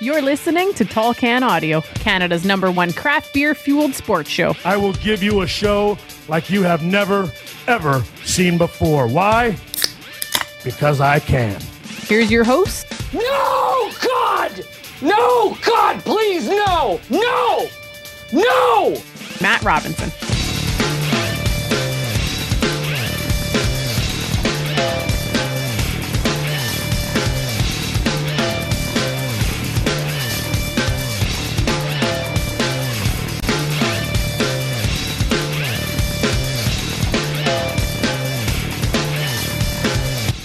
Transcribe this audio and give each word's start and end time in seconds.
You're 0.00 0.22
listening 0.22 0.72
to 0.74 0.84
Tall 0.84 1.12
Can 1.12 1.42
Audio, 1.42 1.80
Canada's 1.80 2.44
number 2.44 2.70
one 2.70 2.92
craft 2.92 3.34
beer 3.34 3.52
fueled 3.52 3.94
sports 3.94 4.30
show. 4.30 4.54
I 4.64 4.76
will 4.76 4.92
give 4.92 5.24
you 5.24 5.40
a 5.42 5.46
show 5.46 5.98
like 6.28 6.50
you 6.50 6.62
have 6.62 6.84
never, 6.84 7.32
ever 7.66 8.04
seen 8.24 8.58
before. 8.58 9.08
Why? 9.08 9.56
Because 10.62 11.00
I 11.00 11.18
can. 11.18 11.60
Here's 12.02 12.30
your 12.30 12.44
host, 12.44 12.86
No, 13.12 13.90
God! 14.04 14.64
No, 15.02 15.56
God, 15.64 16.00
please, 16.04 16.48
no! 16.48 17.00
No! 17.10 17.66
No! 18.32 19.02
Matt 19.40 19.62
Robinson. 19.64 20.10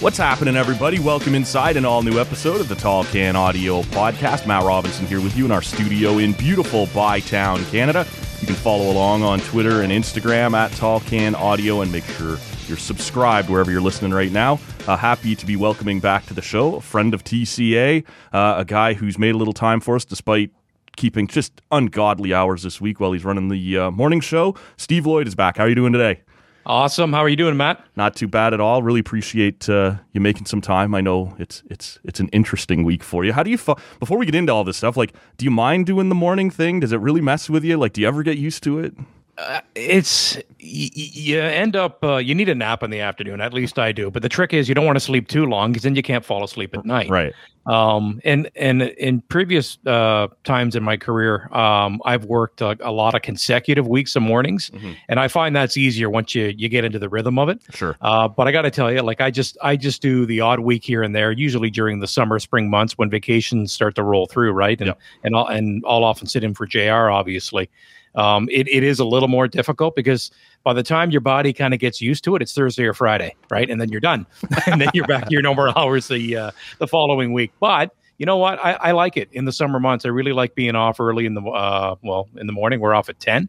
What's 0.04 0.18
happening, 0.18 0.54
everybody? 0.54 0.98
Welcome 0.98 1.34
inside 1.34 1.78
an 1.78 1.86
all 1.86 2.02
new 2.02 2.20
episode 2.20 2.60
of 2.60 2.68
the 2.68 2.74
Tall 2.74 3.04
Can 3.04 3.36
Audio 3.36 3.80
Podcast. 3.84 4.46
Matt 4.46 4.62
Robinson 4.62 5.06
here 5.06 5.18
with 5.18 5.34
you 5.34 5.46
in 5.46 5.50
our 5.50 5.62
studio 5.62 6.18
in 6.18 6.34
beautiful 6.34 6.88
Bytown, 6.88 7.66
Canada. 7.70 8.06
You 8.42 8.46
can 8.46 8.54
follow 8.54 8.92
along 8.92 9.22
on 9.22 9.40
Twitter 9.40 9.80
and 9.80 9.90
Instagram 9.90 10.52
at 10.52 10.70
Tall 10.72 11.00
Can 11.00 11.34
Audio 11.34 11.80
and 11.80 11.90
make 11.90 12.04
sure 12.04 12.36
you're 12.68 12.76
subscribed 12.76 13.48
wherever 13.48 13.70
you're 13.70 13.80
listening 13.80 14.12
right 14.12 14.30
now. 14.30 14.60
Uh, 14.86 14.94
happy 14.98 15.34
to 15.34 15.46
be 15.46 15.56
welcoming 15.56 16.00
back 16.00 16.26
to 16.26 16.34
the 16.34 16.42
show 16.42 16.74
a 16.74 16.82
friend 16.82 17.14
of 17.14 17.24
TCA, 17.24 18.04
uh, 18.34 18.56
a 18.58 18.64
guy 18.66 18.92
who's 18.92 19.18
made 19.18 19.34
a 19.34 19.38
little 19.38 19.54
time 19.54 19.80
for 19.80 19.96
us 19.96 20.04
despite 20.04 20.50
keeping 20.96 21.26
just 21.26 21.62
ungodly 21.70 22.34
hours 22.34 22.62
this 22.62 22.78
week 22.78 23.00
while 23.00 23.12
he's 23.12 23.24
running 23.24 23.48
the 23.48 23.78
uh, 23.78 23.90
morning 23.90 24.20
show. 24.20 24.54
Steve 24.76 25.06
Lloyd 25.06 25.26
is 25.26 25.34
back. 25.34 25.56
How 25.56 25.64
are 25.64 25.68
you 25.70 25.74
doing 25.74 25.94
today? 25.94 26.20
Awesome. 26.66 27.12
How 27.12 27.20
are 27.20 27.28
you 27.28 27.36
doing, 27.36 27.56
Matt? 27.58 27.84
Not 27.94 28.16
too 28.16 28.26
bad 28.26 28.54
at 28.54 28.60
all. 28.60 28.82
Really 28.82 29.00
appreciate 29.00 29.68
uh, 29.68 29.96
you 30.12 30.20
making 30.20 30.46
some 30.46 30.62
time. 30.62 30.94
I 30.94 31.02
know 31.02 31.34
it's 31.38 31.62
it's 31.68 31.98
it's 32.04 32.20
an 32.20 32.28
interesting 32.28 32.84
week 32.84 33.02
for 33.02 33.22
you. 33.24 33.34
How 33.34 33.42
do 33.42 33.50
you 33.50 33.58
fu- 33.58 33.74
before 34.00 34.16
we 34.16 34.24
get 34.24 34.34
into 34.34 34.52
all 34.52 34.64
this 34.64 34.78
stuff? 34.78 34.96
Like, 34.96 35.12
do 35.36 35.44
you 35.44 35.50
mind 35.50 35.84
doing 35.86 36.08
the 36.08 36.14
morning 36.14 36.50
thing? 36.50 36.80
Does 36.80 36.92
it 36.92 37.00
really 37.00 37.20
mess 37.20 37.50
with 37.50 37.64
you? 37.64 37.76
Like, 37.76 37.92
do 37.92 38.00
you 38.00 38.08
ever 38.08 38.22
get 38.22 38.38
used 38.38 38.62
to 38.64 38.78
it? 38.78 38.94
Uh, 39.36 39.60
it's 39.74 40.36
y- 40.36 40.42
y- 40.60 40.90
you 40.94 41.40
end 41.40 41.74
up 41.74 42.02
uh, 42.04 42.16
you 42.18 42.34
need 42.34 42.48
a 42.48 42.54
nap 42.54 42.82
in 42.84 42.90
the 42.90 43.00
afternoon. 43.00 43.40
At 43.40 43.52
least 43.52 43.78
I 43.78 43.90
do. 43.90 44.10
But 44.10 44.22
the 44.22 44.28
trick 44.28 44.52
is 44.52 44.68
you 44.68 44.74
don't 44.76 44.86
want 44.86 44.96
to 44.96 45.00
sleep 45.00 45.26
too 45.28 45.44
long 45.46 45.72
because 45.72 45.82
then 45.82 45.96
you 45.96 46.02
can't 46.02 46.24
fall 46.24 46.44
asleep 46.44 46.72
at 46.74 46.84
night. 46.84 47.10
Right. 47.10 47.32
Um, 47.66 48.20
and 48.24 48.48
and 48.54 48.82
in 48.82 49.22
previous 49.22 49.78
uh, 49.86 50.28
times 50.44 50.76
in 50.76 50.82
my 50.84 50.96
career, 50.96 51.48
um, 51.52 52.00
I've 52.04 52.26
worked 52.26 52.60
a, 52.60 52.76
a 52.86 52.92
lot 52.92 53.14
of 53.14 53.22
consecutive 53.22 53.88
weeks 53.88 54.14
of 54.14 54.22
mornings, 54.22 54.70
and 55.08 55.18
I 55.18 55.28
find 55.28 55.56
that's 55.56 55.76
easier 55.76 56.10
once 56.10 56.34
you 56.34 56.52
you 56.56 56.68
get 56.68 56.84
into 56.84 56.98
the 57.00 57.08
rhythm 57.08 57.38
of 57.38 57.48
it. 57.48 57.60
Sure. 57.72 57.96
Uh, 58.02 58.28
but 58.28 58.46
I 58.46 58.52
got 58.52 58.62
to 58.62 58.70
tell 58.70 58.92
you, 58.92 59.00
like 59.00 59.20
I 59.22 59.30
just 59.32 59.56
I 59.62 59.76
just 59.76 60.00
do 60.02 60.26
the 60.26 60.42
odd 60.42 60.60
week 60.60 60.84
here 60.84 61.02
and 61.02 61.16
there, 61.16 61.32
usually 61.32 61.70
during 61.70 61.98
the 62.00 62.06
summer, 62.06 62.38
spring 62.38 62.68
months 62.70 62.98
when 62.98 63.08
vacations 63.10 63.72
start 63.72 63.94
to 63.96 64.02
roll 64.04 64.26
through, 64.26 64.52
right? 64.52 64.78
And 64.78 64.88
Yep. 64.88 64.98
and 65.24 65.34
I'll, 65.36 65.46
and 65.46 65.82
I'll 65.88 66.04
often 66.04 66.26
sit 66.28 66.44
in 66.44 66.52
for 66.54 66.66
Jr. 66.66 67.08
Obviously, 67.10 67.70
um, 68.14 68.48
it 68.50 68.68
it 68.68 68.82
is 68.82 68.98
a 68.98 69.04
little 69.04 69.28
more 69.28 69.48
difficult 69.48 69.96
because 69.96 70.30
by 70.62 70.72
the 70.72 70.82
time 70.82 71.10
your 71.10 71.20
body 71.20 71.52
kind 71.52 71.74
of 71.74 71.80
gets 71.80 72.00
used 72.00 72.24
to 72.24 72.36
it, 72.36 72.42
it's 72.42 72.52
Thursday 72.52 72.84
or 72.84 72.94
Friday, 72.94 73.34
right? 73.50 73.68
And 73.68 73.80
then 73.80 73.88
you're 73.90 74.00
done, 74.00 74.26
and 74.66 74.80
then 74.80 74.88
you're 74.94 75.06
back 75.06 75.30
your 75.30 75.42
normal 75.42 75.72
hours 75.76 76.08
the 76.08 76.36
uh, 76.36 76.50
the 76.78 76.86
following 76.86 77.32
week. 77.32 77.52
But 77.60 77.94
you 78.18 78.26
know 78.26 78.36
what? 78.36 78.64
I, 78.64 78.74
I 78.74 78.92
like 78.92 79.16
it 79.16 79.28
in 79.32 79.44
the 79.44 79.52
summer 79.52 79.80
months. 79.80 80.04
I 80.04 80.08
really 80.08 80.32
like 80.32 80.54
being 80.54 80.76
off 80.76 81.00
early 81.00 81.26
in 81.26 81.34
the 81.34 81.42
uh, 81.42 81.96
well 82.02 82.28
in 82.36 82.46
the 82.46 82.52
morning. 82.52 82.80
We're 82.80 82.94
off 82.94 83.08
at 83.08 83.18
10 83.18 83.48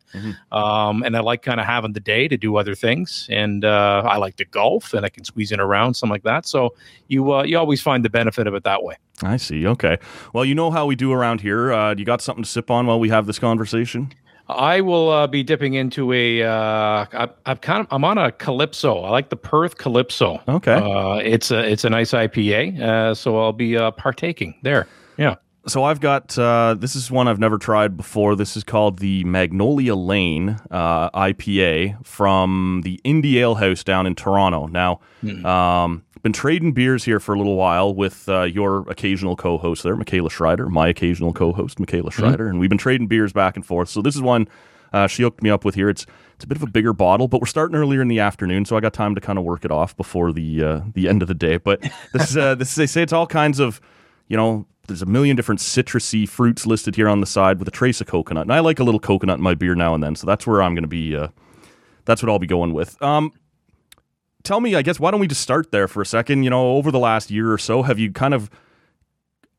um, 0.52 1.04
and 1.04 1.16
I 1.16 1.20
like 1.20 1.44
kind 1.44 1.60
of 1.60 1.66
having 1.66 1.94
the 1.94 2.00
day 2.00 2.28
to 2.28 2.38
do 2.38 2.58
other 2.58 2.74
things. 2.74 3.28
And 3.30 3.64
uh, 3.64 4.02
I 4.06 4.18
like 4.18 4.38
to 4.38 4.46
golf, 4.46 4.94
and 4.94 5.06
I 5.06 5.10
can 5.10 5.24
squeeze 5.24 5.52
in 5.52 5.60
around 5.60 5.94
something 5.94 6.12
like 6.12 6.24
that. 6.24 6.48
So 6.48 6.74
you 7.08 7.32
uh, 7.34 7.44
you 7.44 7.58
always 7.58 7.82
find 7.82 8.04
the 8.04 8.10
benefit 8.10 8.48
of 8.48 8.56
it 8.56 8.64
that 8.64 8.84
way. 8.84 8.96
I 9.22 9.38
see. 9.38 9.66
Okay. 9.68 9.98
Well, 10.34 10.44
you 10.44 10.56
know 10.56 10.72
how 10.72 10.86
we 10.86 10.96
do 10.96 11.14
around 11.14 11.42
here. 11.42 11.72
Uh, 11.72 11.96
you 11.96 12.04
got 12.04 12.22
something 12.22 12.44
to 12.44 12.50
sip 12.50 12.72
on 12.72 12.88
while 12.88 13.00
we 13.00 13.10
have 13.10 13.28
this 13.28 13.40
conversation? 13.40 14.12
I 14.48 14.82
will 14.82 15.10
uh, 15.10 15.28
be 15.28 15.44
dipping 15.44 15.74
into 15.74 16.14
a. 16.14 16.44
Uh, 16.44 17.06
I, 17.14 17.30
I've 17.46 17.62
kind 17.62 17.82
of. 17.82 17.88
I'm 17.92 18.04
on 18.04 18.18
a 18.18 18.32
Calypso. 18.32 19.00
I 19.00 19.10
like 19.10 19.30
the 19.30 19.36
Perth 19.36 19.78
Calypso. 19.78 20.42
Okay. 20.48 20.74
Uh, 20.74 21.16
it's 21.16 21.52
a 21.52 21.60
it's 21.60 21.84
a 21.84 21.90
nice 21.90 22.12
IPA. 22.12 22.80
Uh, 22.80 23.16
so 23.16 23.40
I'll 23.40 23.54
be 23.54 23.78
uh, 23.78 23.92
partaking 23.92 24.56
there. 24.62 24.88
Yeah. 25.18 25.36
So 25.68 25.84
I've 25.84 26.00
got 26.00 26.38
uh, 26.38 26.76
this 26.78 26.96
is 26.96 27.10
one 27.10 27.28
I've 27.28 27.40
never 27.40 27.58
tried 27.58 27.98
before. 27.98 28.36
This 28.36 28.56
is 28.56 28.64
called 28.64 29.00
the 29.00 29.24
Magnolia 29.24 29.96
Lane 29.96 30.60
uh, 30.70 31.10
IPA 31.10 32.06
from 32.06 32.82
the 32.84 33.02
Indie 33.04 33.36
Ale 33.36 33.56
House 33.56 33.84
down 33.84 34.06
in 34.06 34.14
Toronto. 34.14 34.68
Now, 34.68 35.00
um, 35.44 36.04
been 36.26 36.34
trading 36.34 36.72
beers 36.72 37.06
here 37.06 37.20
for 37.20 37.36
a 37.36 37.38
little 37.38 37.56
while 37.56 37.94
with 37.94 38.28
uh, 38.30 38.42
your 38.42 38.80
occasional 38.90 39.36
co-host 39.36 39.84
there, 39.84 39.96
Michaela 39.96 40.32
Schreider, 40.32 40.68
my 40.70 40.88
occasional 40.88 41.32
co-host, 41.32 41.80
Michaela 41.80 42.10
Schreider, 42.10 42.48
and 42.48 42.60
we've 42.60 42.68
been 42.68 42.80
trading 42.80 43.06
beers 43.06 43.32
back 43.32 43.56
and 43.56 43.64
forth. 43.64 43.90
So 43.90 44.02
this 44.02 44.16
is 44.16 44.24
one 44.24 44.48
uh, 44.92 45.06
she 45.06 45.22
hooked 45.22 45.44
me 45.44 45.52
up 45.52 45.64
with 45.64 45.76
here. 45.76 45.88
It's 45.88 46.08
it's 46.34 46.44
a 46.44 46.48
bit 46.48 46.58
of 46.58 46.64
a 46.64 46.68
bigger 46.68 46.94
bottle, 46.94 47.28
but 47.28 47.42
we're 47.42 47.46
starting 47.46 47.76
earlier 47.76 48.02
in 48.02 48.08
the 48.08 48.20
afternoon, 48.22 48.66
so 48.66 48.76
I 48.76 48.80
got 48.80 48.92
time 48.92 49.14
to 49.14 49.22
kind 49.22 49.38
of 49.38 49.46
work 49.46 49.66
it 49.66 49.70
off 49.70 49.96
before 49.96 50.34
the 50.34 50.64
uh, 50.64 50.82
the 50.96 51.08
end 51.08 51.22
of 51.22 51.28
the 51.28 51.36
day. 51.36 51.58
But 51.58 51.82
this 52.14 52.32
is 52.32 52.38
uh, 52.38 52.56
this 52.56 52.74
they 52.74 52.88
say 52.88 53.04
it's 53.04 53.14
all 53.14 53.28
kinds 53.28 53.60
of 53.60 53.80
you 54.28 54.36
know 54.36 54.66
there's 54.88 55.04
a 55.04 55.06
million 55.06 55.36
different 55.36 55.62
citrusy 55.62 56.28
fruits 56.28 56.66
listed 56.66 56.96
here 56.96 57.08
on 57.08 57.20
the 57.20 57.28
side 57.28 57.60
with 57.60 57.68
a 57.68 57.72
trace 57.72 58.02
of 58.02 58.08
coconut, 58.08 58.48
and 58.48 58.52
I 58.52 58.62
like 58.62 58.80
a 58.80 58.84
little 58.84 59.00
coconut 59.00 59.38
in 59.38 59.44
my 59.44 59.54
beer 59.54 59.76
now 59.76 59.94
and 59.94 60.04
then, 60.04 60.16
so 60.16 60.26
that's 60.26 60.48
where 60.48 60.64
I'm 60.64 60.74
going 60.74 60.82
to 60.82 60.88
be. 60.88 61.16
Uh, 61.16 61.28
that's 62.06 62.24
what 62.24 62.32
I'll 62.32 62.40
be 62.40 62.48
going 62.48 62.74
with. 62.74 63.00
Um, 63.04 63.32
tell 64.46 64.62
me, 64.62 64.76
I 64.76 64.82
guess, 64.82 65.00
why 65.00 65.12
don't 65.12 65.20
we 65.20 65.28
just 65.28 65.42
start 65.42 65.72
there 65.72 65.88
for 65.88 66.02
a 66.02 66.06
second? 66.06 66.44
You 66.44 66.50
know, 66.50 66.76
over 66.76 66.92
the 66.92 67.00
last 67.00 67.32
year 67.32 67.52
or 67.52 67.58
so, 67.58 67.82
have 67.84 68.00
you 68.00 68.12
kind 68.12 68.34
of 68.34 68.50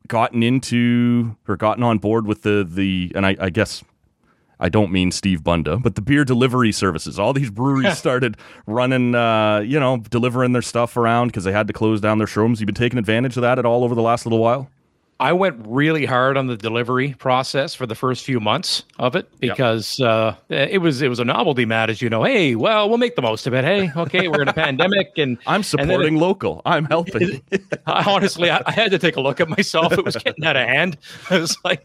gotten 0.08 0.42
into 0.42 1.36
or 1.48 1.56
gotten 1.56 1.82
on 1.82 1.98
board 1.98 2.26
with 2.26 2.42
the 2.42 2.66
the 2.68 3.12
and 3.14 3.26
I, 3.26 3.36
I 3.40 3.50
guess 3.50 3.82
I 4.58 4.68
don't 4.68 4.90
mean 4.90 5.10
Steve 5.10 5.44
Bunda, 5.44 5.76
but 5.76 5.96
the 5.96 6.00
beer 6.00 6.24
delivery 6.24 6.72
services. 6.72 7.18
All 7.18 7.32
these 7.32 7.50
breweries 7.50 7.98
started 8.06 8.36
running, 8.66 9.14
uh, 9.14 9.60
you 9.60 9.78
know, 9.78 9.98
delivering 9.98 10.52
their 10.52 10.62
stuff 10.62 10.96
around 10.96 11.28
because 11.28 11.44
they 11.44 11.52
had 11.52 11.66
to 11.66 11.72
close 11.72 12.00
down 12.00 12.18
their 12.18 12.26
showrooms. 12.26 12.60
You've 12.60 12.66
been 12.66 12.74
taking 12.74 12.98
advantage 12.98 13.36
of 13.36 13.42
that 13.42 13.58
at 13.58 13.66
all 13.66 13.84
over 13.84 13.94
the 13.94 14.02
last 14.02 14.24
little 14.24 14.38
while. 14.38 14.70
I 15.18 15.32
went 15.32 15.64
really 15.66 16.04
hard 16.04 16.36
on 16.36 16.46
the 16.46 16.58
delivery 16.58 17.14
process 17.14 17.74
for 17.74 17.86
the 17.86 17.94
first 17.94 18.22
few 18.22 18.38
months 18.38 18.82
of 18.98 19.16
it 19.16 19.26
because 19.40 19.98
uh, 19.98 20.36
it 20.50 20.82
was 20.82 21.00
it 21.00 21.08
was 21.08 21.18
a 21.20 21.24
novelty, 21.24 21.64
Matt, 21.64 21.88
as 21.88 22.02
you 22.02 22.10
know. 22.10 22.22
Hey, 22.22 22.54
well, 22.54 22.86
we'll 22.86 22.98
make 22.98 23.16
the 23.16 23.22
most 23.22 23.46
of 23.46 23.54
it. 23.54 23.64
Hey, 23.64 23.90
okay, 23.96 24.28
we're 24.28 24.42
in 24.42 24.48
a 24.48 24.52
pandemic, 24.66 25.12
and 25.16 25.38
I'm 25.46 25.56
and 25.56 25.64
supporting 25.66 26.16
it- 26.16 26.20
local. 26.20 26.60
I'm 26.66 26.84
helping. 26.84 27.40
I, 27.86 28.04
honestly, 28.06 28.50
I, 28.50 28.60
I 28.66 28.72
had 28.72 28.90
to 28.90 28.98
take 28.98 29.16
a 29.16 29.22
look 29.22 29.40
at 29.40 29.48
myself. 29.48 29.92
It 29.94 30.04
was 30.04 30.16
getting 30.16 30.44
out 30.44 30.56
of 30.56 30.68
hand. 30.68 30.98
It 31.30 31.40
was 31.40 31.56
like 31.64 31.82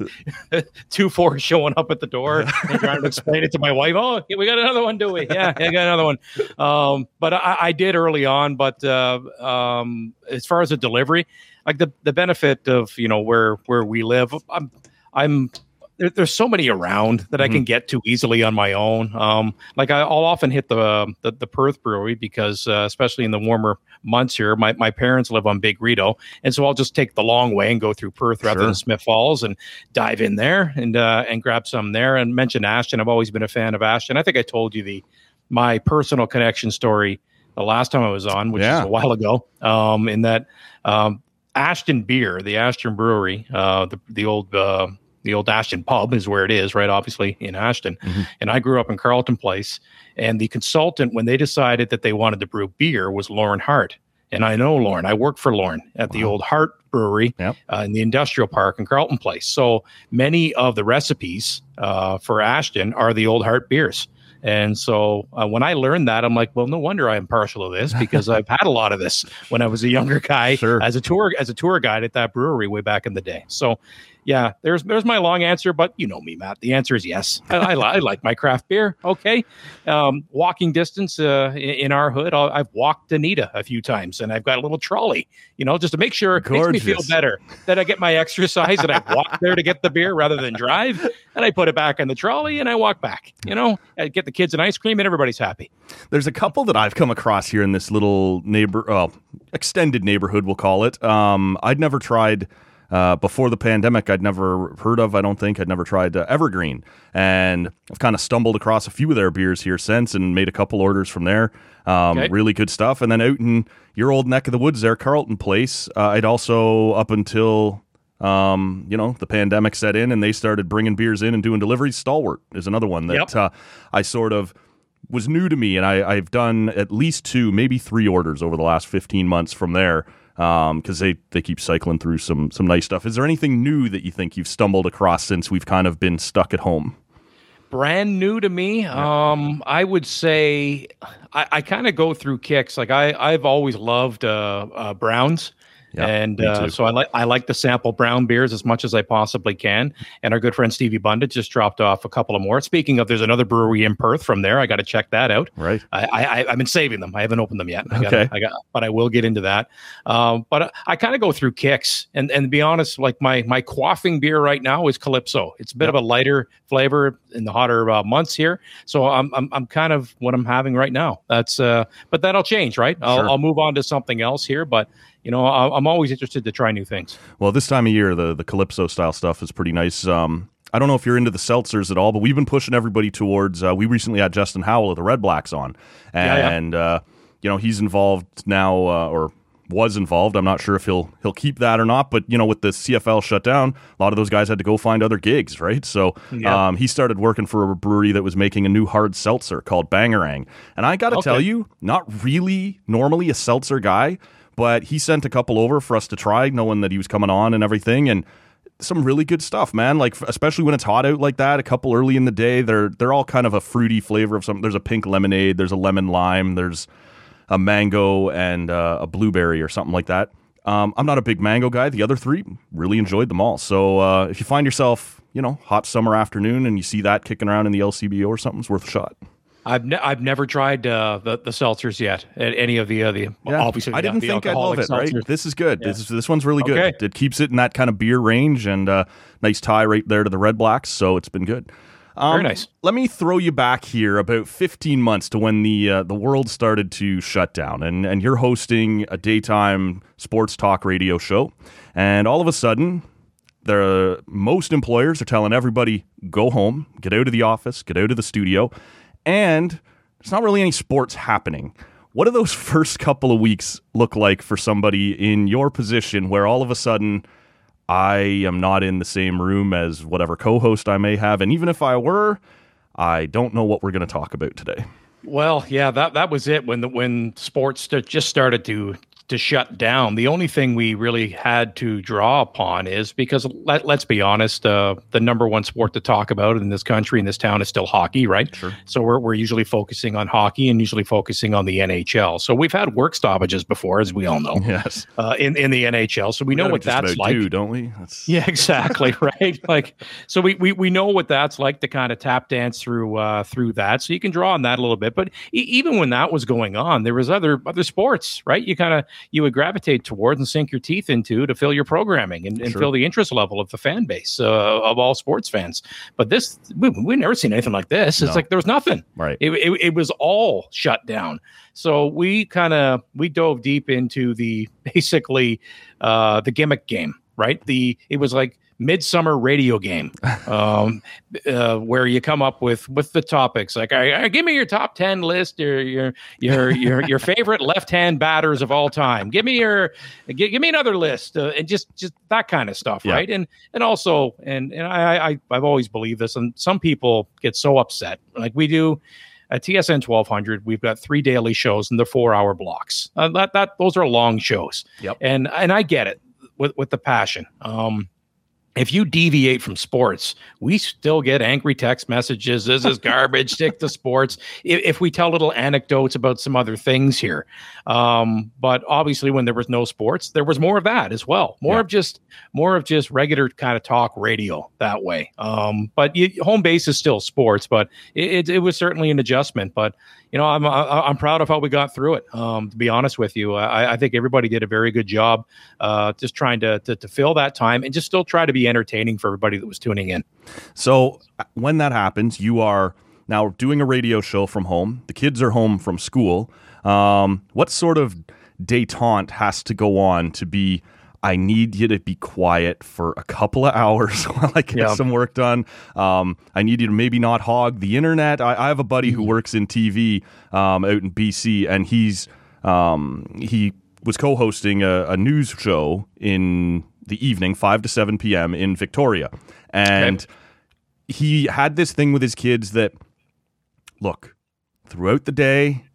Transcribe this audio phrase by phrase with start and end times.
[0.89, 2.49] two four showing up at the door and
[2.79, 3.93] trying to explain it to my wife.
[3.95, 5.27] Oh, we got another one, do we?
[5.27, 6.17] Yeah, I got another one.
[6.57, 8.55] Um, but I, I did early on.
[8.55, 11.25] But uh, um, as far as the delivery,
[11.65, 14.71] like the the benefit of you know where where we live, I'm
[15.13, 15.49] I'm
[15.97, 19.15] there, there's so many around that I can get to easily on my own.
[19.15, 23.29] Um, like I, I'll often hit the the, the Perth Brewery because, uh, especially in
[23.31, 26.95] the warmer months here, my, my parents live on Big Rideau, and so I'll just
[26.95, 28.65] take the long way and go through Perth rather Sure.
[28.65, 29.55] than Smith Falls and
[29.93, 32.15] dive in there and uh, and grab some there.
[32.15, 32.99] And mention Ashton.
[32.99, 34.17] I've always been a fan of Ashton.
[34.17, 35.03] I think I told you the
[35.51, 37.19] my personal connection story
[37.55, 38.79] the last time I was on, which Yeah.
[38.79, 39.45] is a while ago.
[39.61, 40.47] Um, in that
[40.85, 41.21] um,
[41.55, 44.87] Ashton beer, the Ashton Brewery, uh, the the old uh,
[45.23, 46.89] the old Ashton pub is where it is, right?
[46.89, 47.97] Obviously in Ashton.
[48.39, 49.79] And I grew up in Carleton Place.
[50.17, 53.97] And the consultant, when they decided that they wanted to brew beer, was Lorne Hart.
[54.31, 55.05] And I know Lorne.
[55.05, 57.55] I worked for Lorne at the old Hart Brewery Yep.
[57.69, 59.45] uh, in the industrial park in Carleton Place.
[59.45, 64.07] So many of the recipes uh, for Ashton are the old Hart beers.
[64.43, 67.75] And so uh, when I learned that, I'm like, well, no wonder I'm partial to
[67.77, 70.81] this because I've had a lot of this when I was a younger guy Sure.
[70.81, 73.45] as a tour as a tour guide at that brewery way back in the day.
[73.47, 73.77] So,
[74.23, 76.59] yeah, there's there's my long answer, but you know me, Matt.
[76.61, 77.41] The answer is yes.
[77.49, 78.95] I, I, li- I like my craft beer.
[79.03, 79.43] Okay,
[79.87, 82.33] um, walking distance uh, in, in our hood.
[82.33, 85.27] I'll, I've walked Anita a few times, and I've got a little trolley.
[85.57, 88.15] You know, just to make sure it makes me feel better that I get my
[88.15, 91.03] exercise and I walk there to get the beer rather than drive,
[91.35, 93.33] and I put it back in the trolley and I walk back.
[93.45, 95.71] You know, I get the kids an ice cream and everybody's happy.
[96.11, 99.11] There's a couple that I've come across here in this little neighbor, well,
[99.51, 101.01] extended neighborhood, we'll call it.
[101.03, 102.47] Um, I'd never tried
[102.91, 104.09] uh, before the pandemic.
[104.09, 105.15] I'd never heard of.
[105.15, 106.83] I don't think I'd never tried uh, Evergreen,
[107.13, 110.47] and I've kind of stumbled across a few of their beers here since, and made
[110.49, 111.51] a couple orders from there.
[111.85, 112.27] Um, Okay.
[112.29, 113.01] Really good stuff.
[113.01, 113.65] And then out in
[113.95, 117.83] your old neck of the woods there, Carleton Place, uh, I'd also up until.
[118.19, 121.59] Um, you know, the pandemic set in and they started bringing beers in and doing
[121.59, 121.95] deliveries.
[121.95, 123.35] Stalwart is another one that Yep.
[123.35, 123.49] uh,
[123.91, 124.53] I sort of
[125.09, 128.55] was new to me, and I, I've done at least two, maybe three orders over
[128.55, 130.05] the last 15 months from there
[130.35, 133.05] because they, they keep cycling through some some nice stuff.
[133.05, 136.17] Is there anything new that you think you've stumbled across since we've kind of been
[136.17, 136.95] stuck at home?
[137.71, 138.85] brand new to me.
[138.85, 140.87] Um, I would say
[141.33, 142.77] I, I kind of go through kicks.
[142.77, 145.53] Like I, I've always loved uh, uh, Browns.
[145.93, 148.93] Yeah, and uh, so I like I like to sample brown beers as much as
[148.93, 149.93] I possibly can.
[150.23, 152.61] And our good friend Stevie Bunda just dropped off a couple of more.
[152.61, 154.59] Speaking of, there's another brewery in Perth from there.
[154.59, 155.49] I got to check that out.
[155.57, 155.83] Right.
[155.91, 157.15] I, I I've been saving them.
[157.15, 157.85] I haven't opened them yet.
[157.91, 158.09] I Okay.
[158.09, 159.69] Gotta, I got, but I will get into that.
[160.05, 163.21] Um, but I, I kind of go through kicks, and and to be honest, like
[163.21, 165.53] my my quaffing beer right now is Calypso.
[165.59, 168.61] It's a bit of a lighter flavor in the hotter uh, months here.
[168.85, 171.21] So I'm, I'm I'm kind of what I'm having right now.
[171.27, 172.97] That's uh, but that'll change, right?
[173.01, 173.29] I'll, Sure.
[173.29, 174.89] I'll move on to something else here, but.
[175.23, 177.17] You know, I- I'm always interested to try new things.
[177.39, 180.07] Well, this time of year, the the calypso style stuff is pretty nice.
[180.07, 182.73] Um, I don't know if you're into the seltzers at all, but we've been pushing
[182.73, 183.61] everybody towards.
[183.63, 185.75] Uh, we recently had Justin Howell of the Red Blacks on,
[186.13, 186.49] Yeah, yeah.
[186.49, 186.99] and Uh,
[187.41, 189.31] you know he's involved now, uh, or
[189.69, 190.35] was involved.
[190.35, 192.69] I'm not sure if he'll he'll keep that or not, but you know with the
[192.73, 195.85] CFL shut down, a lot of those guys had to go find other gigs, right?
[195.85, 196.67] So Yeah.
[196.67, 199.89] um, he started working for a brewery that was making a new hard seltzer called
[199.89, 200.45] Bangarang,
[200.75, 201.29] and I got to Okay.
[201.29, 204.17] tell you, not really normally a seltzer guy,
[204.61, 207.31] but he sent a couple over for us to try, knowing that he was coming
[207.31, 208.23] on and everything, and
[208.79, 209.97] some really good stuff, man.
[209.97, 212.89] Like especially when it's hot out like that, a couple early in the day, they're
[212.89, 214.61] they're all kind of a fruity flavor of some.
[214.61, 216.87] There's a pink lemonade, there's a lemon lime, there's
[217.49, 220.29] a mango and uh, a blueberry or something like that.
[220.63, 221.89] Um, I'm not a big mango guy.
[221.89, 223.57] The other three really enjoyed them all.
[223.57, 227.25] So uh, if you find yourself, you know, hot summer afternoon and you see that
[227.25, 229.17] kicking around in the LCBO or something, it's worth a shot.
[229.65, 232.25] I've ne- I've never tried uh, the the seltzers yet.
[232.35, 234.89] a- Any of the uh, the obviously I didn't think I'd love it.
[234.89, 235.79] Right, this is good.
[235.81, 235.87] Yeah.
[235.89, 236.77] This is, this one's really good.
[236.79, 237.05] Okay.
[237.05, 239.05] It keeps it in that kind of beer range and uh,
[239.41, 240.89] nice tie right there to the Red Blacks.
[240.89, 241.71] So it's been good.
[242.17, 242.67] Um, Very nice.
[242.83, 246.49] Let me throw you back here about 15 months to when the uh, the world
[246.49, 251.53] started to shut down, and and you're hosting a daytime sports talk radio show,
[251.95, 253.01] and all of a sudden,
[253.63, 258.11] the most employers are telling everybody go home, get out of the office, get out
[258.11, 258.69] of the studio,
[259.25, 259.79] and
[260.19, 261.73] there's not really any sports happening.
[262.13, 266.45] What do those first couple of weeks look like for somebody in your position where
[266.45, 267.25] all of a sudden
[267.89, 271.41] I am not in the same room as whatever co host I may have?
[271.41, 272.39] And even if I were,
[272.95, 274.85] I don't know what we're going to talk about today.
[275.23, 278.95] Well, yeah, that that was it when the when sports st- just started to
[279.27, 280.15] to shut down.
[280.15, 284.65] The only thing we really had to draw upon is because let, let's be honest,
[284.65, 287.67] uh, the number one sport to talk about in this country in this town is
[287.67, 288.53] still hockey, right?
[288.55, 288.73] Sure.
[288.85, 292.41] So we're we're usually focusing on hockey and usually focusing on the NHL.
[292.41, 295.07] So we've had work stoppages before, as we all know, Yes.
[295.17, 296.33] uh, in in the NHL.
[296.33, 297.33] So we, know what that's like.
[297.33, 297.91] do, don't we?
[297.99, 299.13] That's, Yeah, exactly.
[299.21, 299.59] right.
[299.67, 299.95] Like,
[300.27, 303.43] so we, we we know what that's like to kind of tap dance through uh,
[303.43, 304.01] through that.
[304.01, 305.15] So you can draw on that a little bit.
[305.15, 308.61] But e- even when that was going on, there was other other sports, right?
[308.65, 311.85] You kind of you would gravitate towards and sink your teeth into to fill your
[311.85, 312.79] programming and, and Sure.
[312.81, 315.81] fill the interest level of the fan base uh, of all sports fans.
[316.17, 318.21] But this, we, we've never seen anything like this.
[318.21, 318.35] It's No.
[318.35, 319.03] like there was nothing.
[319.15, 319.37] Right.
[319.39, 321.39] It, it, it was all shut down.
[321.73, 325.59] So we kind of we dove deep into the basically
[326.01, 327.63] uh, the gimmick game, right?
[327.65, 330.11] The it was like midsummer radio game
[330.47, 331.01] um,
[331.45, 333.91] uh, where you come up with with the topics like
[334.31, 338.71] give me your top 10 list your your your your, your favorite left-hand batters of
[338.71, 339.93] all time give me your
[340.27, 343.13] give, give me another list uh, and just just that kind of stuff Yeah.
[343.13, 347.29] right and and also and and I, I i've always believed this and some people
[347.39, 348.99] get so upset like we do
[349.51, 353.09] at TSN 1200, we've got three daily shows and they're four hour blocks.
[353.17, 354.85] Uh, that that those are long shows.
[355.01, 355.17] Yep.
[355.19, 356.21] And and I get it
[356.57, 357.45] with with the passion.
[357.59, 358.07] Um,
[358.75, 362.65] if you deviate from sports, we still get angry text messages.
[362.65, 363.51] This is garbage.
[363.51, 364.37] Stick to sports.
[364.63, 367.45] If, if we tell little anecdotes about some other things here,
[367.87, 371.57] um, but obviously, when there was no sports, there was more of that as well.
[371.61, 371.79] More Yeah.
[371.81, 372.21] of just
[372.53, 375.31] more of just regular kind of talk radio that way.
[375.37, 379.19] Um, but you, home base is still sports, but it, it, it was certainly an
[379.19, 379.73] adjustment.
[379.73, 379.95] But
[380.31, 382.25] you know, I'm I, I'm proud of how we got through it.
[382.33, 385.45] Um, to be honest with you, I, I think everybody did a very good job,
[385.81, 388.60] uh, just trying to, to to fill that time and just still try to be
[388.67, 390.23] entertaining for everybody that was tuning in.
[390.73, 392.95] So uh, when that happens, you are
[393.27, 395.03] now doing a radio show from home.
[395.07, 396.51] The kids are home from school.
[396.83, 398.15] Um, what sort of
[398.63, 400.81] detente has to go on to be?
[401.23, 404.95] I need you to be quiet for a couple of hours while I get Yeah.
[404.95, 405.65] some work done.
[405.95, 408.41] Um, I need you to maybe not hog the internet.
[408.41, 412.27] I, I have a buddy who works in TV um, out in BC, and he's
[412.63, 418.53] um, he was co-hosting a, a news show in the evening, five to seven p.m.
[418.53, 419.29] in Victoria,
[419.69, 420.25] and
[421.07, 422.93] he had this thing with his kids that
[423.99, 424.35] look
[424.87, 425.85] throughout the day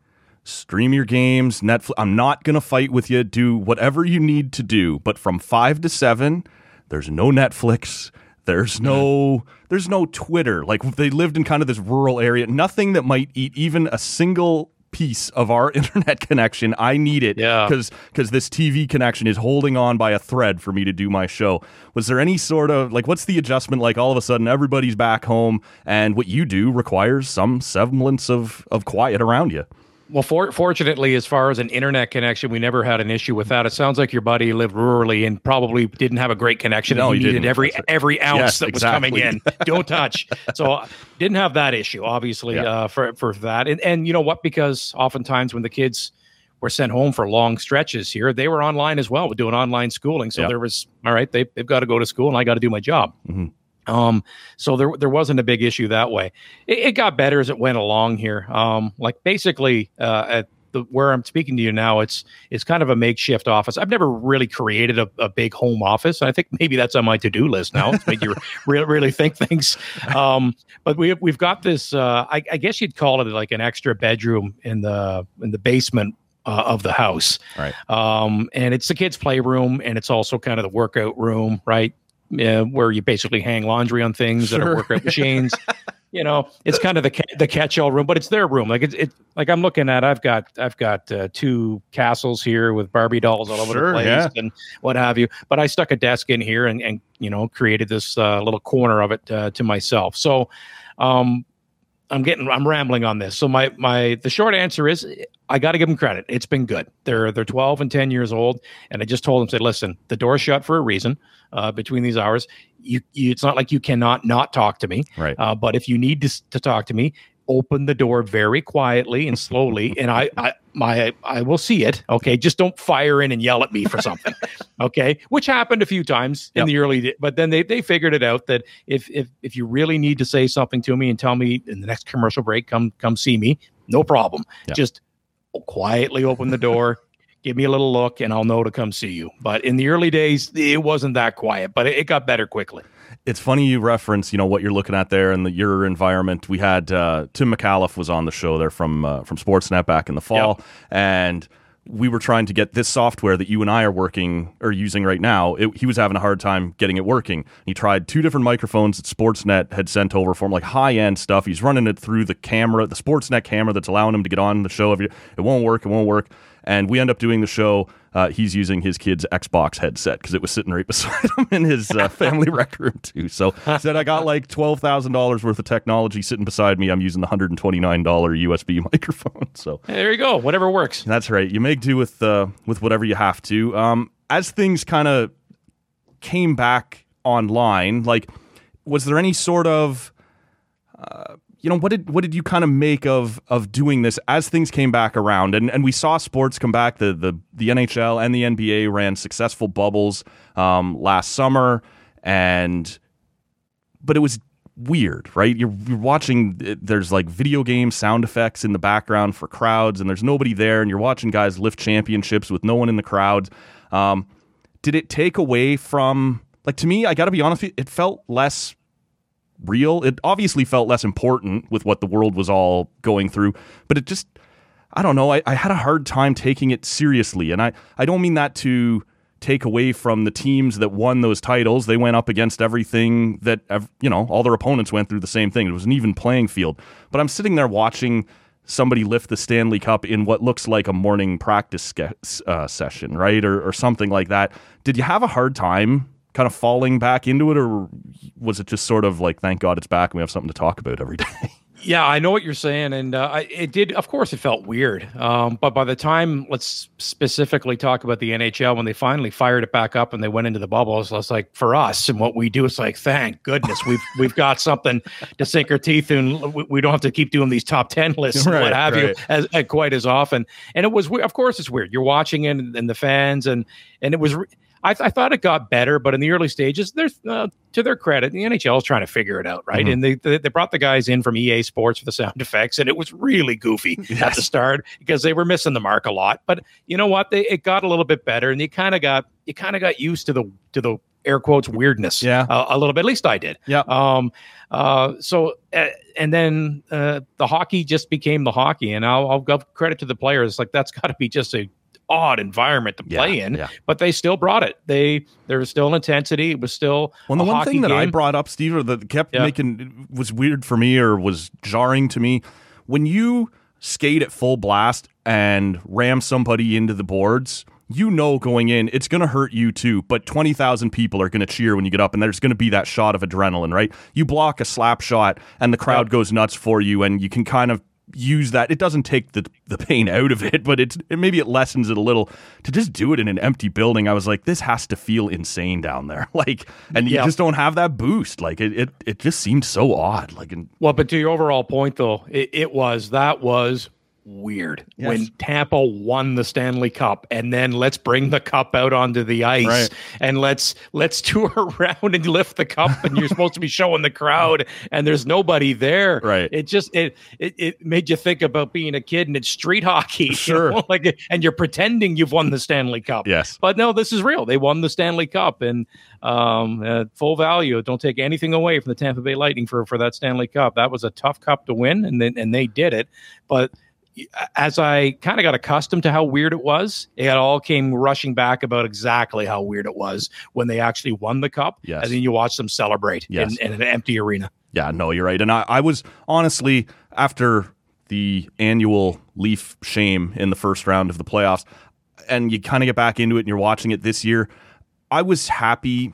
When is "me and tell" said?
130.96-131.36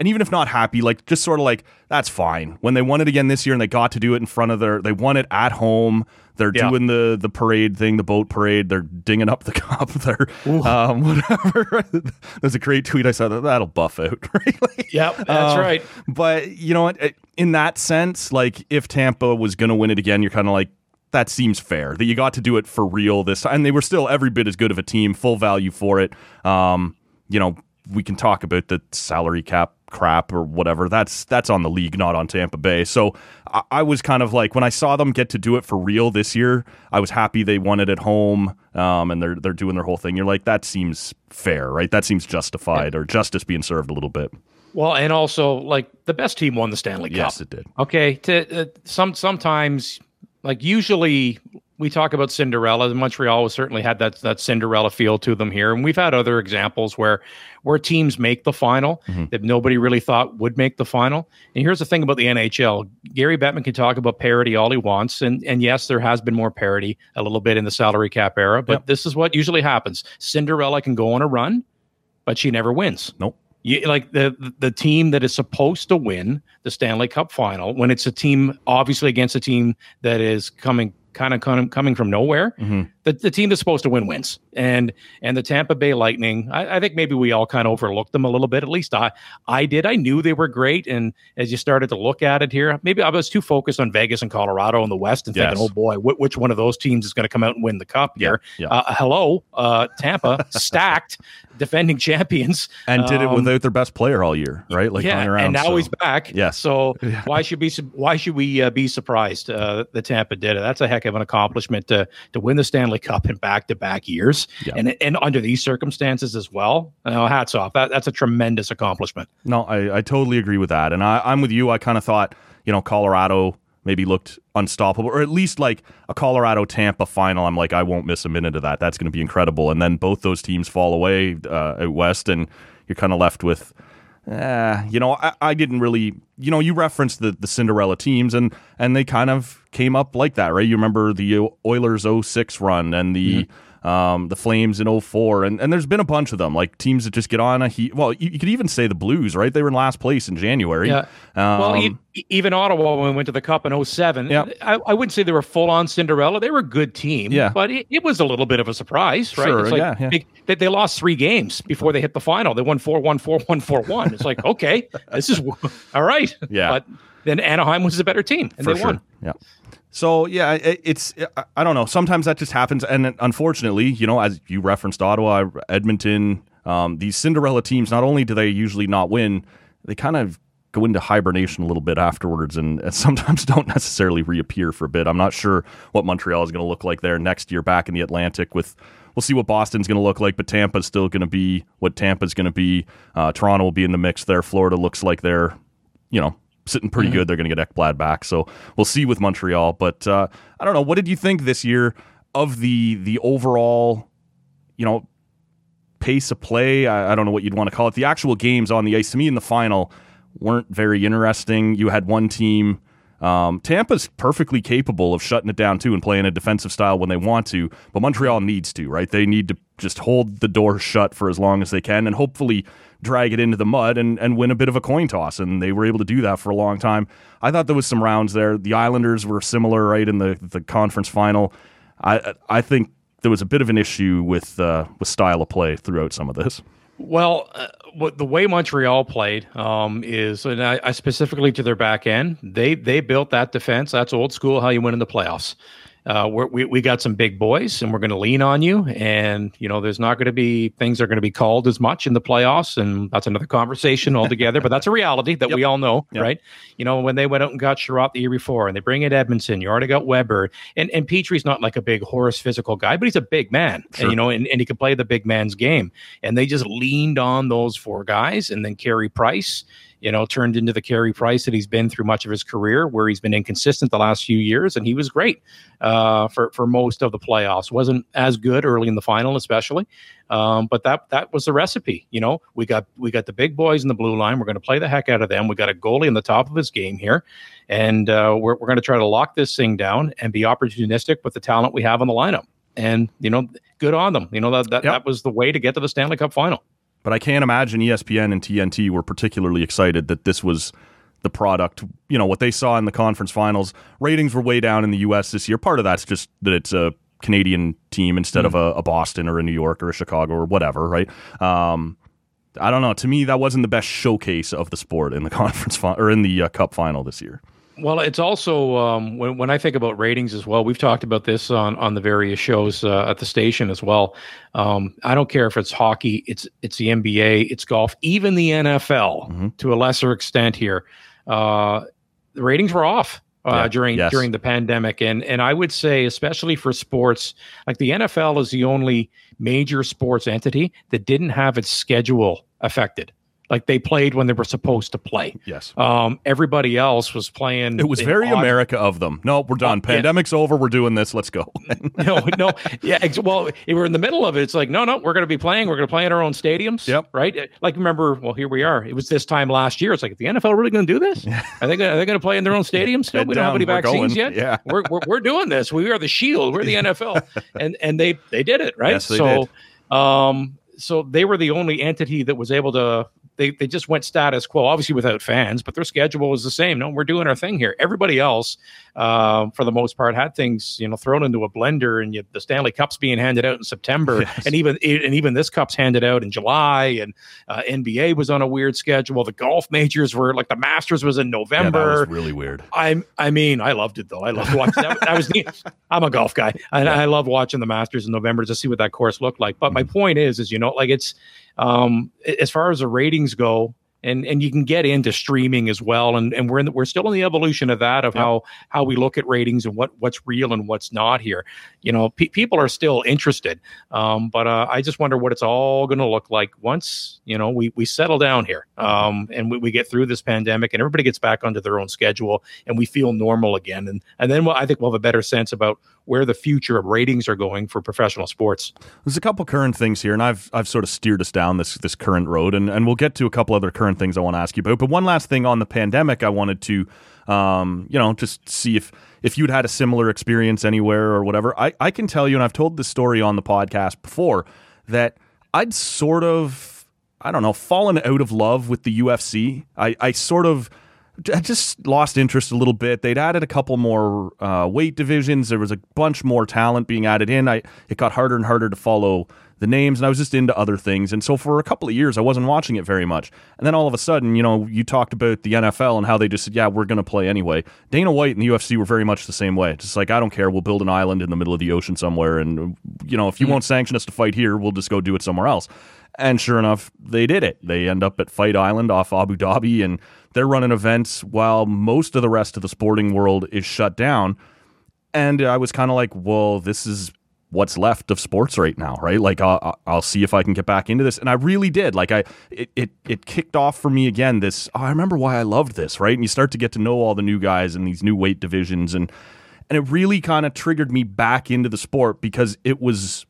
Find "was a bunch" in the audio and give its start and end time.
455.58-456.24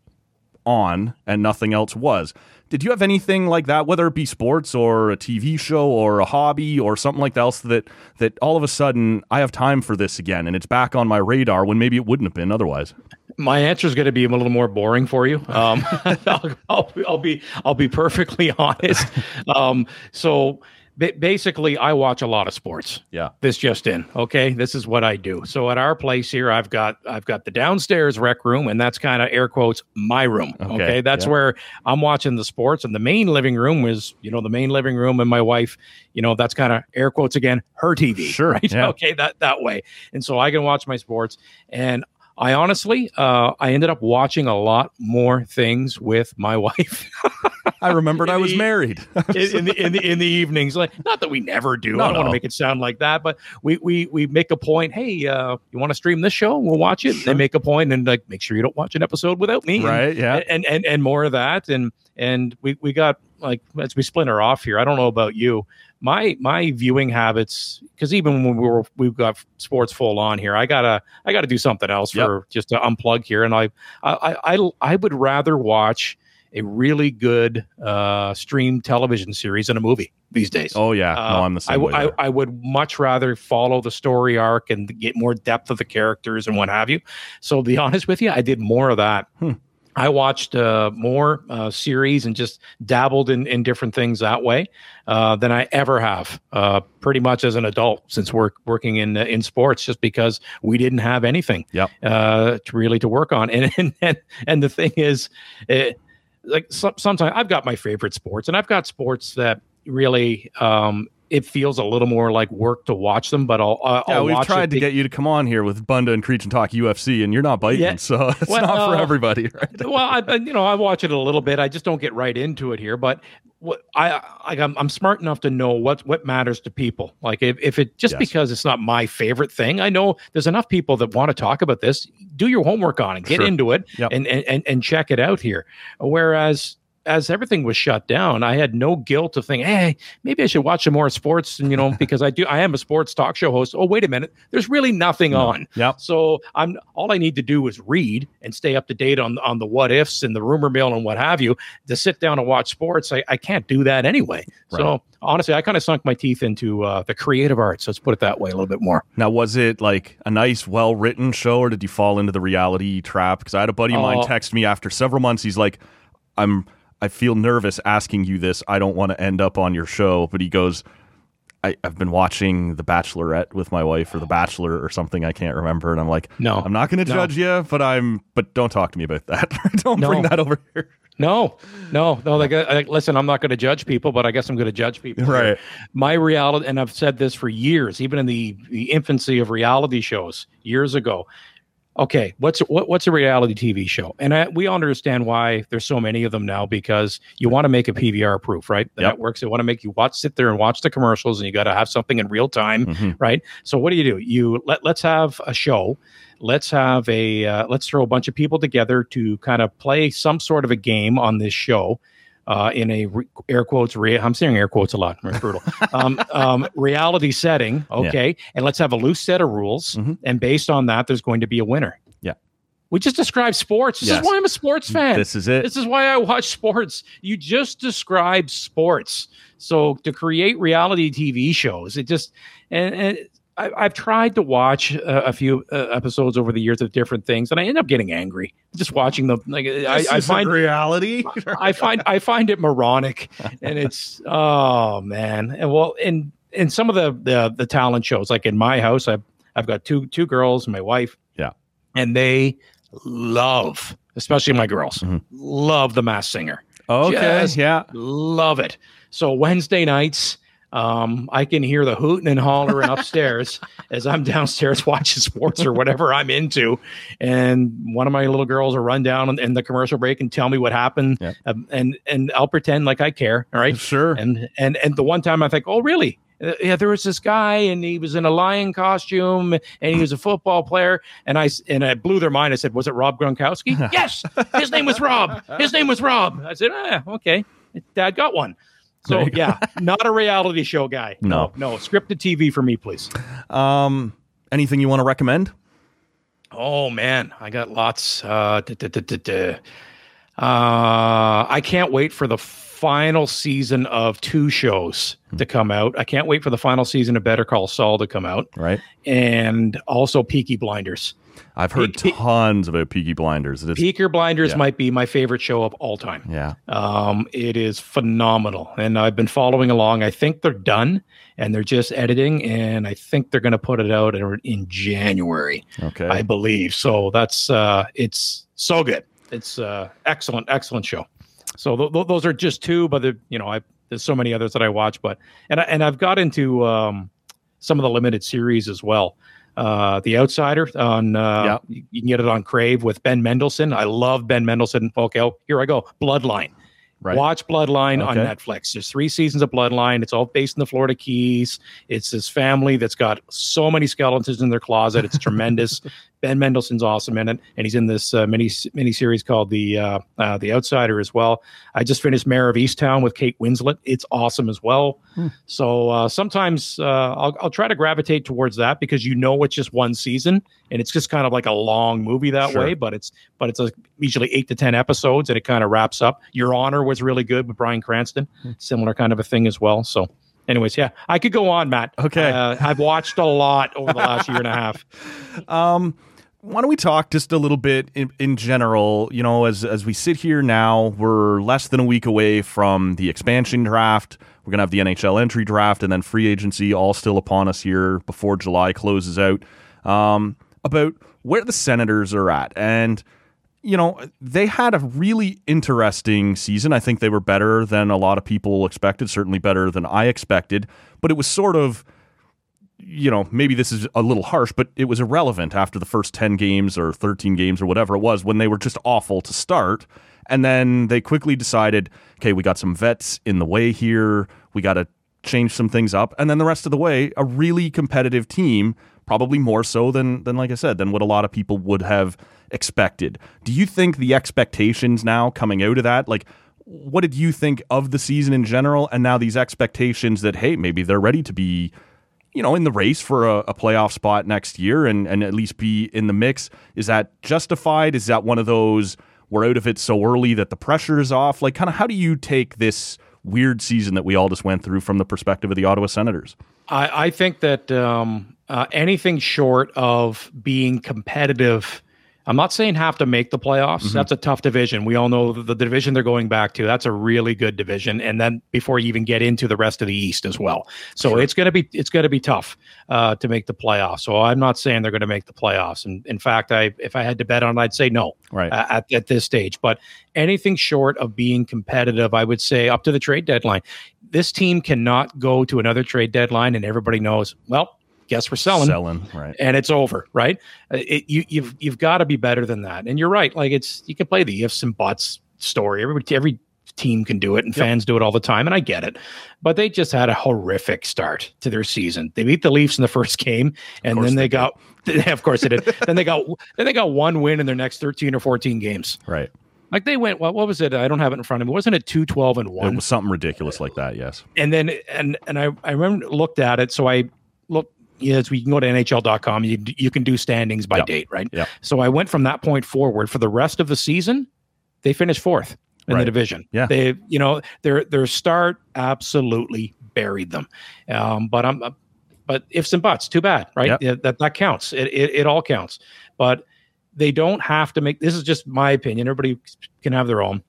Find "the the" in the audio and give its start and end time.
188.25-188.91, 246.95-247.55, 247.13-247.67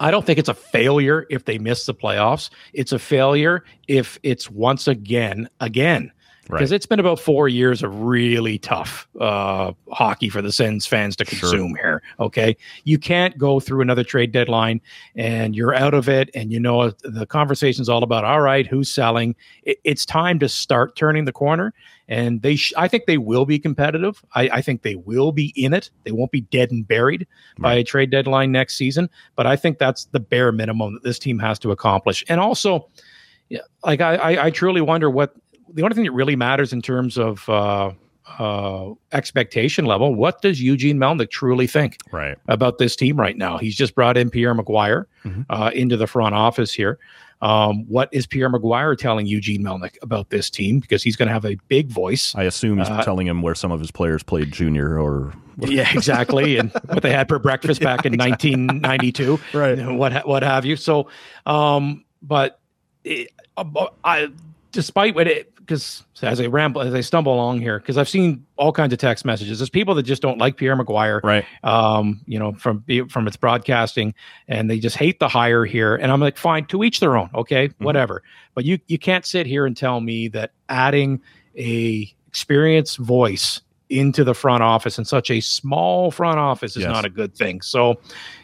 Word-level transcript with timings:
I 0.00 0.10
don't 0.10 0.24
think 0.24 0.38
it's 0.38 0.48
a 0.48 0.54
failure 0.54 1.26
if 1.28 1.44
they 1.44 1.58
miss 1.58 1.84
the 1.84 1.94
playoffs. 1.94 2.48
It's 2.72 2.92
a 2.92 2.98
failure 2.98 3.64
if 3.86 4.18
it's 4.22 4.50
once 4.50 4.88
again, 4.88 5.48
again, 5.60 6.10
because 6.44 6.70
right. 6.70 6.76
it's 6.76 6.86
been 6.86 6.98
about 6.98 7.20
four 7.20 7.48
years 7.48 7.82
of 7.82 8.00
really 8.00 8.58
tough 8.58 9.06
uh, 9.20 9.72
hockey 9.92 10.28
for 10.28 10.42
the 10.42 10.50
Sens 10.50 10.86
fans 10.86 11.14
to 11.16 11.24
consume 11.24 11.74
sure. 11.76 11.76
here. 11.76 12.02
Okay, 12.18 12.56
you 12.84 12.98
can't 12.98 13.36
go 13.38 13.60
through 13.60 13.82
another 13.82 14.02
trade 14.02 14.32
deadline 14.32 14.80
and 15.14 15.54
you're 15.54 15.74
out 15.74 15.94
of 15.94 16.08
it, 16.08 16.30
and 16.34 16.52
you 16.52 16.58
know 16.58 16.90
the 17.02 17.26
conversation's 17.26 17.88
all 17.88 18.02
about 18.02 18.24
all 18.24 18.40
right, 18.40 18.66
who's 18.66 18.90
selling. 18.90 19.36
It, 19.64 19.78
it's 19.84 20.04
time 20.04 20.38
to 20.40 20.48
start 20.48 20.96
turning 20.96 21.24
the 21.24 21.32
corner, 21.32 21.74
and 22.08 22.42
they. 22.42 22.56
Sh- 22.56 22.72
I 22.76 22.88
think 22.88 23.06
they 23.06 23.18
will 23.18 23.44
be 23.44 23.58
competitive. 23.58 24.24
I, 24.34 24.48
I, 24.48 24.62
think 24.62 24.82
they 24.82 24.96
will 24.96 25.32
be 25.32 25.52
in 25.56 25.72
it. 25.74 25.90
They 26.04 26.12
won't 26.12 26.32
be 26.32 26.40
dead 26.40 26.70
and 26.70 26.86
buried 26.86 27.26
right. 27.58 27.62
by 27.62 27.74
a 27.74 27.84
trade 27.84 28.10
deadline 28.10 28.50
next 28.50 28.76
season, 28.76 29.08
but 29.36 29.46
I 29.46 29.56
think 29.56 29.78
that's 29.78 30.06
the 30.06 30.20
bare 30.20 30.52
minimum 30.52 30.94
that 30.94 31.02
this 31.02 31.18
team 31.18 31.38
has 31.38 31.58
to 31.60 31.70
accomplish, 31.70 32.24
and 32.28 32.40
also. 32.40 32.88
Yeah, 33.48 33.62
like 33.82 34.00
I, 34.00 34.14
I, 34.14 34.44
I 34.44 34.50
truly 34.50 34.80
wonder 34.80 35.10
what 35.10 35.34
the 35.72 35.82
only 35.82 35.94
thing 35.94 36.04
that 36.04 36.12
really 36.12 36.36
matters 36.36 36.72
in 36.72 36.82
terms 36.82 37.16
of 37.18 37.48
uh, 37.48 37.92
uh, 38.38 38.90
expectation 39.12 39.84
level, 39.84 40.14
what 40.14 40.42
does 40.42 40.60
Eugene 40.60 40.98
Melnyk 40.98 41.30
truly 41.30 41.66
think 41.66 41.98
right. 42.12 42.36
about 42.48 42.78
this 42.78 42.96
team 42.96 43.18
right 43.18 43.36
now? 43.36 43.58
He's 43.58 43.76
just 43.76 43.94
brought 43.94 44.16
in 44.16 44.30
Pierre 44.30 44.54
McGuire 44.54 45.06
mm-hmm. 45.24 45.42
uh, 45.50 45.70
into 45.74 45.96
the 45.96 46.06
front 46.06 46.34
office 46.34 46.72
here. 46.72 46.98
Um, 47.42 47.86
what 47.88 48.10
is 48.12 48.26
Pierre 48.26 48.50
McGuire 48.50 48.96
telling 48.98 49.26
Eugene 49.26 49.62
Melnyk 49.62 49.96
about 50.02 50.28
this 50.28 50.50
team? 50.50 50.78
Because 50.78 51.02
he's 51.02 51.16
going 51.16 51.28
to 51.28 51.32
have 51.32 51.46
a 51.46 51.56
big 51.68 51.88
voice. 51.88 52.34
I 52.34 52.42
assume 52.42 52.78
he's 52.78 52.88
uh, 52.88 53.02
telling 53.02 53.26
him 53.26 53.40
where 53.40 53.54
some 53.54 53.72
of 53.72 53.80
his 53.80 53.90
players 53.90 54.22
played 54.22 54.52
junior 54.52 54.98
or. 54.98 55.32
yeah, 55.58 55.90
exactly. 55.92 56.58
and 56.58 56.70
what 56.86 57.02
they 57.02 57.12
had 57.12 57.28
for 57.28 57.38
breakfast 57.38 57.80
back 57.82 58.04
in 58.04 58.14
exactly. 58.14 58.56
1992. 58.56 59.40
right. 59.58 59.96
What, 59.96 60.26
what 60.26 60.42
have 60.42 60.66
you. 60.66 60.76
So, 60.76 61.08
um, 61.46 62.04
but 62.22 62.60
it, 63.04 63.30
uh, 63.56 63.86
I, 64.04 64.28
despite 64.72 65.14
what 65.14 65.26
it 65.26 65.49
because 65.70 66.02
as 66.22 66.40
I 66.40 66.46
ramble 66.46 66.80
as 66.80 66.92
I 66.92 67.00
stumble 67.00 67.32
along 67.32 67.60
here, 67.60 67.78
because 67.78 67.96
I've 67.96 68.08
seen 68.08 68.44
all 68.56 68.72
kinds 68.72 68.92
of 68.92 68.98
text 68.98 69.24
messages. 69.24 69.60
There's 69.60 69.70
people 69.70 69.94
that 69.94 70.02
just 70.02 70.20
don't 70.20 70.36
like 70.36 70.56
Pierre 70.56 70.76
McGuire, 70.76 71.22
right? 71.22 71.44
Um, 71.62 72.20
you 72.26 72.40
know, 72.40 72.54
from 72.54 72.84
from 73.08 73.28
its 73.28 73.36
broadcasting, 73.36 74.12
and 74.48 74.68
they 74.68 74.80
just 74.80 74.96
hate 74.96 75.20
the 75.20 75.28
hire 75.28 75.64
here. 75.64 75.94
And 75.94 76.10
I'm 76.10 76.20
like, 76.20 76.36
fine, 76.36 76.64
to 76.66 76.82
each 76.82 76.98
their 76.98 77.16
own, 77.16 77.30
okay, 77.36 77.68
mm-hmm. 77.68 77.84
whatever. 77.84 78.24
But 78.54 78.64
you 78.64 78.80
you 78.88 78.98
can't 78.98 79.24
sit 79.24 79.46
here 79.46 79.64
and 79.64 79.76
tell 79.76 80.00
me 80.00 80.26
that 80.28 80.50
adding 80.68 81.22
a 81.56 82.12
experienced 82.26 82.98
voice 82.98 83.60
into 83.90 84.22
the 84.22 84.34
front 84.34 84.62
office 84.62 84.96
and 84.96 85.06
such 85.06 85.30
a 85.30 85.40
small 85.40 86.10
front 86.10 86.38
office 86.38 86.76
is 86.76 86.82
yes. 86.82 86.92
not 86.92 87.04
a 87.04 87.10
good 87.10 87.34
thing. 87.34 87.60
So, 87.60 88.00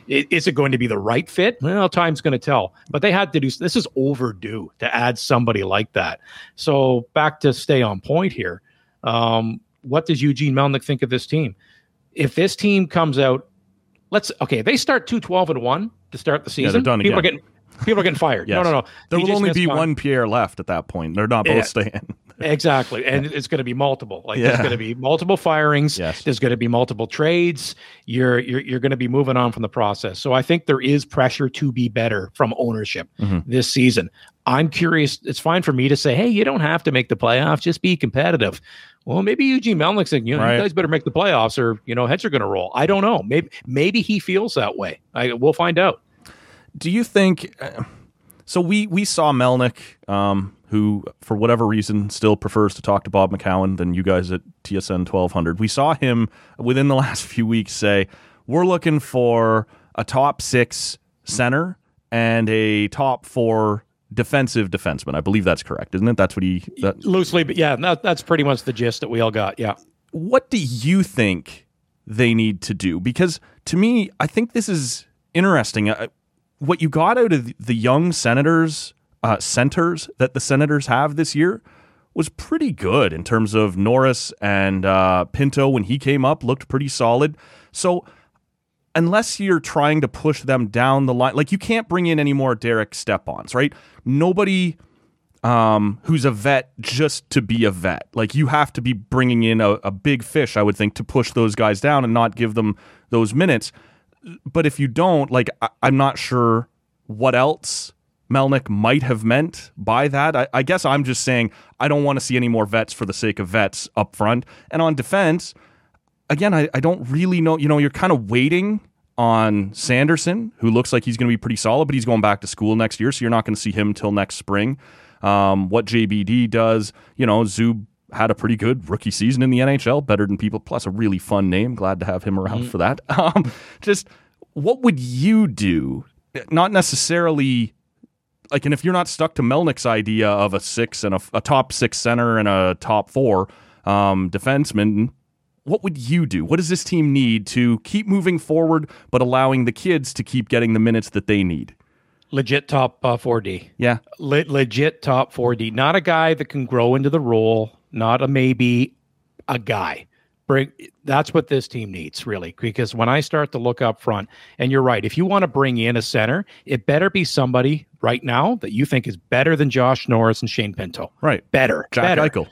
is 0.09 0.47
it 0.47 0.55
going 0.55 0.73
to 0.73 0.79
be 0.79 0.87
the 0.87 0.99
right 0.99 1.29
fit? 1.31 1.57
Well, 1.63 1.89
time's 1.89 2.21
going 2.21 2.33
to 2.33 2.39
tell. 2.39 2.75
But 2.91 3.03
they 3.03 3.13
had 3.13 3.33
to 3.33 3.41
do 3.41 3.51
this 3.51 3.77
is 3.77 3.87
overdue 3.97 4.71
to 4.81 4.95
add 4.95 5.19
somebody 5.19 5.63
like 5.63 5.93
that. 5.93 6.21
So 6.57 7.07
back 7.15 7.41
to 7.41 7.53
stay 7.53 7.83
on 7.83 8.01
point 8.01 8.33
here. 8.33 8.61
Um, 9.05 9.61
what 9.83 10.07
does 10.07 10.21
Eugene 10.21 10.55
Melnyk 10.55 10.85
think 10.85 11.03
of 11.03 11.11
this 11.11 11.27
team? 11.27 11.55
If 12.13 12.35
this 12.35 12.57
team 12.57 12.87
comes 12.89 13.19
out, 13.19 13.49
let's 14.11 14.33
okay, 14.41 14.63
they 14.63 14.77
start 14.77 15.07
two 15.07 15.21
twelve 15.21 15.51
and 15.51 15.63
one 15.63 15.91
to 16.13 16.19
start 16.19 16.45
the 16.45 16.51
season. 16.51 16.85
Yeah, 16.85 16.97
people 16.97 17.19
again. 17.19 17.19
are 17.19 17.23
getting 17.23 17.41
people 17.85 18.01
are 18.01 18.03
getting 18.03 18.19
fired. 18.19 18.49
yes. 18.49 18.57
No, 18.57 18.63
no, 18.63 18.81
no. 18.81 18.87
There 19.11 19.21
will 19.21 19.33
only 19.33 19.53
be 19.53 19.67
one 19.67 19.95
Pierre 19.95 20.27
left 20.27 20.61
at 20.61 20.67
that 20.67 20.89
point. 20.89 21.15
They're 21.15 21.29
not 21.29 21.45
both 21.45 21.57
yeah. 21.57 21.63
staying. 21.63 22.15
exactly, 22.41 23.05
and 23.05 23.27
it's 23.27 23.47
going 23.47 23.59
to 23.59 23.65
be 23.65 23.75
multiple. 23.75 24.23
Like 24.25 24.39
yeah. 24.39 24.49
there's 24.49 24.59
going 24.59 24.71
to 24.71 24.77
be 24.77 24.95
multiple 24.95 25.37
firings. 25.37 25.99
Yes. 25.99 26.23
There's 26.23 26.39
going 26.39 26.51
to 26.51 26.57
be 26.57 26.69
multiple 26.69 27.07
trades. 27.07 27.75
You're 28.05 28.39
you're 28.39 28.61
you're 28.61 28.81
going 28.81 28.91
to 28.91 28.97
be 28.97 29.09
moving 29.09 29.37
on 29.37 29.53
from 29.53 29.63
the 29.63 29.69
process. 29.69 30.19
So 30.19 30.33
I 30.33 30.43
think 30.43 30.67
there 30.67 30.81
is 30.81 31.05
pressure 31.05 31.49
to 31.49 31.73
be 31.73 31.89
better 31.89 32.31
from 32.35 32.55
ownership 32.59 33.09
mm-hmm. 33.19 33.51
this 33.51 33.71
season. 33.71 34.11
I'm 34.47 34.69
curious. 34.69 35.19
It's 35.25 35.41
fine 35.41 35.63
for 35.63 35.73
me 35.73 35.89
to 35.89 35.97
say, 35.97 36.15
hey, 36.15 36.29
you 36.29 36.45
don't 36.45 36.61
have 36.61 36.83
to 36.85 36.93
make 36.93 37.09
the 37.09 37.17
playoffs. 37.17 37.61
Just 37.61 37.83
be 37.83 37.97
competitive. 37.97 38.61
Well, 39.05 39.23
maybe 39.23 39.45
Eugene 39.45 39.79
Melnyk's 39.79 40.11
saying, 40.11 40.27
you 40.27 40.37
know, 40.37 40.43
right. 40.43 40.57
you 40.57 40.63
guys 40.63 40.73
better 40.73 40.89
make 40.89 41.05
the 41.05 41.13
playoffs, 41.13 41.59
or 41.59 41.81
you 41.87 41.95
know, 41.95 42.07
heads 42.07 42.25
are 42.25 42.31
going 42.31 42.41
to 42.41 42.47
roll. 42.47 42.73
I 42.75 42.87
don't 42.87 43.03
know. 43.03 43.23
Maybe 43.25 43.51
maybe 43.67 44.03
he 44.03 44.19
feels 44.19 44.55
that 44.55 44.77
way. 44.77 45.01
I 45.15 45.33
we'll 45.33 45.53
find 45.53 45.79
out. 45.79 46.03
Do 46.77 46.91
you 46.91 47.05
think? 47.05 47.55
Uh, 47.61 47.85
so 48.47 48.61
we 48.61 48.87
we 48.87 49.05
saw 49.05 49.33
Melnyk, 49.33 50.09
um, 50.09 50.57
who 50.69 51.05
for 51.21 51.37
whatever 51.37 51.67
reason 51.67 52.09
still 52.11 52.37
prefers 52.37 52.75
to 52.75 52.83
talk 52.83 53.03
to 53.05 53.11
Bob 53.11 53.33
McCown 53.33 53.77
than 53.77 53.93
you 53.93 54.05
guys 54.05 54.31
at 54.31 54.41
TSN 54.63 55.05
twelve 55.05 55.33
hundred. 55.33 55.59
We 55.59 55.69
saw 55.69 55.95
him 55.95 56.29
within 56.57 56.87
the 56.89 56.95
last 57.05 57.25
few 57.25 57.45
weeks 57.45 57.73
say, 57.73 58.07
"We're 58.47 58.65
looking 58.65 59.01
for 59.01 59.67
a 59.97 60.05
top 60.05 60.41
six 60.41 60.97
center 61.25 61.77
and 62.13 62.49
a 62.49 62.87
top 62.89 63.27
four 63.27 63.85
defensive 64.15 64.71
defenseman." 64.71 65.17
I 65.17 65.21
believe 65.21 65.45
that's 65.45 65.65
correct, 65.65 65.97
isn't 65.97 66.07
it? 66.07 66.17
That's 66.17 66.37
what 66.37 66.45
he 66.45 66.63
that, 66.83 67.05
loosely, 67.05 67.43
but 67.43 67.57
yeah, 67.57 67.75
that, 67.75 68.05
that's 68.05 68.23
pretty 68.23 68.45
much 68.45 68.63
the 68.63 68.73
gist 68.73 69.01
that 69.01 69.09
we 69.09 69.21
all 69.21 69.33
got. 69.33 69.59
Yeah. 69.59 69.75
What 70.13 70.51
do 70.51 70.59
you 70.59 71.03
think 71.03 71.67
they 72.07 72.33
need 72.33 72.63
to 72.63 72.75
do? 72.75 73.01
Because 73.01 73.41
to 73.65 73.77
me, 73.77 74.09
I 74.21 74.29
think 74.29 74.53
this 74.53 74.69
is 74.69 75.05
interesting. 75.35 75.91
I, 75.91 76.09
what 76.59 76.81
you 76.81 76.89
got 76.89 77.19
out 77.19 77.33
of 77.33 77.53
the 77.59 77.75
young 77.75 78.13
senators 78.13 78.95
uh, 79.23 79.39
centers 79.39 80.09
that 80.19 80.35
the 80.35 80.41
senators 80.41 80.87
have 80.87 81.17
this 81.17 81.35
year 81.35 81.63
was 82.15 82.29
pretty 82.29 82.73
good 82.73 83.13
in 83.13 83.23
terms 83.25 83.55
of 83.55 83.77
Norris 83.77 84.33
and 84.41 84.87
uh, 84.87 85.25
Pinto 85.27 85.69
when 85.69 85.85
he 85.85 85.99
came 85.99 86.25
up 86.25 86.43
looked 86.43 86.69
pretty 86.69 86.89
solid. 86.89 87.37
So 87.73 88.07
unless 88.95 89.39
you're 89.39 89.61
trying 89.61 90.01
to 90.01 90.09
push 90.09 90.43
them 90.43 90.69
down 90.69 91.07
the 91.07 91.13
line, 91.13 91.35
like 91.35 91.53
you 91.53 91.59
can't 91.59 91.89
bring 91.89 92.07
in 92.07 92.19
any 92.19 92.33
more 92.33 92.55
Derek 92.55 92.95
Stepan, 92.95 93.47
right? 93.53 93.75
Nobody 94.05 94.79
um, 95.43 96.01
who's 96.05 96.25
a 96.25 96.31
vet 96.31 96.73
just 96.81 97.29
to 97.31 97.43
be 97.43 97.65
a 97.65 97.71
vet. 97.71 98.09
Like 98.15 98.35
you 98.35 98.47
have 98.47 98.73
to 98.73 98.81
be 98.81 98.95
bringing 98.95 99.43
in 99.43 99.61
a, 99.61 99.73
a 99.85 99.91
big 99.91 100.23
fish, 100.23 100.57
I 100.57 100.63
would 100.63 100.77
think, 100.77 100.95
to 100.95 101.05
push 101.05 101.33
those 101.33 101.55
guys 101.55 101.81
down 101.81 102.03
and 102.03 102.15
not 102.15 102.35
give 102.35 102.55
them 102.55 102.77
those 103.11 103.35
minutes 103.35 103.73
but 104.45 104.67
if 104.67 104.81
you 104.81 104.89
don't, 104.89 105.31
like, 105.31 105.49
I, 105.63 105.69
am 105.83 105.97
not 105.97 106.19
sure 106.19 106.69
what 107.07 107.35
else 107.35 107.93
Melnyk 108.31 108.69
might 108.69 109.03
have 109.03 109.25
meant 109.25 109.71
by 109.77 110.09
that. 110.09 110.35
I, 110.35 110.49
I 110.53 110.63
guess 110.63 110.85
I'm 110.85 111.05
just 111.05 111.23
saying 111.23 111.51
I 111.79 111.89
don't 111.89 112.05
want 112.05 112.19
to 112.19 112.25
see 112.25 112.37
any 112.37 112.49
more 112.49 112.67
vets 112.67 112.93
for 112.93 113.07
the 113.07 113.13
sake 113.13 113.39
of 113.39 113.49
vets 113.49 113.89
up 113.97 114.17
front. 114.17 114.45
And 114.71 114.83
on 114.83 114.95
defense, 114.95 115.55
again, 116.29 116.53
I, 116.53 116.69
I 116.75 116.81
don't 116.81 117.09
really 117.09 117.41
know. 117.41 117.59
You 117.59 117.69
know, 117.69 117.79
you're 117.79 117.91
kind 117.91 118.13
of 118.13 118.31
waiting 118.31 118.81
on 119.19 119.73
Sanderson, 119.73 120.53
who 120.59 120.71
looks 120.71 120.93
like 120.93 121.05
he's 121.05 121.17
going 121.17 121.29
to 121.29 121.33
be 121.33 121.39
pretty 121.39 121.57
solid, 121.57 121.87
but 121.87 121.95
he's 121.95 122.05
going 122.05 122.21
back 122.21 122.41
to 122.43 122.47
school 122.47 122.77
next 122.77 123.01
year, 123.01 123.13
so 123.13 123.23
you're 123.23 123.31
not 123.31 123.45
going 123.45 123.55
to 123.55 123.61
see 123.61 123.73
him 123.73 123.95
till 123.95 124.13
next 124.13 124.35
spring. 124.37 124.79
Um, 125.23 125.71
what 125.71 125.87
JBD 125.87 126.51
does, 126.51 126.93
you 127.17 127.25
know, 127.25 127.43
Zub 127.43 127.87
had 128.17 128.31
a 128.31 128.35
pretty 128.35 128.57
good 128.57 128.89
rookie 128.91 129.11
season 129.11 129.43
in 129.43 129.51
the 129.51 129.59
NHL, 129.59 130.05
better 130.05 130.27
than 130.27 130.37
people, 130.39 130.59
plus 130.61 130.87
a 130.87 130.91
really 130.91 131.19
fun 131.19 131.49
name. 131.51 131.75
Glad 131.75 132.01
to 132.01 132.07
have 132.07 132.25
him 132.25 132.39
around 132.39 132.61
Mm-hmm. 132.63 132.69
for 132.71 132.79
that. 132.79 133.01
Um, 133.19 133.53
just 133.81 134.09
what 134.55 134.83
would 134.83 134.99
you 134.99 135.47
do? 135.47 136.05
Not 136.51 136.73
necessarily 136.73 137.73
like, 138.51 138.65
and 138.65 138.73
if 138.75 138.85
you're 138.85 138.93
not 138.93 139.09
stuck 139.09 139.35
to 139.37 139.43
Melnyk's 139.43 139.87
idea 139.87 140.29
of 140.31 140.55
a 140.55 140.61
six 140.61 141.03
and 141.05 141.15
a, 141.15 141.21
a 141.35 141.41
top 141.41 141.73
six 141.73 141.99
center 141.99 142.39
and 142.39 142.47
a 142.49 142.77
top 142.81 143.11
four 143.11 143.49
um, 143.85 144.31
defenseman, 144.31 145.11
what 145.65 145.83
would 145.83 145.99
you 145.99 146.27
do? 146.27 146.45
What 146.45 146.57
does 146.59 146.69
this 146.69 146.85
team 146.85 147.13
need 147.13 147.47
to 147.49 147.81
keep 147.81 148.07
moving 148.07 148.39
forward, 148.39 148.89
but 149.11 149.21
allowing 149.21 149.65
the 149.65 149.73
kids 149.73 150.15
to 150.15 150.23
keep 150.23 150.49
getting 150.49 150.75
the 150.75 150.79
minutes 150.81 151.11
that 151.11 151.27
they 151.27 151.43
need? 151.43 151.75
Legit 152.31 152.69
top 152.69 153.05
uh, 153.05 153.17
4D. 153.17 153.71
Yeah, 153.79 153.99
Le- 154.19 154.45
legit 154.47 155.03
top 155.03 155.33
4D. 155.35 155.73
Not 155.73 155.97
a 155.97 156.01
guy 156.01 156.35
that 156.35 156.47
can 156.47 156.67
grow 156.67 156.95
into 156.95 157.11
the 157.11 157.21
role, 157.21 157.76
not 157.93 158.23
a 158.23 158.29
maybe, 158.29 158.95
a 159.49 159.59
guy. 159.59 160.07
Bring 160.47 160.71
that's 161.05 161.35
what 161.35 161.49
this 161.49 161.67
team 161.67 161.91
needs, 161.91 162.25
really. 162.25 162.55
Because 162.61 162.95
when 162.95 163.09
I 163.09 163.19
start 163.19 163.51
to 163.53 163.59
look 163.59 163.83
up 163.83 164.01
front, 164.01 164.29
and 164.61 164.71
you're 164.71 164.81
right, 164.83 165.05
if 165.05 165.17
you 165.19 165.25
want 165.27 165.43
to 165.43 165.49
bring 165.49 165.77
in 165.79 165.97
a 165.97 166.03
center, 166.03 166.47
it 166.67 166.87
better 166.87 167.11
be 167.11 167.25
somebody 167.25 167.85
right 168.01 168.23
now 168.23 168.55
that 168.57 168.73
you 168.73 168.87
think 168.87 169.09
is 169.09 169.17
better 169.17 169.57
than 169.57 169.71
Josh 169.71 170.09
Norris 170.09 170.41
and 170.41 170.49
Shane 170.49 170.73
Pinto. 170.73 171.11
right. 171.21 171.43
Better. 171.51 171.89
Jack 171.91 172.05
better. 172.17 172.23
Eichel. 172.23 172.47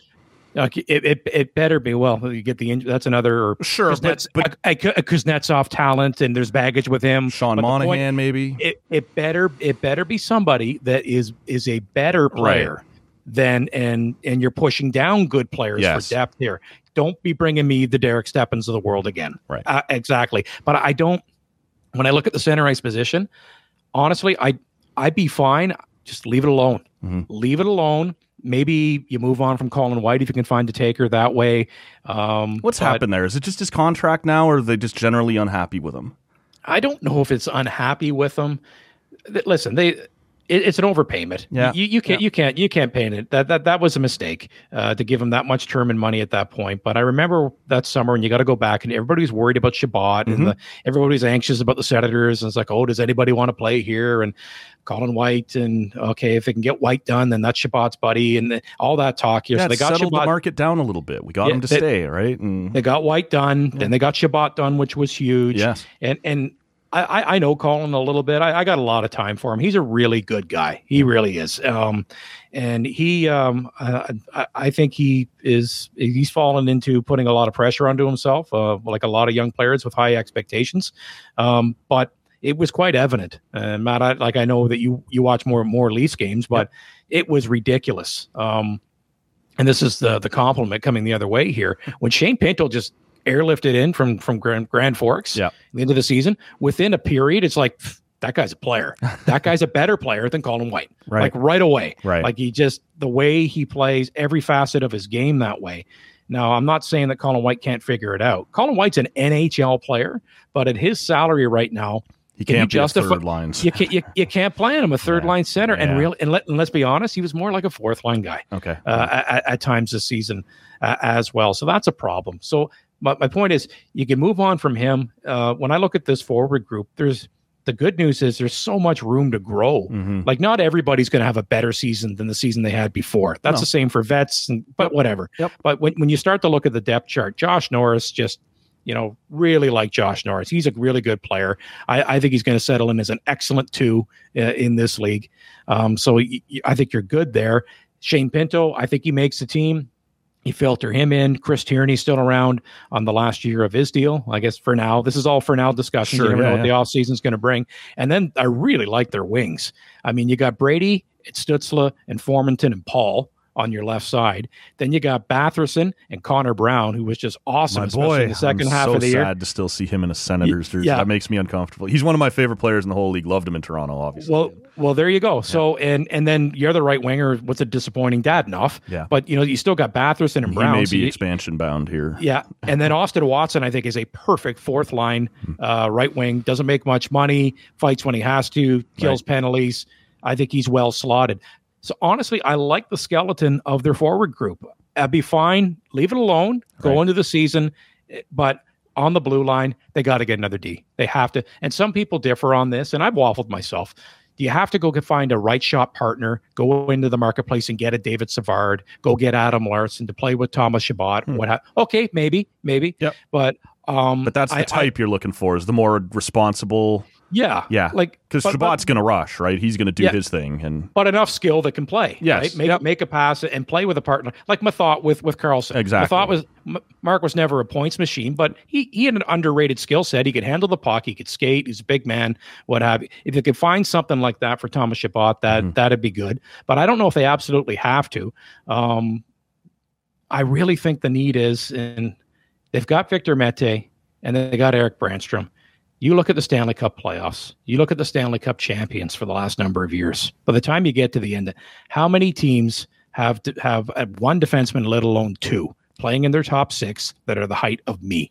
Okay, 0.57 0.85
it, 0.89 1.05
it, 1.05 1.23
it 1.33 1.55
better 1.57 1.79
be 1.81 1.95
well. 1.95 2.21
You 2.33 2.43
get 2.43 2.59
the 2.59 2.71
inj- 2.71 2.85
that's 2.85 3.07
another 3.07 3.57
Sure, 3.63 3.91
but- 3.91 4.01
Kuznets- 4.19 4.27
but- 4.35 4.57
a, 4.65 4.71
a, 4.71 4.93
a 4.99 5.03
Kuznetsov 5.03 5.69
talent, 5.69 6.21
and 6.21 6.35
there's 6.35 6.51
baggage 6.53 6.89
with 6.89 7.03
him. 7.03 7.29
Sean 7.29 7.57
But 7.57 7.63
the 7.63 7.69
point- 7.69 7.89
Monahan, 7.91 8.17
maybe. 8.17 8.57
it, 8.61 8.81
it 8.91 9.15
better 9.15 9.51
it 9.61 9.81
better 9.81 10.05
be 10.05 10.19
somebody 10.19 10.79
that 10.83 11.05
is 11.07 11.33
is 11.47 11.67
a 11.69 11.79
better 11.81 12.29
player 12.29 12.85
than 13.27 13.69
and 13.73 14.15
and 14.25 14.41
you're 14.43 14.51
pushing 14.51 14.91
down 14.91 15.27
good 15.27 15.51
players 15.51 15.81
Yes. 15.81 16.09
for 16.09 16.15
depth 16.15 16.37
here. 16.39 16.61
Don't 16.95 17.21
be 17.23 17.33
bringing 17.33 17.67
me 17.67 17.87
the 17.87 17.99
Derek 17.99 18.27
Stepans 18.27 18.69
of 18.69 18.73
the 18.75 18.81
world 18.81 19.07
again. 19.07 19.35
Right. 19.49 19.63
Uh, 19.67 19.83
exactly. 19.89 20.45
But 20.65 20.77
I 20.77 20.93
don't. 20.93 21.23
When 21.95 22.07
I 22.07 22.11
look 22.11 22.27
at 22.27 22.33
the 22.33 22.39
center 22.39 22.67
ice 22.67 22.81
position, 22.81 23.29
honestly, 23.95 24.37
I 24.39 24.59
I'd 24.97 25.15
be 25.15 25.27
fine. 25.27 25.75
Just 26.05 26.27
leave 26.27 26.45
it 26.45 26.49
alone. 26.51 26.85
Mhm. 27.05 27.27
Leave 27.29 27.61
it 27.61 27.67
alone. 27.67 28.15
Maybe 28.43 29.07
you 29.09 29.19
move 29.19 29.41
on 29.41 29.57
from 29.57 29.71
Colin 29.71 30.03
White 30.03 30.21
if 30.21 30.29
you 30.29 30.35
can 30.35 30.45
find 30.45 30.69
a 30.69 30.73
taker 30.73 31.09
that 31.09 31.35
way. 31.35 31.67
Um, 32.05 32.59
What's 32.61 32.79
but- 32.79 32.87
happened 32.87 33.13
there? 33.13 33.25
Is 33.25 33.35
it 33.37 33.43
just 33.43 33.59
his 33.59 33.71
contract 33.71 34.27
now, 34.27 34.47
or 34.49 34.59
are 34.59 34.63
they 34.63 34.77
just 34.77 34.95
generally 34.97 35.37
unhappy 35.39 35.81
with 35.81 35.95
him? 35.95 36.15
I 36.67 36.79
don't 36.81 37.03
know 37.03 37.21
if 37.23 37.33
it's 37.33 37.49
unhappy 37.53 38.13
with 38.13 38.37
them. 38.37 38.61
Listen, 39.47 39.75
they 39.77 39.99
it, 40.49 40.63
it's 40.63 40.79
an 40.79 40.85
overpayment. 40.85 41.47
Yeah. 41.51 41.73
you, 41.75 41.85
you 41.85 42.01
can't 42.03 42.21
you 42.21 42.31
can't 42.31 42.59
you 42.59 42.69
can't 42.69 42.93
pay 42.93 43.07
it. 43.07 43.31
That 43.31 43.49
that 43.49 43.65
that 43.65 43.81
was 43.81 43.97
a 43.97 44.01
mistake 44.01 44.51
uh, 44.73 44.95
to 44.95 45.05
give 45.05 45.21
him 45.23 45.31
that 45.31 45.47
much 45.47 45.67
term 45.69 45.91
and 45.91 45.99
money 45.99 46.21
at 46.21 46.31
that 46.33 46.51
point. 46.51 46.83
But 46.83 46.97
I 46.97 47.01
remember 47.01 47.51
that 47.69 47.87
summer, 47.87 48.15
and 48.15 48.23
you 48.23 48.31
got 48.31 48.39
to 48.39 48.45
go 48.45 48.57
back, 48.57 48.85
and 48.85 48.93
everybody's 48.93 49.33
worried 49.33 49.57
about 49.57 49.75
Chabot, 49.75 50.25
Mhm. 50.27 50.35
and 50.35 50.47
the, 50.49 50.57
everybody's 50.85 51.25
anxious 51.25 51.61
about 51.61 51.77
the 51.77 51.83
Senators, 51.83 52.43
and 52.43 52.49
it's 52.49 52.57
like, 52.57 52.71
oh, 52.71 52.85
does 52.87 53.01
anybody 53.01 53.33
want 53.33 53.49
to 53.49 53.53
play 53.55 53.81
here? 53.83 54.23
And 54.23 54.35
Colin 54.85 55.15
White, 55.15 55.55
and 55.57 55.95
okay, 55.97 56.37
if 56.37 56.45
they 56.45 56.53
can 56.53 56.61
get 56.61 56.81
White 56.83 57.07
done, 57.07 57.31
then 57.31 57.41
that's 57.41 57.59
Chabot's 57.59 57.97
buddy, 57.97 58.37
and 58.37 58.51
the, 58.51 58.63
all 58.79 58.97
that 58.97 59.17
talk 59.17 59.47
here. 59.47 59.57
Yeah, 59.57 59.65
so 59.65 59.69
they 59.69 59.77
got 59.77 59.93
settled 59.95 60.13
the 60.13 60.25
market 60.27 60.57
down 60.57 60.79
a 60.79 60.83
little 60.83 61.01
bit. 61.03 61.25
We 61.25 61.33
got 61.33 61.49
Yeah, 61.49 61.55
him 61.55 61.61
to 61.63 61.67
they- 61.67 61.77
stay, 61.79 62.05
right? 62.05 62.39
And 62.39 62.73
They 62.75 62.83
got 62.83 63.03
White 63.03 63.31
done, 63.31 63.71
then 63.71 63.91
they 63.91 63.99
got 63.99 64.13
Shabbat 64.15 64.57
done, 64.57 64.77
which 64.77 64.95
was 64.97 65.11
huge. 65.17 65.57
yes, 65.57 65.87
and 66.03 66.19
and 66.25 66.51
I, 67.03 67.35
I 67.37 67.39
know 67.39 67.57
Colin 67.57 67.93
a 67.93 68.01
little 68.01 68.23
bit. 68.23 68.41
I, 68.41 68.61
I 68.61 68.65
got 68.65 68.79
a 68.79 68.83
lot 68.83 69.05
of 69.05 69.11
time 69.11 69.37
for 69.37 69.53
him. 69.53 69.59
He's 69.59 69.75
a 69.75 69.81
really 69.81 70.21
good 70.21 70.49
guy. 70.49 70.83
He 70.87 71.03
really 71.03 71.39
is. 71.39 71.59
Um, 71.65 72.07
and 72.53 72.87
he 72.87 73.29
um, 73.29 73.69
uh, 73.81 74.13
I, 74.33 74.47
I 74.55 74.71
think 74.71 74.95
he 74.95 75.29
is 75.43 75.91
he's 75.97 76.31
fallen 76.31 76.69
into 76.69 77.03
putting 77.03 77.27
a 77.27 77.33
lot 77.33 77.49
of 77.49 77.55
pressure 77.55 77.89
onto 77.89 78.07
himself, 78.07 78.53
uh, 78.53 78.79
like 78.85 79.03
a 79.03 79.09
lot 79.09 79.29
of 79.29 79.35
young 79.35 79.51
players 79.51 79.85
with 79.85 79.93
high 79.93 80.15
expectations. 80.15 80.93
Um, 81.37 81.75
but 81.89 82.13
it 82.43 82.59
was 82.59 82.71
quite 82.71 82.95
evident. 82.95 83.41
And 83.55 83.83
Matt, 83.83 84.03
I, 84.03 84.13
like 84.13 84.37
I 84.37 84.45
know 84.45 84.69
that 84.69 84.79
you 84.79 85.03
you 85.11 85.23
watch 85.23 85.45
more 85.47 85.65
more 85.65 85.93
Leafs 85.93 86.15
games, 86.15 86.47
but 86.47 86.71
it 87.11 87.29
was 87.29 87.49
ridiculous. 87.49 88.29
Um, 88.35 88.81
and 89.59 89.67
this 89.67 89.83
is 89.83 89.99
the 89.99 90.19
the 90.21 90.29
compliment 90.29 90.83
coming 90.83 91.05
the 91.05 91.13
other 91.13 91.27
way 91.27 91.51
here 91.51 91.79
when 91.99 92.11
Shane 92.11 92.37
Pinto 92.37 92.69
just 92.69 92.95
airlifted 93.27 93.75
in 93.75 93.93
from 93.93 94.19
from 94.19 94.39
Grand, 94.39 94.69
Grand 94.69 94.97
Forks 94.97 95.37
Yeah. 95.37 95.51
the 95.73 95.81
end 95.83 95.91
of 95.91 95.97
the 95.97 96.03
season 96.03 96.37
within 96.61 96.95
a 96.95 96.99
period 96.99 97.45
it's 97.45 97.57
like 97.57 97.81
that 98.21 98.35
guy's 98.35 98.53
a 98.53 98.57
player 98.57 98.95
that 99.27 99.43
guy's 99.43 99.63
a 99.63 99.67
better 99.67 99.97
player 99.97 100.29
than 100.29 100.43
Colin 100.43 100.71
White 100.71 100.91
Right. 101.09 101.23
like 101.23 101.35
right 101.35 101.63
away 101.63 101.97
Right. 102.05 102.23
like 102.23 102.39
he 102.39 102.51
just 102.51 102.83
the 102.99 103.09
way 103.09 103.47
he 103.47 103.65
plays 103.67 104.11
every 104.17 104.41
facet 104.41 104.83
of 104.83 104.93
his 104.93 105.07
game 105.07 105.39
that 105.41 105.61
way 105.61 105.85
now 106.29 106.53
I'm 106.53 106.65
not 106.65 106.85
saying 106.85 107.09
that 107.09 107.17
Colin 107.17 107.43
White 107.43 107.61
can't 107.63 107.83
figure 107.83 108.15
it 108.15 108.23
out 108.23 108.51
Colin 108.53 108.77
White's 108.77 108.99
an 108.99 109.09
NHL 109.17 109.83
player 109.83 110.21
but 110.53 110.69
at 110.69 110.77
his 110.77 111.01
salary 111.01 111.47
right 111.47 111.73
now 111.73 112.03
he 112.37 112.45
Can 112.45 112.57
can't 112.57 112.69
be 112.71 112.73
justify- 112.75 113.09
third 113.11 113.23
lines. 113.25 113.65
you 113.65 113.71
can't 113.71 113.93
you, 113.93 114.03
you 114.17 114.27
can't 114.27 114.57
play 114.57 114.77
him 114.77 114.93
a 114.93 114.99
third 114.99 115.23
Yeah. 115.23 115.29
line 115.29 115.45
center 115.45 115.75
and 115.75 115.97
real 115.97 116.17
and, 116.19 116.33
let, 116.33 116.49
and 116.49 116.57
let's 116.57 116.71
be 116.71 116.83
honest 116.83 117.15
he 117.15 117.21
was 117.21 117.33
more 117.33 117.53
like 117.53 117.65
a 117.65 117.71
fourth 117.71 118.05
line 118.05 118.23
guy 118.23 118.43
Okay, 118.53 118.77
uh, 118.87 119.23
at, 119.29 119.45
at 119.49 119.61
times 119.61 119.93
this 119.93 120.05
season 120.05 120.45
uh, 120.83 120.97
as 121.03 121.33
well. 121.33 121.55
So 121.55 121.65
that's 121.65 121.87
a 121.87 121.93
problem. 121.93 122.39
So 122.43 122.71
my, 123.05 123.17
my 123.21 123.29
point 123.29 123.53
is, 123.53 123.69
you 123.93 124.07
can 124.07 124.19
move 124.19 124.41
on 124.41 124.59
from 124.59 124.75
him. 124.75 125.13
Uh, 125.25 125.55
when 125.55 125.71
I 125.71 125.77
look 125.77 125.95
at 125.95 126.07
this 126.07 126.21
forward 126.21 126.65
group, 126.65 126.89
there's 126.97 127.29
the 127.67 127.73
good 127.73 127.97
news 127.99 128.21
is 128.21 128.37
there's 128.37 128.53
so 128.53 128.79
much 128.79 129.03
room 129.03 129.31
to 129.31 129.39
grow. 129.39 129.87
Mhm. 129.91 130.27
Like 130.27 130.39
not 130.41 130.61
everybody's 130.61 131.09
going 131.09 131.21
to 131.21 131.27
have 131.27 131.37
a 131.39 131.43
better 131.43 131.73
season 131.73 132.17
than 132.17 132.27
the 132.27 132.35
season 132.35 132.63
they 132.63 132.71
had 132.71 132.93
before. 132.93 133.37
That's 133.43 133.57
No. 133.57 133.61
the 133.61 133.67
same 133.67 133.89
for 133.89 134.03
vets, 134.03 134.49
and, 134.51 134.65
but 134.77 134.93
whatever. 134.93 135.31
Yep. 135.39 135.53
But 135.63 135.81
when, 135.81 135.95
when 135.95 136.09
you 136.11 136.17
start 136.19 136.43
to 136.43 136.49
look 136.49 136.67
at 136.67 136.73
the 136.75 136.81
depth 136.83 137.09
chart, 137.09 137.37
Josh 137.39 137.71
Norris 137.71 138.11
just, 138.11 138.39
you 138.85 138.93
know, 138.93 139.17
really 139.31 139.71
like 139.71 139.93
Josh 139.93 140.27
Norris. 140.27 140.51
He's 140.51 140.67
a 140.67 140.73
really 140.73 141.01
good 141.01 141.23
player. 141.23 141.57
I, 141.89 142.17
I 142.17 142.21
think 142.21 142.33
he's 142.33 142.43
going 142.43 142.57
to 142.57 142.61
settle 142.65 142.91
in 142.91 143.01
as 143.01 143.09
an 143.09 143.19
excellent 143.27 143.73
two 143.73 144.07
uh, 144.37 144.53
in 144.53 144.77
this 144.77 144.99
league. 144.99 145.31
Um, 145.69 145.97
so 145.97 146.17
y- 146.17 146.43
y- 146.53 146.61
I 146.67 146.75
think 146.75 146.93
you're 146.93 147.01
good 147.01 147.33
there. 147.33 147.65
Shane 148.01 148.29
Pinto, 148.29 148.75
I 148.75 148.85
think 148.85 149.05
he 149.05 149.11
makes 149.13 149.39
the 149.39 149.47
team. 149.47 149.89
You 150.45 150.53
filter 150.53 150.93
him 150.93 151.13
in. 151.13 151.39
Chris 151.39 151.65
Tierney's 151.65 152.01
still 152.01 152.19
around 152.19 152.61
on 152.93 153.05
the 153.05 153.13
last 153.13 153.45
year 153.45 153.65
of 153.65 153.73
his 153.73 153.91
deal, 153.91 154.25
I 154.31 154.41
guess 154.41 154.59
for 154.59 154.77
now. 154.77 155.01
This 155.03 155.17
is 155.17 155.27
all 155.27 155.41
for 155.41 155.57
now 155.57 155.73
discussion. 155.73 156.19
Sure, 156.19 156.27
you 156.27 156.31
never 156.33 156.43
yeah, 156.43 156.49
know 156.49 156.57
what 156.57 156.67
yeah. 156.67 156.73
the 156.73 156.79
offseason's 156.79 157.21
going 157.21 157.33
to 157.33 157.39
bring. 157.39 157.67
And 157.97 158.13
then 158.13 158.33
I 158.37 158.45
really 158.45 158.87
like 158.87 159.11
their 159.11 159.25
wings. 159.25 159.73
I 160.05 160.13
mean, 160.13 160.29
you 160.29 160.37
got 160.37 160.59
Brady, 160.59 161.05
Stützle, 161.33 161.93
and 162.09 162.21
Formenton 162.21 162.73
and 162.73 162.85
Paul 162.85 163.31
on 163.57 163.71
your 163.73 163.85
left 163.85 164.07
side. 164.07 164.49
Then 164.79 164.93
you 164.93 165.01
got 165.01 165.29
Batherson 165.29 165.93
and 166.11 166.23
Connor 166.23 166.55
Brown, 166.55 166.95
who 166.95 167.05
was 167.05 167.19
just 167.19 167.37
awesome, 167.47 167.83
my 167.83 167.87
especially 167.87 168.09
boy. 168.09 168.23
in 168.25 168.29
the 168.31 168.35
2nd 168.35 168.61
I'm 168.63 168.67
half 168.69 168.87
so 168.87 168.95
of 168.95 169.01
the 169.01 169.09
year. 169.09 169.23
sad 169.25 169.41
to 169.41 169.47
still 169.47 169.69
see 169.69 169.87
him 169.87 170.03
in 170.05 170.11
a 170.11 170.15
Senators 170.15 170.69
jersey. 170.69 170.87
yeah. 170.89 170.97
That 170.97 171.07
makes 171.09 171.31
me 171.31 171.37
uncomfortable. 171.37 171.87
He's 171.87 172.03
one 172.03 172.15
of 172.15 172.19
my 172.19 172.31
favorite 172.31 172.57
players 172.57 172.85
in 172.85 172.89
the 172.89 172.95
whole 172.95 173.11
league. 173.11 173.27
Loved 173.27 173.47
him 173.47 173.55
in 173.57 173.63
Toronto, 173.63 173.97
obviously. 173.99 174.33
Well, 174.33 174.53
well, 174.77 174.95
there 174.95 175.09
you 175.09 175.21
go. 175.21 175.41
So, 175.41 175.77
and 175.77 176.09
and 176.11 176.27
then 176.27 176.53
you're 176.57 176.73
the 176.73 176.83
right 176.83 177.01
winger. 177.01 177.37
What's 177.37 177.61
a 177.61 177.65
disappointing 177.65 178.23
dad 178.23 178.47
enough? 178.49 178.81
Yeah. 178.89 179.07
But 179.09 179.29
you 179.29 179.37
know, 179.37 179.43
you 179.43 179.57
still 179.57 179.77
got 179.77 179.95
Batherson 179.95 180.39
and 180.43 180.49
he 180.49 180.55
Brown. 180.55 180.73
may 180.79 180.85
so 180.85 180.97
you- 180.97 181.07
expansion 181.07 181.57
bound 181.57 181.89
here. 181.89 182.17
Yeah, 182.21 182.43
and 182.65 182.81
then 182.81 182.91
Austin 182.91 183.25
Watson, 183.25 183.63
I 183.63 183.71
think, 183.71 183.87
is 183.87 183.97
a 183.97 184.05
perfect 184.07 184.59
fourth 184.59 184.93
line 184.93 185.31
uh, 185.61 185.89
right 185.93 186.15
wing. 186.17 186.41
Doesn't 186.41 186.67
make 186.67 186.85
much 186.87 187.11
money, 187.13 187.55
fights 187.77 188.05
when 188.05 188.17
he 188.17 188.21
has 188.21 188.51
to, 188.51 188.83
kills 188.97 189.23
penalties. 189.23 189.87
I 190.25 190.35
think 190.35 190.51
he's 190.51 190.69
well 190.69 190.91
slotted. 190.91 191.39
So 191.85 191.95
honestly, 192.01 192.41
I 192.45 192.55
like 192.55 192.89
the 192.89 192.97
skeleton 192.97 193.61
of 193.67 193.83
their 193.83 193.93
forward 193.93 194.33
group. 194.33 194.65
I'd 194.97 195.11
be 195.11 195.21
fine. 195.21 195.77
Leave 195.93 196.13
it 196.13 196.17
alone. 196.19 196.63
Go 196.81 196.91
Right. 196.95 197.01
into 197.03 197.13
the 197.13 197.23
season, 197.25 197.73
eh, 198.09 198.23
but 198.33 198.61
on 198.97 199.13
the 199.13 199.21
blue 199.21 199.45
line, 199.45 199.75
they 199.93 200.03
got 200.03 200.19
to 200.19 200.25
get 200.25 200.39
another 200.39 200.57
D. 200.57 200.83
They 200.97 201.05
have 201.05 201.31
to. 201.33 201.45
And 201.61 201.75
some 201.75 201.93
people 201.93 202.19
differ 202.19 202.55
on 202.55 202.71
this, 202.71 202.95
and 202.95 203.03
I've 203.03 203.13
waffled 203.13 203.51
myself. 203.51 203.95
Do 204.39 204.45
you 204.45 204.51
have 204.51 204.71
to 204.71 204.79
go 204.79 204.91
find 205.03 205.31
a 205.31 205.37
right 205.39 205.63
shot 205.63 205.93
partner, 205.93 206.41
go 206.55 206.89
into 206.91 207.11
the 207.11 207.19
marketplace 207.19 207.69
and 207.69 207.77
get 207.77 207.93
a 207.93 207.99
David 207.99 208.31
Savard, 208.31 208.83
go 209.03 209.15
get 209.15 209.35
Adam 209.35 209.67
Larsson 209.67 210.07
to 210.07 210.15
play 210.15 210.35
with 210.37 210.53
Thomas 210.53 210.83
Chabot? 210.83 211.29
What? 211.29 211.49
Ha- 211.51 211.61
okay, 211.77 212.09
maybe, 212.15 212.49
maybe. 212.63 212.97
Yep. 212.99 213.15
But 213.31 213.57
um, 213.89 214.25
But 214.25 214.33
that's 214.33 214.53
the 214.53 214.59
I- 214.59 214.61
I- 214.61 214.65
type 214.65 214.99
you're 214.99 215.09
looking 215.09 215.33
for 215.33 215.55
is 215.57 215.67
the 215.67 215.73
more 215.75 216.03
responsible 216.15 217.05
Yeah, 217.35 217.65
Yeah, 217.69 217.91
like 217.93 218.19
because 218.29 218.45
Chabot's 218.45 218.85
going 218.85 218.97
to 218.97 219.03
rush, 219.03 219.39
right? 219.41 219.59
He's 219.59 219.77
going 219.77 219.87
to 219.87 219.93
do 219.93 220.05
Yeah. 220.05 220.13
his 220.13 220.29
thing, 220.29 220.63
and 220.65 220.93
but 220.95 221.07
enough 221.07 221.29
skill 221.29 221.61
that 221.63 221.73
can 221.73 221.85
play. 221.87 222.17
Yes. 222.21 222.43
right? 222.43 222.57
make 222.57 222.67
Yep. 222.69 222.83
make 222.83 223.01
a 223.01 223.07
pass 223.07 223.43
and 223.45 223.67
play 223.69 223.85
with 223.85 223.99
a 223.99 224.03
partner 224.03 224.33
like 224.49 224.61
Methot 224.61 225.03
with 225.03 225.23
with 225.23 225.37
Karlsson. 225.39 225.77
Exactly. 225.77 226.17
Methot 226.17 226.29
was 226.29 226.45
M- 226.67 226.79
Mark 227.03 227.23
was 227.23 227.37
never 227.37 227.61
a 227.61 227.65
points 227.65 227.99
machine, 227.99 228.35
but 228.35 228.55
he 228.67 228.89
he 228.93 229.05
had 229.05 229.15
an 229.17 229.23
underrated 229.29 229.79
skill 229.79 230.05
set. 230.05 230.25
He 230.27 230.33
could 230.33 230.45
handle 230.45 230.69
the 230.69 230.77
puck. 230.79 231.05
He 231.05 231.15
could 231.15 231.29
skate. 231.29 231.67
He's 231.67 231.81
a 231.81 231.85
big 231.85 232.07
man. 232.07 232.39
What 232.67 232.81
have 232.83 233.03
you? 233.03 233.09
If 233.25 233.35
they 233.35 233.43
could 233.43 233.57
find 233.57 233.87
something 233.87 234.21
like 234.21 234.41
that 234.41 234.61
for 234.61 234.69
Thomas 234.69 234.99
Shabbat, 234.99 235.41
that 235.43 235.63
Mm-hmm. 235.65 235.73
that'd 235.73 236.01
be 236.01 236.11
good. 236.11 236.41
But 236.67 236.79
I 236.79 236.87
don't 236.87 236.99
know 236.99 237.07
if 237.09 237.15
they 237.15 237.25
absolutely 237.27 237.75
have 237.77 238.09
to. 238.11 238.33
Um, 238.69 239.25
I 240.31 240.41
really 240.41 240.77
think 240.77 241.01
the 241.03 241.11
need 241.11 241.37
is, 241.37 241.71
and 241.71 242.17
they've 242.73 242.87
got 242.87 243.11
Victor 243.11 243.37
Mete 243.37 243.91
and 244.23 244.35
then 244.35 244.51
they 244.51 244.57
got 244.57 244.75
Erik 244.75 244.99
Brännström. 244.99 245.51
You 246.05 246.15
look 246.15 246.29
at 246.29 246.37
the 246.37 246.43
Stanley 246.43 246.75
Cup 246.75 247.01
playoffs, 247.01 247.55
you 247.65 247.79
look 247.79 247.91
at 247.91 247.97
the 247.97 248.05
Stanley 248.05 248.39
Cup 248.39 248.59
champions 248.59 249.15
for 249.15 249.25
the 249.25 249.33
last 249.33 249.59
number 249.59 249.85
of 249.85 249.95
years. 249.95 250.35
By 250.45 250.53
the 250.53 250.61
time 250.61 250.85
you 250.85 250.93
get 250.93 251.15
to 251.15 251.19
the 251.19 251.35
end, 251.35 251.55
how 251.89 252.09
many 252.09 252.31
teams 252.31 252.87
have 253.13 253.43
to 253.45 253.55
have 253.63 253.91
uh, 253.97 254.05
one 254.19 254.39
defenseman, 254.39 254.87
let 254.87 255.03
alone 255.03 255.35
two, 255.41 255.75
playing 255.99 256.25
in 256.25 256.31
their 256.31 256.43
top 256.43 256.73
six 256.73 257.15
that 257.25 257.39
are 257.39 257.47
the 257.47 257.55
height 257.55 257.81
of 257.87 258.03
me? 258.03 258.31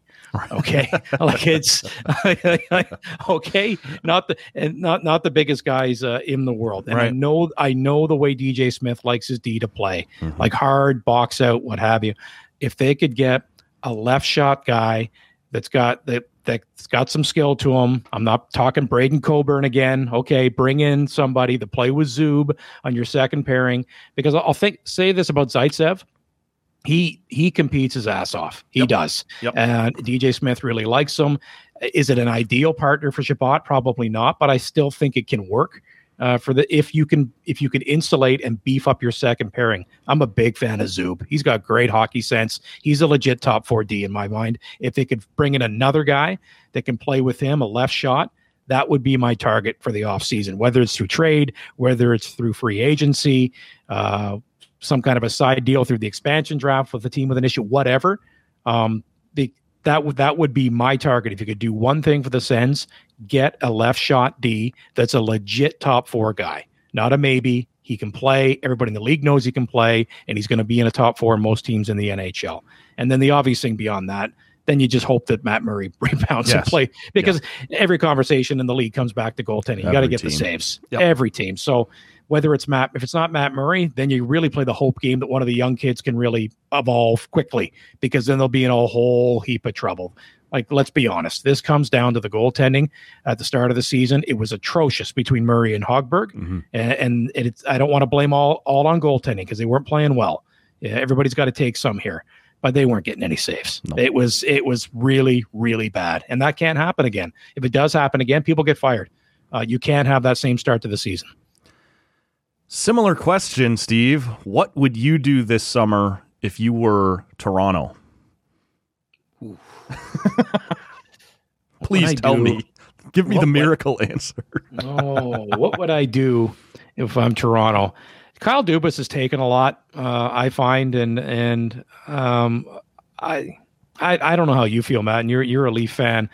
Okay, 0.51 0.87
like 1.19 1.47
it's 1.47 1.83
okay, 3.27 3.77
not 4.03 4.27
the 4.27 4.37
and 4.53 4.79
not 4.79 5.03
not 5.03 5.23
the 5.23 5.31
biggest 5.31 5.65
guys 5.65 6.03
uh, 6.03 6.19
in 6.27 6.45
the 6.45 6.53
world. 6.53 6.87
And 6.87 6.99
I 6.99 7.09
know 7.09 7.49
I 7.57 7.73
know 7.73 8.05
the 8.05 8.15
way 8.15 8.35
DJ 8.35 8.71
Smith 8.71 9.03
likes 9.03 9.29
his 9.29 9.39
D 9.39 9.57
to 9.57 9.67
play, 9.67 10.05
like 10.37 10.53
hard 10.53 11.03
box 11.03 11.41
out, 11.41 11.63
what 11.63 11.79
have 11.79 12.03
you. 12.03 12.13
If 12.59 12.77
they 12.77 12.93
could 12.93 13.15
get 13.15 13.47
a 13.81 13.91
left 13.91 14.27
shot 14.27 14.63
guy 14.63 15.09
that's 15.49 15.69
got 15.69 16.05
that 16.05 16.25
that's 16.45 16.87
got 16.87 17.09
some 17.09 17.23
skill 17.23 17.55
to 17.57 17.73
him. 17.73 18.03
I'm 18.11 18.23
not 18.23 18.51
talking 18.51 18.85
Braydon 18.85 19.21
Coburn 19.21 19.65
again. 19.65 20.09
Okay, 20.11 20.49
bring 20.49 20.81
in 20.81 21.07
somebody 21.07 21.57
to 21.57 21.67
play 21.67 21.91
with 21.91 22.07
Zub 22.07 22.57
on 22.83 22.95
your 22.95 23.05
second 23.05 23.43
pairing 23.43 23.85
because 24.15 24.35
I'll 24.35 24.53
think 24.53 24.79
say 24.83 25.11
this 25.11 25.29
about 25.29 25.49
Zaitsev. 25.49 26.03
He 26.85 27.21
he 27.27 27.49
competes 27.51 27.93
his 27.93 28.07
ass 28.07 28.35
off. 28.35 28.65
He 28.71 28.85
does. 28.85 29.23
Yep. 29.41 29.53
And 29.55 29.95
DJ 29.97 30.33
Smith 30.33 30.63
really 30.63 30.85
likes 30.85 31.17
him. 31.17 31.39
Is 31.93 32.09
it 32.09 32.17
an 32.17 32.27
ideal 32.27 32.73
partner 32.73 33.11
for 33.11 33.23
Chabot? 33.23 33.63
Probably 33.63 34.09
not, 34.09 34.39
but 34.39 34.49
I 34.49 34.57
still 34.57 34.91
think 34.91 35.15
it 35.15 35.27
can 35.27 35.47
work. 35.47 35.81
Uh, 36.19 36.37
for 36.37 36.53
the 36.53 36.75
if 36.75 36.93
you 36.93 37.05
can 37.05 37.31
if 37.45 37.61
you 37.61 37.69
can 37.69 37.81
insulate 37.83 38.41
and 38.43 38.63
beef 38.63 38.87
up 38.87 39.01
your 39.01 39.11
second 39.11 39.51
pairing, 39.51 39.85
I'm 40.07 40.21
a 40.21 40.27
big 40.27 40.57
fan 40.57 40.79
of 40.79 40.87
Zub. 40.87 41.25
He's 41.27 41.43
got 41.43 41.63
great 41.63 41.89
hockey 41.89 42.21
sense. 42.21 42.59
He's 42.81 43.01
a 43.01 43.07
legit 43.07 43.41
top 43.41 43.65
four 43.65 43.83
D 43.83 44.03
in 44.03 44.11
my 44.11 44.27
mind. 44.27 44.59
If 44.79 44.93
they 44.93 45.05
could 45.05 45.25
bring 45.35 45.55
in 45.55 45.61
another 45.61 46.03
guy 46.03 46.37
that 46.73 46.83
can 46.83 46.97
play 46.97 47.21
with 47.21 47.39
him, 47.39 47.61
a 47.61 47.65
left 47.65 47.93
shot, 47.93 48.31
that 48.67 48.89
would 48.89 49.03
be 49.03 49.17
my 49.17 49.33
target 49.33 49.77
for 49.79 49.91
the 49.91 50.01
offseason, 50.01 50.55
whether 50.55 50.81
it's 50.81 50.95
through 50.95 51.07
trade, 51.07 51.53
whether 51.77 52.13
it's 52.13 52.29
through 52.29 52.53
free 52.53 52.79
agency, 52.79 53.51
uh, 53.89 54.37
some 54.79 55.01
kind 55.01 55.17
of 55.17 55.23
a 55.23 55.29
side 55.29 55.65
deal 55.65 55.83
through 55.83 55.97
the 55.97 56.07
expansion 56.07 56.57
draft 56.57 56.93
with 56.93 57.03
the 57.03 57.09
team 57.09 57.27
with 57.27 57.37
an 57.37 57.43
issue, 57.43 57.63
whatever. 57.63 58.19
Um, 58.65 59.03
the, 59.33 59.51
that 59.83 60.05
would 60.05 60.15
that 60.17 60.37
would 60.37 60.53
be 60.53 60.69
my 60.69 60.95
target. 60.95 61.33
If 61.33 61.39
you 61.39 61.45
could 61.45 61.59
do 61.59 61.73
one 61.73 62.01
thing 62.01 62.23
for 62.23 62.29
the 62.29 62.39
Sens, 62.39 62.87
get 63.27 63.57
a 63.61 63.71
left 63.71 63.99
shot 63.99 64.39
D 64.41 64.73
that's 64.95 65.13
a 65.13 65.21
legit 65.21 65.79
top 65.79 66.07
four 66.07 66.33
guy, 66.33 66.65
not 66.93 67.13
a 67.13 67.17
maybe. 67.17 67.67
He 67.81 67.97
can 67.97 68.11
play. 68.13 68.59
Everybody 68.63 68.89
in 68.89 68.93
the 68.93 69.01
league 69.01 69.23
knows 69.25 69.43
he 69.43 69.51
can 69.51 69.67
play, 69.67 70.07
and 70.27 70.37
he's 70.37 70.47
going 70.47 70.59
to 70.59 70.63
be 70.63 70.79
in 70.79 70.87
a 70.87 70.91
top 70.91 71.17
four 71.17 71.35
in 71.35 71.41
most 71.41 71.65
teams 71.65 71.89
in 71.89 71.97
the 71.97 72.09
NHL. 72.09 72.61
And 72.97 73.11
then 73.11 73.19
the 73.19 73.31
obvious 73.31 73.61
thing 73.61 73.75
beyond 73.75 74.09
that, 74.09 74.31
then 74.67 74.79
you 74.79 74.87
just 74.87 75.05
hope 75.05 75.25
that 75.25 75.43
Matt 75.43 75.63
Murray 75.63 75.91
rebounds 75.99 76.49
and 76.51 76.59
Yes. 76.59 76.69
play 76.69 76.89
because 77.13 77.41
every 77.71 77.97
conversation 77.97 78.61
in 78.61 78.67
the 78.67 78.73
league 78.73 78.93
comes 78.93 79.11
back 79.11 79.35
to 79.35 79.43
goaltending. 79.43 79.83
You 79.83 79.91
got 79.91 80.01
to 80.01 80.07
get 80.07 80.21
the 80.21 80.29
saves. 80.29 80.79
Yep. 80.91 81.01
Every 81.01 81.29
team. 81.29 81.57
So 81.57 81.89
whether 82.27 82.53
it's 82.53 82.69
Matt, 82.69 82.91
if 82.95 83.03
it's 83.03 83.13
not 83.13 83.33
Matt 83.33 83.53
Murray, 83.53 83.87
then 83.95 84.09
you 84.09 84.23
really 84.23 84.49
play 84.49 84.63
the 84.63 84.73
hope 84.73 85.01
game 85.01 85.19
that 85.19 85.27
one 85.27 85.41
of 85.41 85.45
the 85.45 85.53
young 85.53 85.75
kids 85.75 86.01
can 86.01 86.15
really 86.15 86.51
evolve 86.71 87.29
quickly 87.31 87.73
because 87.99 88.25
then 88.27 88.37
they'll 88.37 88.47
be 88.47 88.63
in 88.63 88.71
a 88.71 88.87
whole 88.87 89.41
heap 89.41 89.65
of 89.65 89.73
trouble. 89.73 90.15
Like, 90.53 90.71
let's 90.71 90.91
be 90.91 91.07
honest, 91.07 91.43
this 91.43 91.59
comes 91.61 91.89
down 91.89 92.13
to 92.13 92.19
the 92.19 92.29
goaltending 92.29 92.89
at 93.25 93.39
the 93.39 93.43
start 93.43 93.71
of 93.71 93.75
the 93.75 93.81
season. 93.81 94.23
It 94.27 94.35
was 94.35 94.51
atrocious 94.51 95.11
between 95.11 95.45
Murray 95.45 95.73
and 95.73 95.83
Hogberg, 95.83 96.27
Mhm. 96.33 96.63
and, 96.73 96.93
and 96.99 97.31
it's 97.35 97.63
I 97.67 97.77
don't 97.79 97.89
want 97.89 98.03
to 98.03 98.07
blame 98.07 98.31
all 98.33 98.61
all 98.65 98.85
on 98.87 99.01
goaltending 99.01 99.37
because 99.37 99.57
they 99.57 99.65
weren't 99.65 99.87
playing 99.87 100.13
well. 100.15 100.43
Everybody's 100.83 101.33
got 101.33 101.45
to 101.45 101.51
take 101.51 101.75
some 101.75 101.97
here, 101.97 102.23
but 102.61 102.73
they 102.75 102.85
weren't 102.85 103.03
getting 103.05 103.23
any 103.23 103.35
saves. 103.35 103.81
No. 103.85 103.95
It 103.97 104.13
was 104.13 104.43
it 104.43 104.63
was 104.65 104.89
really 104.93 105.43
really 105.53 105.89
bad, 105.89 106.23
and 106.29 106.39
that 106.43 106.55
can't 106.55 106.77
happen 106.77 107.05
again. 107.05 107.33
If 107.55 107.65
it 107.65 107.71
does 107.71 107.91
happen 107.91 108.21
again, 108.21 108.43
people 108.43 108.63
get 108.63 108.77
fired. 108.77 109.09
Uh, 109.51 109.65
you 109.67 109.79
can't 109.79 110.07
have 110.07 110.21
that 110.23 110.37
same 110.37 110.57
start 110.59 110.81
to 110.83 110.87
the 110.87 110.97
season. 110.97 111.29
Similar 112.67 113.15
question, 113.15 113.77
Steve. 113.77 114.25
What 114.45 114.75
would 114.75 114.97
you 114.97 115.17
do 115.17 115.43
this 115.43 115.63
summer 115.63 116.21
if 116.41 116.59
you 116.59 116.73
were 116.73 117.23
Toronto? 117.37 117.95
Please 121.83 122.15
tell 122.15 122.35
do? 122.35 122.43
me. 122.43 122.61
Give 123.11 123.27
me 123.27 123.35
the 123.35 123.41
would- 123.41 123.49
miracle 123.49 123.99
answer. 124.09 124.43
oh, 124.83 125.45
what 125.57 125.77
would 125.77 125.89
I 125.89 126.05
do 126.05 126.55
if 126.95 127.17
I'm 127.17 127.35
Toronto? 127.35 127.93
Kyle 128.39 128.63
Dubas 128.63 128.97
has 128.97 129.07
taken 129.07 129.39
a 129.39 129.47
lot, 129.47 129.83
uh, 129.95 130.29
I 130.31 130.49
find, 130.49 130.95
and 130.95 131.19
and 131.19 131.83
um, 132.07 132.65
I, 133.19 133.57
I 133.99 134.17
I 134.33 134.35
don't 134.35 134.47
know 134.47 134.53
how 134.53 134.63
you 134.65 134.81
feel, 134.81 135.03
Matt. 135.03 135.21
And 135.21 135.29
you're 135.29 135.43
you're 135.43 135.65
a 135.65 135.71
Leaf 135.71 135.91
fan. 135.91 136.29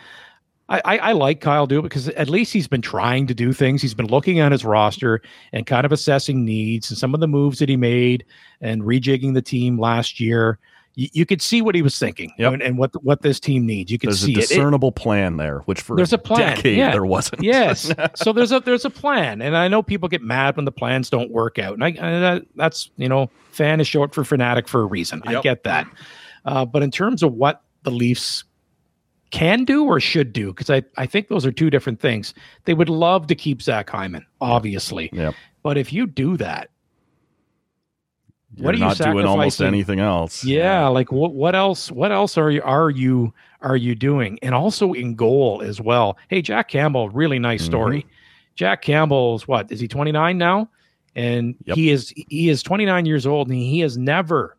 I, 0.68 0.80
I, 0.84 0.98
I 0.98 1.12
like 1.12 1.40
Kyle 1.40 1.66
Dubas 1.66 1.82
because 1.82 2.08
at 2.10 2.28
least 2.30 2.52
he's 2.52 2.68
been 2.68 2.80
trying 2.82 3.26
to 3.26 3.34
do 3.34 3.52
things. 3.52 3.82
He's 3.82 3.94
been 3.94 4.06
looking 4.06 4.38
at 4.38 4.52
his 4.52 4.64
roster 4.64 5.20
and 5.52 5.66
kind 5.66 5.84
of 5.84 5.90
assessing 5.90 6.44
needs 6.44 6.90
and 6.90 6.98
some 6.98 7.12
of 7.12 7.18
the 7.20 7.26
moves 7.26 7.58
that 7.58 7.68
he 7.68 7.76
made 7.76 8.24
and 8.60 8.82
rejigging 8.82 9.34
the 9.34 9.42
team 9.42 9.78
last 9.80 10.20
year. 10.20 10.60
You, 10.96 11.08
you 11.12 11.24
could 11.26 11.40
see 11.40 11.62
what 11.62 11.74
he 11.76 11.82
was 11.82 11.96
thinking 11.98 12.32
Yep. 12.36 12.52
and, 12.54 12.62
and 12.62 12.78
what 12.78 12.90
what 13.04 13.22
this 13.22 13.38
team 13.38 13.64
needs. 13.64 13.92
You 13.92 13.98
could 13.98 14.08
There's 14.10 14.22
a 14.22 14.26
see 14.26 14.32
it. 14.32 14.38
it. 14.38 14.48
discernible 14.48 14.90
plan 14.92 15.36
there, 15.36 15.60
which 15.60 15.80
for 15.80 15.94
There's 15.96 16.12
a 16.12 16.18
plan. 16.18 16.56
decade 16.56 16.76
Yeah. 16.78 16.90
there 16.90 17.04
wasn't. 17.04 17.42
Yes. 17.42 17.92
so 18.16 18.32
there's 18.32 18.50
a 18.52 18.60
there's 18.60 18.84
a 18.84 18.90
plan, 18.90 19.40
and 19.40 19.56
I 19.56 19.68
know 19.68 19.82
people 19.82 20.08
get 20.08 20.20
mad 20.22 20.56
when 20.56 20.64
the 20.64 20.72
plans 20.72 21.08
don't 21.08 21.30
work 21.30 21.58
out, 21.58 21.74
and 21.74 21.84
I, 21.84 21.88
I 21.88 21.92
that, 22.20 22.42
that's 22.56 22.90
you 22.96 23.08
know 23.08 23.30
fan 23.52 23.80
is 23.80 23.86
short 23.86 24.14
for 24.14 24.24
fanatic 24.24 24.66
for 24.68 24.80
a 24.82 24.84
reason. 24.86 25.22
I 25.26 25.40
get 25.40 25.62
that, 25.64 25.86
uh, 26.44 26.64
but 26.64 26.82
in 26.82 26.90
terms 26.90 27.22
of 27.22 27.34
what 27.34 27.62
the 27.84 27.90
Leafs 27.90 28.44
can 29.30 29.64
do 29.64 29.84
or 29.84 30.00
should 30.00 30.32
do, 30.32 30.48
because 30.48 30.70
I 30.70 30.82
I 30.96 31.06
think 31.06 31.28
those 31.28 31.46
are 31.46 31.52
two 31.52 31.70
different 31.70 32.00
things. 32.00 32.34
They 32.64 32.74
would 32.74 32.88
love 32.88 33.28
to 33.28 33.34
keep 33.36 33.62
Zach 33.62 33.88
Hyman, 33.88 34.26
obviously, 34.40 35.08
Yep. 35.12 35.34
but 35.62 35.78
if 35.78 35.92
you 35.92 36.06
do 36.08 36.36
that, 36.38 36.70
You're 38.54 38.66
what 38.66 38.74
are 38.74 38.78
you 38.78 38.84
not 38.84 38.96
doing 38.98 39.26
almost 39.26 39.60
anything 39.60 40.00
else. 40.00 40.44
Yeah, 40.44 40.88
like 40.88 41.12
what 41.12 41.32
what 41.34 41.54
else 41.54 41.90
what 41.90 42.10
else 42.10 42.36
are 42.36 42.50
you 42.50 42.62
are 42.62 42.90
you 42.90 43.32
are 43.62 43.76
you 43.76 43.94
doing? 43.94 44.38
And 44.42 44.54
also 44.54 44.92
in 44.92 45.14
goal 45.14 45.62
as 45.64 45.80
well. 45.80 46.18
Hey, 46.28 46.42
Jack 46.42 46.68
Campbell, 46.68 47.10
really 47.10 47.38
nice 47.38 47.62
mm-hmm. 47.62 47.70
story. 47.70 48.06
Jack 48.56 48.82
Campbell's 48.82 49.46
what? 49.46 49.70
Is 49.70 49.80
he 49.80 49.88
29 49.88 50.36
now? 50.36 50.68
And 51.14 51.54
Yep. 51.64 51.76
he 51.76 51.90
is 51.90 52.12
he 52.28 52.48
is 52.48 52.62
29 52.62 53.06
years 53.06 53.26
old 53.26 53.48
and 53.48 53.56
he 53.56 53.80
has 53.80 53.96
never 53.96 54.56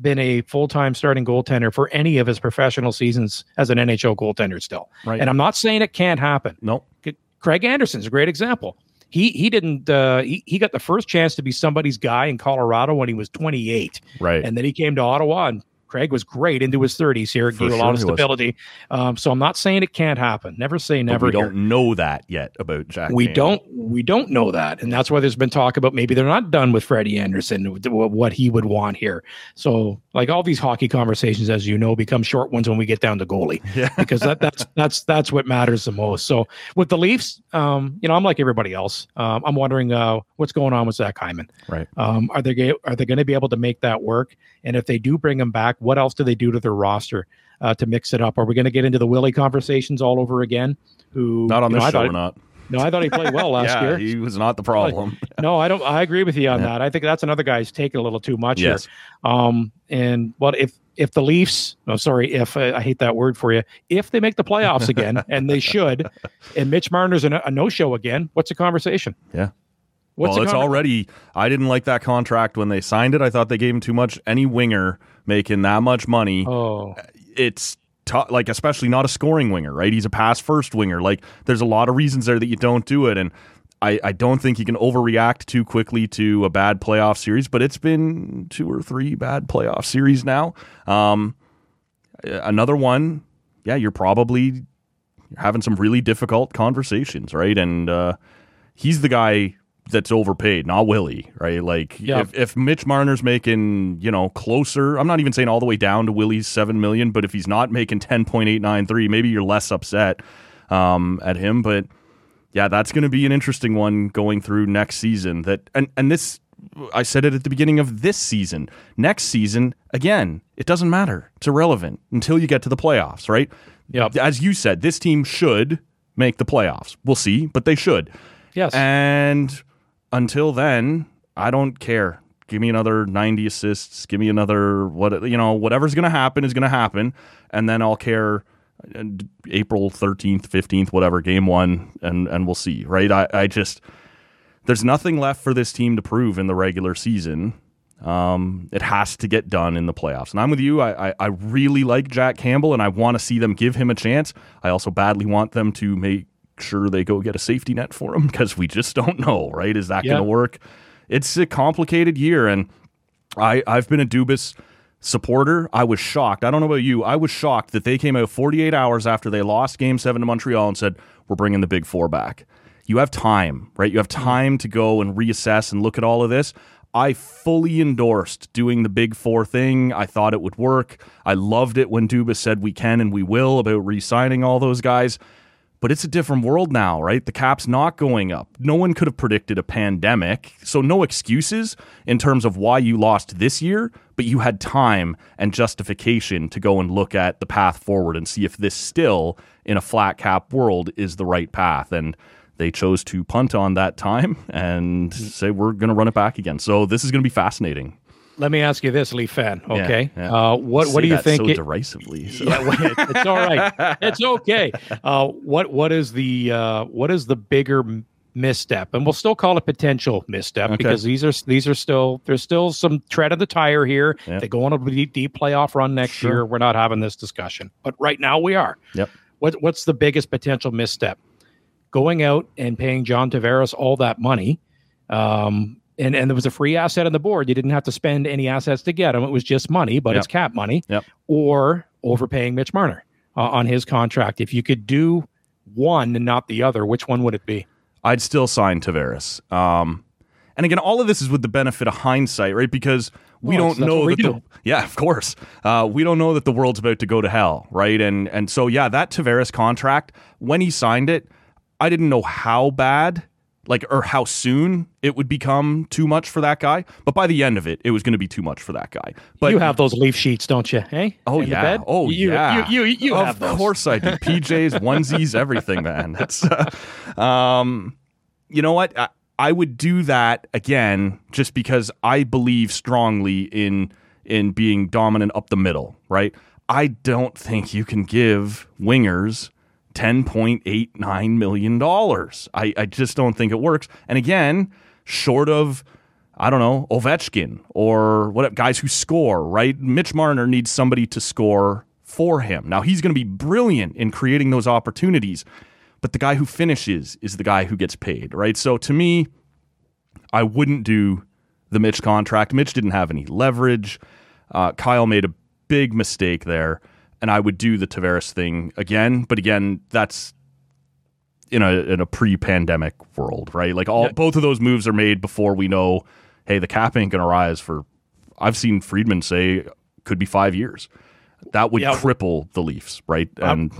been 0.00 0.18
a 0.18 0.40
full-time 0.42 0.92
starting 0.94 1.24
goaltender 1.24 1.72
for 1.72 1.88
any 1.90 2.18
of 2.18 2.26
his 2.26 2.40
professional 2.40 2.92
seasons 2.92 3.44
as 3.58 3.70
an 3.70 3.78
NHL 3.78 4.16
goaltender 4.16 4.60
still. 4.60 4.90
Right. 5.06 5.20
And 5.20 5.30
I'm 5.30 5.36
not 5.36 5.54
saying 5.54 5.82
it 5.82 5.92
can't 5.92 6.18
happen. 6.18 6.56
Nope. 6.60 6.86
Craig 7.38 7.62
Anderson's 7.62 8.06
a 8.06 8.10
great 8.10 8.28
example. 8.28 8.76
He 9.14 9.30
he 9.30 9.48
didn't 9.48 9.88
uh, 9.88 10.22
he, 10.22 10.42
he 10.44 10.58
got 10.58 10.72
the 10.72 10.80
first 10.80 11.06
chance 11.06 11.36
to 11.36 11.42
be 11.42 11.52
somebody's 11.52 11.96
guy 11.96 12.26
in 12.26 12.36
Colorado 12.36 12.94
when 12.94 13.06
he 13.06 13.14
was 13.14 13.28
28. 13.28 14.00
Right. 14.18 14.44
And 14.44 14.56
then 14.56 14.64
he 14.64 14.72
came 14.72 14.96
to 14.96 15.02
Ottawa, 15.02 15.46
and 15.46 15.62
Craig 15.94 16.10
was 16.10 16.24
great 16.24 16.60
into 16.60 16.82
his 16.82 16.98
30s 16.98 17.32
here. 17.32 17.52
For 17.52 17.68
Gave 17.68 17.72
a 17.74 17.76
lot 17.76 17.94
of 17.94 18.00
stability. 18.00 18.56
Um, 18.90 19.16
so 19.16 19.30
I'm 19.30 19.38
not 19.38 19.56
saying 19.56 19.84
it 19.84 19.92
can't 19.92 20.18
happen. 20.18 20.56
Never 20.58 20.76
say 20.76 21.04
But 21.04 21.12
never. 21.12 21.26
we 21.26 21.32
here. 21.32 21.42
don't 21.44 21.68
know 21.68 21.94
that 21.94 22.24
yet 22.26 22.56
about 22.58 22.88
Jack. 22.88 23.12
We 23.12 23.26
Campbell. 23.26 23.34
don't. 23.46 23.62
We 23.72 24.02
don't 24.02 24.28
know 24.30 24.50
that, 24.50 24.82
and 24.82 24.92
that's 24.92 25.08
why 25.08 25.20
there's 25.20 25.36
been 25.36 25.50
talk 25.50 25.76
about 25.76 25.94
maybe 25.94 26.12
they're 26.16 26.24
not 26.24 26.50
done 26.50 26.72
with 26.72 26.82
Freddie 26.82 27.16
Andersen, 27.16 27.64
wh- 27.66 27.86
what 28.10 28.32
he 28.32 28.50
would 28.50 28.64
want 28.64 28.96
here. 28.96 29.22
So, 29.54 30.00
like 30.14 30.30
all 30.30 30.42
these 30.42 30.58
hockey 30.58 30.88
conversations, 30.88 31.48
as 31.48 31.64
you 31.68 31.78
know, 31.78 31.94
become 31.94 32.24
short 32.24 32.50
ones 32.50 32.68
when 32.68 32.76
we 32.76 32.86
get 32.86 32.98
down 32.98 33.18
to 33.20 33.26
goalie, 33.26 33.62
Yeah. 33.76 33.90
because 33.96 34.20
that, 34.22 34.40
that's 34.40 34.66
that's 34.74 35.02
that's 35.04 35.30
what 35.30 35.46
matters 35.46 35.84
the 35.84 35.92
most. 35.92 36.26
So, 36.26 36.48
with 36.74 36.88
the 36.88 36.98
Leafs, 36.98 37.40
um, 37.52 37.96
you 38.02 38.08
know, 38.08 38.16
I'm 38.16 38.24
like 38.24 38.40
everybody 38.40 38.72
else. 38.74 39.06
Um, 39.16 39.44
I'm 39.46 39.54
wondering 39.54 39.92
uh, 39.92 40.18
what's 40.36 40.50
going 40.52 40.72
on 40.72 40.86
with 40.88 40.96
Zach 40.96 41.16
Hyman. 41.18 41.48
Right. 41.68 41.86
Um, 41.96 42.30
are 42.34 42.42
they 42.42 42.72
are 42.82 42.96
they 42.96 43.04
going 43.04 43.18
to 43.18 43.24
be 43.24 43.34
able 43.34 43.48
to 43.50 43.56
make 43.56 43.80
that 43.82 44.02
work? 44.02 44.34
And 44.64 44.74
if 44.76 44.86
they 44.86 44.98
do 44.98 45.18
bring 45.18 45.38
him 45.38 45.50
back, 45.50 45.76
what 45.84 45.98
else 45.98 46.14
do 46.14 46.24
they 46.24 46.34
do 46.34 46.50
to 46.52 46.58
their 46.60 46.74
roster 46.74 47.26
uh, 47.60 47.74
to 47.74 47.86
mix 47.86 48.12
it 48.12 48.20
up? 48.20 48.38
Are 48.38 48.44
we 48.44 48.54
going 48.54 48.64
to 48.64 48.70
get 48.70 48.84
into 48.84 48.98
the 48.98 49.06
Willie 49.06 49.32
conversations 49.32 50.02
all 50.02 50.18
over 50.20 50.42
again? 50.42 50.76
Who 51.12 51.46
Not 51.46 51.62
on 51.62 51.70
know, 51.72 51.76
this 51.78 51.84
I 51.84 51.88
show. 51.88 51.92
thought- 51.92 52.06
We're 52.06 52.12
not. 52.12 52.36
No, 52.70 52.78
I 52.80 52.90
thought 52.90 53.02
he 53.02 53.10
played 53.10 53.34
well 53.34 53.50
last 53.52 53.68
yeah, 53.68 53.82
year. 53.82 53.98
he 53.98 54.16
was 54.16 54.38
not 54.38 54.56
the 54.56 54.62
problem. 54.62 55.18
No, 55.42 55.58
I 55.58 55.68
don't. 55.68 55.82
I 55.82 56.00
agree 56.00 56.22
with 56.24 56.36
you 56.36 56.48
on 56.48 56.60
Yeah. 56.60 56.66
that. 56.66 56.80
I 56.82 56.88
think 56.88 57.02
that's 57.04 57.22
another 57.22 57.42
guy's 57.42 57.70
taking 57.70 58.00
a 58.00 58.02
little 58.02 58.20
too 58.20 58.38
much 58.38 58.58
Yes. 58.60 58.86
here. 58.86 59.30
Um, 59.30 59.70
and 59.90 60.32
what 60.38 60.56
if 60.58 60.72
if 60.96 61.10
the 61.10 61.20
Leafs? 61.20 61.76
No, 61.86 61.96
sorry, 61.96 62.32
if 62.32 62.56
uh, 62.56 62.72
I 62.74 62.80
hate 62.80 63.00
that 63.00 63.16
word 63.16 63.36
for 63.36 63.52
you. 63.52 63.62
If 63.90 64.10
they 64.12 64.20
make 64.20 64.36
the 64.36 64.44
playoffs 64.44 64.88
again, 64.88 65.22
and 65.28 65.50
they 65.50 65.60
should, 65.60 66.08
and 66.56 66.70
Mitch 66.70 66.90
Marner's 66.90 67.24
a, 67.24 67.42
a 67.44 67.50
no 67.50 67.68
show 67.68 67.94
again, 67.94 68.30
what's 68.32 68.48
the 68.48 68.54
conversation? 68.54 69.14
Yeah. 69.34 69.50
What's 70.14 70.36
well, 70.36 70.44
it's 70.44 70.54
already. 70.54 71.08
I 71.34 71.48
didn't 71.50 71.66
like 71.68 71.84
that 71.84 72.00
contract 72.00 72.56
when 72.56 72.68
they 72.70 72.80
signed 72.80 73.14
it. 73.14 73.20
I 73.20 73.28
thought 73.28 73.48
they 73.50 73.58
gave 73.58 73.74
him 73.74 73.80
too 73.80 73.92
much. 73.94 74.18
Any 74.26 74.46
winger 74.46 74.98
making 75.26 75.62
that 75.62 75.82
much 75.82 76.06
money, 76.08 76.46
Oh, 76.46 76.94
it's 77.36 77.76
tough. 78.04 78.30
Like 78.30 78.48
especially 78.48 78.88
not 78.88 79.04
a 79.04 79.08
scoring 79.08 79.50
winger, 79.50 79.72
right? 79.72 79.92
He's 79.92 80.04
a 80.04 80.10
pass 80.10 80.40
first 80.40 80.74
winger. 80.74 81.00
Like 81.02 81.22
there's 81.46 81.60
a 81.60 81.64
lot 81.66 81.88
of 81.88 81.96
reasons 81.96 82.26
there 82.26 82.38
that 82.38 82.46
you 82.46 82.56
don't 82.56 82.84
do 82.84 83.06
it, 83.06 83.16
and 83.18 83.30
I, 83.82 83.98
I 84.02 84.12
don't 84.12 84.40
think 84.40 84.58
you 84.58 84.64
can 84.64 84.76
overreact 84.76 85.46
too 85.46 85.64
quickly 85.64 86.06
to 86.08 86.44
a 86.44 86.50
bad 86.50 86.80
playoff 86.80 87.16
series. 87.18 87.48
But 87.48 87.62
it's 87.62 87.78
been 87.78 88.46
two 88.50 88.70
or 88.70 88.80
three 88.82 89.14
bad 89.14 89.48
playoff 89.48 89.84
series 89.84 90.24
now. 90.24 90.54
Um, 90.86 91.34
another 92.22 92.76
one, 92.76 93.22
yeah, 93.64 93.74
you're 93.74 93.90
probably 93.90 94.62
having 95.36 95.62
some 95.62 95.74
really 95.74 96.00
difficult 96.00 96.52
conversations, 96.52 97.34
right? 97.34 97.58
And 97.58 97.90
uh, 97.90 98.14
he's 98.74 99.00
the 99.00 99.08
guy 99.08 99.56
that's 99.90 100.10
overpaid, 100.10 100.66
not 100.66 100.86
Willie, 100.86 101.30
right? 101.38 101.62
Like 101.62 102.00
Yeah. 102.00 102.20
if, 102.20 102.34
if 102.34 102.56
Mitch 102.56 102.86
Marner's 102.86 103.22
making, 103.22 103.98
you 104.00 104.10
know, 104.10 104.30
closer, 104.30 104.96
I'm 104.96 105.06
not 105.06 105.20
even 105.20 105.32
saying 105.32 105.48
all 105.48 105.60
the 105.60 105.66
way 105.66 105.76
down 105.76 106.06
to 106.06 106.12
Willie's 106.12 106.46
seven 106.48 106.80
million, 106.80 107.10
but 107.10 107.24
if 107.24 107.32
he's 107.32 107.46
not 107.46 107.70
making 107.70 108.00
ten 108.00 108.24
point 108.24 108.48
eight 108.48 108.62
nine 108.62 108.86
three, 108.86 109.08
maybe 109.08 109.28
you're 109.28 109.42
less 109.42 109.70
upset 109.70 110.20
um, 110.70 111.20
at 111.22 111.36
him. 111.36 111.60
But 111.62 111.86
yeah, 112.52 112.68
that's 112.68 112.92
going 112.92 113.02
to 113.02 113.08
be 113.08 113.26
an 113.26 113.32
interesting 113.32 113.74
one 113.74 114.08
going 114.08 114.40
through 114.40 114.66
next 114.66 114.96
season. 114.96 115.42
That 115.42 115.68
and 115.74 115.88
and 115.96 116.10
this, 116.10 116.40
I 116.94 117.02
said 117.02 117.24
it 117.26 117.34
at 117.34 117.44
the 117.44 117.50
beginning 117.50 117.78
of 117.78 118.00
this 118.00 118.16
season. 118.16 118.70
Next 118.96 119.24
season, 119.24 119.74
again, 119.90 120.40
it 120.56 120.64
doesn't 120.66 120.88
matter. 120.88 121.30
It's 121.36 121.46
irrelevant 121.46 122.00
until 122.10 122.38
you 122.38 122.46
get 122.46 122.62
to 122.62 122.68
the 122.68 122.76
playoffs, 122.76 123.28
right? 123.28 123.50
Yep. 123.90 124.16
As 124.16 124.40
you 124.40 124.54
said, 124.54 124.80
this 124.80 124.98
team 124.98 125.24
should 125.24 125.78
make 126.16 126.38
the 126.38 126.44
playoffs. 126.46 126.96
We'll 127.04 127.16
see, 127.16 127.46
but 127.46 127.66
they 127.66 127.74
should. 127.74 128.08
yes. 128.54 128.72
And 128.72 129.62
until 130.14 130.52
then, 130.52 131.06
I 131.36 131.50
don't 131.50 131.78
care. 131.78 132.22
Give 132.46 132.60
me 132.60 132.68
another 132.68 133.04
90 133.04 133.46
assists. 133.46 134.06
Give 134.06 134.20
me 134.20 134.28
another 134.28 134.86
what 134.86 135.22
you 135.24 135.36
know, 135.36 135.52
whatever's 135.52 135.94
going 135.94 136.04
to 136.04 136.10
happen 136.10 136.44
is 136.44 136.54
going 136.54 136.62
to 136.62 136.68
happen, 136.68 137.12
and 137.50 137.68
then 137.68 137.82
I'll 137.82 137.96
care 137.96 138.44
uh, 138.94 139.02
April 139.50 139.90
13th, 139.90 140.46
15th, 140.48 140.92
whatever, 140.92 141.20
game 141.20 141.46
1 141.46 141.98
and 142.02 142.28
and 142.28 142.46
we'll 142.46 142.54
see, 142.54 142.84
right? 142.86 143.10
I 143.10 143.26
I 143.32 143.46
just 143.46 143.80
there's 144.66 144.84
nothing 144.84 145.18
left 145.18 145.42
for 145.42 145.52
this 145.52 145.72
team 145.72 145.96
to 145.96 146.02
prove 146.02 146.38
in 146.38 146.46
the 146.46 146.54
regular 146.54 146.94
season. 146.94 147.54
Um, 148.00 148.68
it 148.72 148.82
has 148.82 149.16
to 149.18 149.28
get 149.28 149.48
done 149.48 149.76
in 149.76 149.86
the 149.86 149.94
playoffs. 149.94 150.32
And 150.32 150.40
I'm 150.40 150.50
with 150.50 150.60
you. 150.60 150.80
I, 150.80 151.08
I, 151.08 151.14
I 151.18 151.26
really 151.26 151.84
like 151.84 152.08
Jack 152.08 152.36
Campbell 152.36 152.74
and 152.74 152.82
I 152.82 152.88
want 152.88 153.14
to 153.14 153.18
see 153.18 153.38
them 153.38 153.54
give 153.54 153.76
him 153.76 153.88
a 153.88 153.94
chance. 153.94 154.34
I 154.62 154.68
also 154.68 154.90
badly 154.90 155.24
want 155.24 155.52
them 155.52 155.72
to 155.72 155.96
make 155.96 156.26
sure 156.58 156.88
they 156.88 157.04
go 157.04 157.20
get 157.20 157.36
a 157.36 157.38
safety 157.38 157.74
net 157.74 157.92
for 157.94 158.14
him 158.14 158.26
because 158.26 158.56
we 158.58 158.66
just 158.66 158.94
don't 158.94 159.18
know, 159.18 159.50
right? 159.50 159.76
Is 159.76 159.88
that 159.88 160.04
Yeah. 160.04 160.12
going 160.12 160.24
to 160.24 160.28
work? 160.28 160.58
It's 161.08 161.36
a 161.36 161.46
complicated 161.46 162.16
year. 162.16 162.46
And 162.48 162.68
I, 163.36 163.62
I've 163.66 163.88
been 163.88 164.00
a 164.00 164.06
Dubas 164.06 164.54
supporter. 165.00 165.68
I 165.72 165.84
was 165.84 166.00
shocked. 166.00 166.44
I 166.44 166.50
don't 166.50 166.60
know 166.60 166.66
about 166.66 166.76
you. 166.76 167.04
I 167.04 167.16
was 167.16 167.30
shocked 167.30 167.72
that 167.72 167.84
they 167.84 167.98
came 167.98 168.16
out 168.16 168.30
48 168.30 168.72
hours 168.72 169.06
after 169.06 169.28
they 169.28 169.42
lost 169.42 169.78
game 169.78 169.98
seven 169.98 170.20
to 170.20 170.26
Montreal 170.26 170.68
and 170.68 170.78
said, 170.78 170.96
we're 171.28 171.36
bringing 171.36 171.60
the 171.60 171.66
big 171.66 171.86
four 171.86 172.08
back. 172.08 172.46
You 172.86 172.98
have 172.98 173.10
time, 173.10 173.70
right? 173.76 173.90
You 173.90 173.98
have 173.98 174.08
mm-hmm. 174.08 174.24
time 174.24 174.58
to 174.58 174.68
go 174.68 175.00
and 175.00 175.16
reassess 175.16 175.72
and 175.72 175.82
look 175.82 175.98
at 175.98 176.04
all 176.04 176.22
of 176.22 176.30
this. 176.30 176.52
I 176.94 177.12
fully 177.12 177.80
endorsed 177.80 178.52
doing 178.52 178.84
the 178.84 178.88
big 178.88 179.16
four 179.16 179.44
thing. 179.44 179.92
I 179.92 180.06
thought 180.06 180.32
it 180.32 180.40
would 180.40 180.56
work. 180.56 181.04
I 181.26 181.34
loved 181.34 181.76
it 181.76 181.90
when 181.90 182.06
Dubas 182.06 182.36
said 182.36 182.62
we 182.62 182.72
can 182.72 183.00
and 183.00 183.12
we 183.12 183.22
will 183.22 183.58
about 183.58 183.78
re 183.78 183.98
signing 183.98 184.44
all 184.44 184.60
those 184.60 184.80
guys. 184.80 185.18
But 185.84 185.92
it's 185.92 186.02
a 186.02 186.08
different 186.08 186.46
world 186.46 186.72
now, 186.72 187.02
right? 187.02 187.26
The 187.26 187.30
cap's 187.30 187.68
not 187.68 187.98
going 187.98 188.32
up. 188.32 188.48
No 188.58 188.74
one 188.74 188.94
could 188.94 189.06
have 189.06 189.18
predicted 189.18 189.58
a 189.58 189.62
pandemic. 189.62 190.54
So, 190.62 190.80
no 190.80 191.02
excuses 191.02 191.76
in 192.06 192.16
terms 192.16 192.46
of 192.46 192.56
why 192.56 192.78
you 192.78 192.96
lost 192.96 193.38
this 193.38 193.60
year, 193.60 193.92
but 194.16 194.24
you 194.24 194.38
had 194.38 194.62
time 194.62 195.14
and 195.36 195.52
justification 195.52 196.48
to 196.48 196.58
go 196.58 196.80
and 196.80 196.90
look 196.90 197.14
at 197.14 197.38
the 197.38 197.44
path 197.44 197.84
forward 197.84 198.16
and 198.16 198.26
see 198.26 198.46
if 198.46 198.56
this 198.56 198.74
still, 198.74 199.36
in 199.66 199.76
a 199.76 199.82
flat 199.82 200.16
cap 200.16 200.54
world, 200.54 200.88
is 200.96 201.16
the 201.16 201.26
right 201.26 201.52
path. 201.52 201.92
And 201.92 202.16
they 202.56 202.70
chose 202.70 203.04
to 203.04 203.22
punt 203.22 203.54
on 203.54 203.74
that 203.74 203.98
time 203.98 204.38
and 204.48 205.12
say, 205.12 205.50
we're 205.50 205.72
going 205.72 205.88
to 205.88 205.94
run 205.94 206.08
it 206.08 206.14
back 206.14 206.38
again. 206.38 206.58
So, 206.58 206.86
this 206.86 207.04
is 207.04 207.10
going 207.10 207.20
to 207.20 207.28
be 207.28 207.28
fascinating. 207.28 207.98
Let 208.36 208.50
me 208.50 208.60
ask 208.60 208.82
you 208.82 208.90
this, 208.90 209.12
Lee 209.12 209.26
fan. 209.26 209.62
Okay, 209.68 210.10
yeah. 210.16 210.32
Uh, 210.52 210.56
what 210.56 210.88
what 210.88 211.02
do 211.02 211.06
you 211.08 211.18
think? 211.18 211.42
So 211.42 211.48
it- 211.48 211.54
derisively. 211.56 212.28
So. 212.28 212.44
yeah, 212.44 212.60
it's 212.98 213.26
all 213.26 213.36
right. 213.36 213.96
It's 214.02 214.22
okay. 214.22 214.72
Uh, 215.04 215.28
what 215.28 215.72
what 215.72 215.92
is 215.92 216.12
the 216.12 216.50
uh, 216.52 216.84
what 216.86 217.10
is 217.10 217.26
the 217.26 217.36
bigger 217.36 217.84
misstep? 218.34 218.92
And 218.94 219.06
we'll 219.06 219.12
still 219.12 219.36
call 219.36 219.56
it 219.56 219.64
potential 219.64 220.24
misstep 220.26 220.70
Okay. 220.70 220.76
because 220.76 221.04
these 221.04 221.22
are 221.24 221.32
these 221.46 221.68
are 221.68 221.74
still 221.74 222.20
there's 222.24 222.42
still 222.42 222.72
some 222.72 223.02
tread 223.08 223.32
of 223.32 223.38
the 223.38 223.46
tire 223.46 223.86
here. 223.86 224.18
Yeah. 224.26 224.40
They 224.40 224.48
go 224.48 224.64
on 224.64 224.72
a 224.72 224.78
deep, 224.78 225.12
deep 225.12 225.34
playoff 225.38 225.74
run 225.76 225.94
next 225.94 226.14
Sure. 226.14 226.30
year. 226.30 226.44
We're 226.46 226.58
not 226.58 226.74
having 226.74 226.98
this 227.00 227.14
discussion, 227.14 227.70
but 227.84 227.94
right 228.00 228.18
now 228.18 228.38
we 228.40 228.56
are. 228.56 228.78
Yep. 228.94 229.10
What 229.38 229.62
what's 229.62 229.84
the 229.84 229.94
biggest 229.94 230.30
potential 230.30 230.72
misstep? 230.72 231.18
Going 231.92 232.24
out 232.24 232.48
and 232.58 232.76
paying 232.76 233.04
John 233.04 233.30
Tavares 233.30 233.72
all 233.72 233.96
that 233.98 234.18
money. 234.18 234.58
Um, 235.08 235.76
and, 235.98 236.14
and 236.16 236.28
there 236.30 236.34
was 236.34 236.46
a 236.46 236.50
free 236.50 236.76
asset 236.76 237.06
on 237.06 237.12
the 237.12 237.20
board. 237.20 237.48
You 237.48 237.54
didn't 237.54 237.70
have 237.70 237.84
to 237.84 237.92
spend 237.92 238.26
any 238.26 238.48
assets 238.48 238.82
to 238.82 238.92
get 238.92 239.14
him. 239.14 239.22
It 239.22 239.30
was 239.30 239.44
just 239.44 239.70
money, 239.70 239.98
but 240.00 240.10
Yep. 240.10 240.18
it's 240.18 240.26
cap 240.26 240.54
money. 240.54 240.82
Yep. 240.88 241.04
Or 241.28 241.86
overpaying 242.02 242.54
Mitch 242.54 242.74
Marner 242.74 243.04
uh, 243.36 243.42
on 243.42 243.66
his 243.66 243.84
contract. 243.84 244.40
If 244.40 244.52
you 244.52 244.62
could 244.62 244.86
do 244.86 245.26
one 245.74 246.14
and 246.16 246.24
not 246.24 246.48
the 246.48 246.62
other, 246.62 246.84
which 246.84 247.08
one 247.08 247.22
would 247.22 247.34
it 247.34 247.46
be? 247.46 247.66
I'd 248.02 248.20
still 248.20 248.46
sign 248.46 248.80
Tavares. 248.80 249.40
Um, 249.52 250.04
and 250.56 250.64
again, 250.66 250.78
all 250.78 251.00
of 251.00 251.06
this 251.06 251.22
is 251.22 251.28
with 251.30 251.42
the 251.42 251.48
benefit 251.48 251.88
of 251.88 251.94
hindsight, 251.94 252.54
right? 252.54 252.70
Because 252.70 253.10
we 253.40 253.56
Well, 253.56 253.74
don't 253.74 253.86
know 253.86 254.04
we 254.04 254.14
that 254.14 254.22
the 254.22 254.42
yeah, 254.64 254.84
of 254.84 254.94
course, 254.96 255.36
uh, 255.64 255.88
we 255.90 256.04
don't 256.04 256.18
know 256.18 256.34
that 256.34 256.44
the 256.44 256.52
world's 256.52 256.78
about 256.78 256.98
to 257.00 257.06
go 257.06 257.20
to 257.20 257.28
hell, 257.28 257.66
right? 257.70 258.00
And 258.00 258.28
and 258.28 258.48
so 258.50 258.66
yeah, 258.68 258.88
that 258.88 259.10
Tavares 259.10 259.50
contract 259.52 260.12
when 260.38 260.60
he 260.60 260.70
signed 260.70 261.10
it, 261.10 261.28
I 261.80 261.88
didn't 261.88 262.08
know 262.08 262.22
how 262.22 262.70
bad, 262.70 263.22
like 263.66 263.84
or 263.90 264.02
how 264.02 264.24
soon 264.24 264.86
it 265.02 265.16
would 265.16 265.28
become 265.28 265.86
too 265.90 266.06
much 266.06 266.28
for 266.30 266.40
that 266.40 266.60
guy. 266.60 266.84
But 267.04 267.14
by 267.14 267.26
the 267.26 267.42
end 267.42 267.58
of 267.58 267.66
it, 267.66 267.80
it 267.84 267.90
was 267.90 268.02
going 268.02 268.12
to 268.12 268.18
be 268.18 268.28
too 268.28 268.42
much 268.42 268.60
for 268.62 268.72
that 268.72 268.90
guy. 268.90 269.14
But 269.40 269.52
you 269.52 269.58
have 269.58 269.76
those 269.76 269.92
leaf 269.94 270.16
sheets, 270.16 270.46
don't 270.46 270.72
you? 270.72 270.80
Hey, 270.90 271.18
Oh 271.26 271.40
In 271.40 271.48
yeah. 271.48 271.78
Oh 271.86 272.10
you, 272.10 272.32
yeah. 272.32 272.68
You 272.68 272.84
you, 272.84 272.96
you 272.98 273.14
of 273.14 273.26
have 273.26 273.38
those. 273.38 273.56
course 273.56 273.86
I 273.86 273.98
do. 273.98 274.10
PJs, 274.24 274.80
onesies, 274.80 275.34
everything, 275.34 275.82
man. 275.82 276.12
That's 276.18 276.44
uh, 276.44 277.20
um, 277.20 277.96
you 278.48 278.62
know 278.62 278.72
what? 278.72 278.96
I, 278.98 279.08
I 279.38 279.52
would 279.52 279.76
do 279.76 280.02
that 280.04 280.46
again 280.54 281.18
just 281.32 281.54
because 281.54 281.90
I 282.02 282.24
believe 282.24 282.72
strongly 282.72 283.42
in 283.44 283.92
in 284.24 284.52
being 284.52 284.88
dominant 284.88 285.32
up 285.34 285.50
the 285.50 285.56
middle. 285.56 285.96
Right? 286.08 286.34
I 286.68 286.86
don't 286.88 287.36
think 287.36 287.74
you 287.74 287.84
can 287.84 288.04
give 288.04 288.66
wingers. 288.80 289.50
$10.89 289.94 291.30
million. 291.30 291.82
I, 291.82 292.74
I 292.76 292.86
just 292.86 293.16
don't 293.16 293.34
think 293.34 293.52
it 293.52 293.60
works. 293.60 293.88
And 294.08 294.18
again, 294.18 294.72
short 295.04 295.48
of 295.48 295.84
I 296.36 296.50
don't 296.50 296.60
know, 296.60 296.86
Ovechkin 296.90 297.60
or 297.70 298.30
what 298.30 298.54
guys 298.54 298.78
who 298.78 298.88
score, 298.88 299.46
right? 299.46 299.78
Mitch 299.78 300.14
Marner 300.14 300.46
needs 300.46 300.70
somebody 300.70 301.06
to 301.06 301.20
score 301.20 301.86
for 302.02 302.40
him. 302.40 302.68
Now 302.68 302.82
he's 302.82 303.00
going 303.00 303.14
to 303.14 303.18
be 303.18 303.24
brilliant 303.24 303.96
in 303.96 304.10
creating 304.10 304.50
those 304.50 304.66
opportunities, 304.66 305.44
but 306.00 306.12
the 306.12 306.18
guy 306.18 306.34
who 306.34 306.44
finishes 306.44 307.16
is 307.22 307.36
the 307.36 307.44
guy 307.44 307.64
who 307.64 307.76
gets 307.76 307.94
paid, 307.94 308.34
right? 308.34 308.56
So 308.56 308.76
to 308.78 308.92
me, 308.92 309.28
I 310.32 310.42
wouldn't 310.42 310.84
do 310.84 311.24
the 311.70 311.78
Mitch 311.78 312.02
contract. 312.02 312.52
Mitch 312.52 312.72
didn't 312.72 312.90
have 312.90 313.10
any 313.10 313.26
leverage. 313.26 314.00
Uh, 314.50 314.72
Kyle 314.72 315.06
made 315.06 315.24
a 315.24 315.32
big 315.68 315.92
mistake 315.92 316.44
there, 316.44 316.80
and 317.24 317.30
I 317.30 317.40
would 317.40 317.56
do 317.56 317.78
the 317.78 317.86
Tavares 317.86 318.32
thing 318.32 318.70
again. 318.76 319.22
But 319.22 319.38
again, 319.38 319.80
that's 319.88 320.34
in 321.50 321.62
a 321.62 321.70
in 321.72 321.98
a 321.98 322.04
pre-pandemic 322.04 322.92
world, 323.16 323.48
right? 323.54 323.74
Like 323.74 323.88
all 323.88 324.04
Yeah. 324.04 324.12
both 324.12 324.36
of 324.36 324.42
those 324.42 324.60
moves 324.60 324.86
are 324.86 324.92
made 324.92 325.22
before 325.22 325.54
we 325.54 325.66
know, 325.66 326.04
hey, 326.44 326.58
the 326.58 326.66
cap 326.66 326.98
ain't 326.98 327.10
gonna 327.10 327.26
rise 327.26 327.60
for. 327.60 327.86
I've 328.38 328.58
seen 328.58 328.82
Friedman 328.82 329.22
say 329.22 329.64
could 330.04 330.18
be 330.18 330.26
five 330.26 330.54
years. 330.54 330.90
That 331.54 331.72
would 331.72 331.80
Yeah. 331.80 331.92
cripple 331.94 332.52
the 332.52 332.62
Leafs, 332.62 333.00
right? 333.06 333.30
And 333.40 333.72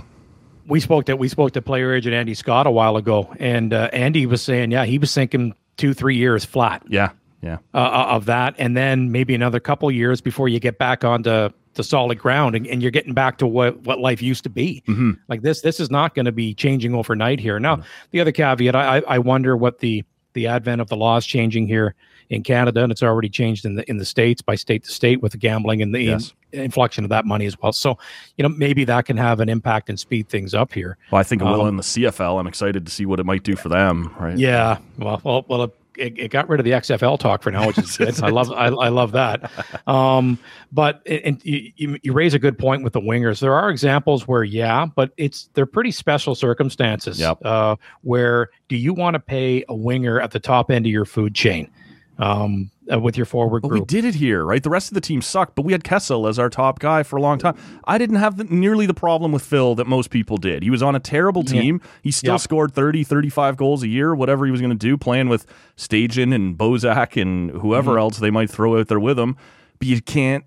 we 0.67 0.79
spoke 0.79 1.05
to 1.05 1.15
we 1.15 1.27
spoke 1.27 1.51
to 1.51 1.61
player 1.61 1.93
agent 1.93 2.15
Andy 2.15 2.33
Scott 2.33 2.65
a 2.65 2.71
while 2.71 2.97
ago, 2.97 3.31
and 3.39 3.71
uh, 3.75 3.89
Andy 3.93 4.25
was 4.25 4.41
saying, 4.41 4.71
yeah, 4.71 4.85
he 4.85 4.97
was 4.97 5.13
thinking 5.13 5.53
two 5.77 5.93
three 5.93 6.15
years 6.15 6.45
flat 6.45 6.81
yeah, 6.87 7.09
yeah, 7.43 7.57
uh, 7.75 8.07
of 8.09 8.25
that, 8.25 8.55
and 8.57 8.75
then 8.75 9.11
maybe 9.11 9.35
another 9.35 9.59
couple 9.59 9.91
years 9.91 10.19
before 10.19 10.49
you 10.49 10.59
get 10.59 10.79
back 10.79 11.03
onto 11.03 11.49
to 11.75 11.83
solid 11.83 12.17
ground 12.17 12.55
and, 12.55 12.65
and 12.67 12.81
you're 12.81 12.91
getting 12.91 13.13
back 13.13 13.37
to 13.37 13.47
what 13.47 13.79
what 13.81 13.99
life 13.99 14.21
used 14.21 14.43
to 14.43 14.49
be. 14.49 14.83
Mm-hmm. 14.87 15.11
Like 15.27 15.41
this, 15.41 15.61
this 15.61 15.79
is 15.79 15.91
not 15.91 16.15
going 16.15 16.25
to 16.25 16.31
be 16.31 16.53
changing 16.53 16.95
overnight 16.95 17.39
here. 17.39 17.59
Now, 17.59 17.83
the 18.11 18.19
other 18.21 18.31
caveat, 18.31 18.75
I 18.75 18.99
I 19.07 19.19
wonder 19.19 19.55
what 19.55 19.79
the 19.79 20.03
the 20.33 20.47
advent 20.47 20.81
of 20.81 20.89
the 20.89 20.97
laws 20.97 21.25
changing 21.25 21.67
here 21.67 21.95
in 22.29 22.41
Canada, 22.43 22.81
and 22.83 22.91
it's 22.91 23.03
already 23.03 23.29
changed 23.29 23.65
in 23.65 23.75
the 23.75 23.89
in 23.89 23.97
the 23.97 24.05
states 24.05 24.41
by 24.41 24.55
state 24.55 24.83
to 24.83 24.91
state 24.91 25.21
with 25.21 25.31
the 25.33 25.37
gambling 25.37 25.81
and 25.81 25.93
the 25.93 26.01
Yes. 26.01 26.33
in- 26.51 26.61
inflection 26.61 27.03
of 27.03 27.09
that 27.09 27.25
money 27.25 27.45
as 27.45 27.55
well. 27.61 27.71
So, 27.73 27.97
you 28.37 28.43
know, 28.43 28.49
maybe 28.49 28.83
that 28.85 29.05
can 29.05 29.17
have 29.17 29.39
an 29.41 29.49
impact 29.49 29.89
and 29.89 29.99
speed 29.99 30.27
things 30.29 30.53
up 30.53 30.73
here. 30.73 30.97
Well, 31.11 31.19
I 31.19 31.23
think 31.23 31.41
it 31.41 31.45
will 31.45 31.61
Um, 31.61 31.67
in 31.67 31.75
the 31.77 31.83
CFL. 31.83 32.39
I'm 32.39 32.47
excited 32.47 32.85
to 32.85 32.91
see 32.91 33.05
what 33.05 33.19
it 33.19 33.25
might 33.25 33.43
do 33.43 33.55
for 33.55 33.69
them. 33.69 34.13
Right? 34.19 34.37
Yeah. 34.37 34.77
Well, 34.97 35.21
well, 35.23 35.45
well. 35.47 35.73
It, 35.97 36.17
it 36.17 36.27
got 36.29 36.47
rid 36.49 36.59
of 36.59 36.63
the 36.63 36.71
XFL 36.71 37.19
talk 37.19 37.43
for 37.43 37.51
now, 37.51 37.67
which 37.67 37.77
is 37.77 37.97
good. 37.97 38.21
I 38.23 38.29
love, 38.29 38.51
I, 38.51 38.67
I 38.67 38.89
love 38.89 39.11
that. 39.13 39.51
Um, 39.87 40.39
but 40.71 41.01
and 41.05 41.43
you, 41.45 41.71
you, 41.75 41.99
you 42.01 42.13
raise 42.13 42.33
a 42.33 42.39
good 42.39 42.57
point 42.57 42.83
with 42.83 42.93
the 42.93 43.01
wingers. 43.01 43.39
There 43.39 43.53
are 43.53 43.69
examples 43.69 44.27
where, 44.27 44.43
yeah, 44.43 44.87
but 44.87 45.11
it's 45.17 45.49
they're 45.53 45.67
pretty 45.67 45.91
special 45.91 46.33
circumstances. 46.33 47.19
Yep. 47.19 47.39
Uh, 47.45 47.75
where 48.01 48.49
do 48.67 48.77
you 48.77 48.93
want 48.93 49.13
to 49.13 49.19
pay 49.19 49.63
a 49.69 49.75
winger 49.75 50.19
at 50.19 50.31
the 50.31 50.39
top 50.39 50.71
end 50.71 50.85
of 50.85 50.91
your 50.91 51.05
food 51.05 51.35
chain, 51.35 51.69
um, 52.17 52.71
uh, 52.91 52.99
with 52.99 53.17
your 53.17 53.25
forward 53.25 53.61
But 53.63 53.71
we 53.71 53.81
did 53.81 54.05
it 54.05 54.15
here, 54.15 54.45
right? 54.45 54.61
The 54.63 54.69
rest 54.69 54.89
of 54.89 54.93
the 54.95 55.01
team 55.01 55.21
sucked, 55.21 55.55
but 55.55 55.63
we 55.65 55.71
had 55.71 55.83
Kessel 55.83 56.27
as 56.27 56.37
our 56.39 56.49
top 56.49 56.79
guy 56.79 57.03
for 57.03 57.17
a 57.17 57.21
long 57.21 57.37
time. 57.39 57.57
I 57.85 57.97
didn't 57.97 58.17
have 58.17 58.37
the, 58.37 58.43
nearly 58.45 58.85
the 58.85 58.93
problem 58.93 59.31
with 59.31 59.41
Phil 59.43 59.75
that 59.75 59.87
most 59.87 60.09
people 60.11 60.37
did. 60.37 60.63
He 60.63 60.69
was 60.69 60.81
on 60.83 60.95
a 60.95 60.99
terrible 60.99 61.43
Yeah. 61.45 61.61
team. 61.61 61.81
He 62.03 62.11
still 62.11 62.33
Yep. 62.35 62.41
scored 62.41 62.73
30, 62.73 63.03
35 63.03 63.57
goals 63.57 63.83
a 63.83 63.87
year, 63.87 64.13
whatever 64.15 64.45
he 64.45 64.51
was 64.51 64.61
going 64.61 64.71
to 64.71 64.77
do, 64.77 64.97
playing 64.97 65.29
with 65.29 65.45
Stajan 65.77 66.33
and 66.33 66.57
Bozak 66.57 67.19
and 67.21 67.51
whoever 67.51 67.91
Mm-hmm. 67.91 67.99
else 67.99 68.17
they 68.19 68.31
might 68.31 68.49
throw 68.49 68.79
out 68.79 68.87
there 68.87 68.99
with 68.99 69.17
him. 69.19 69.35
But 69.79 69.87
you 69.89 70.01
can't, 70.01 70.45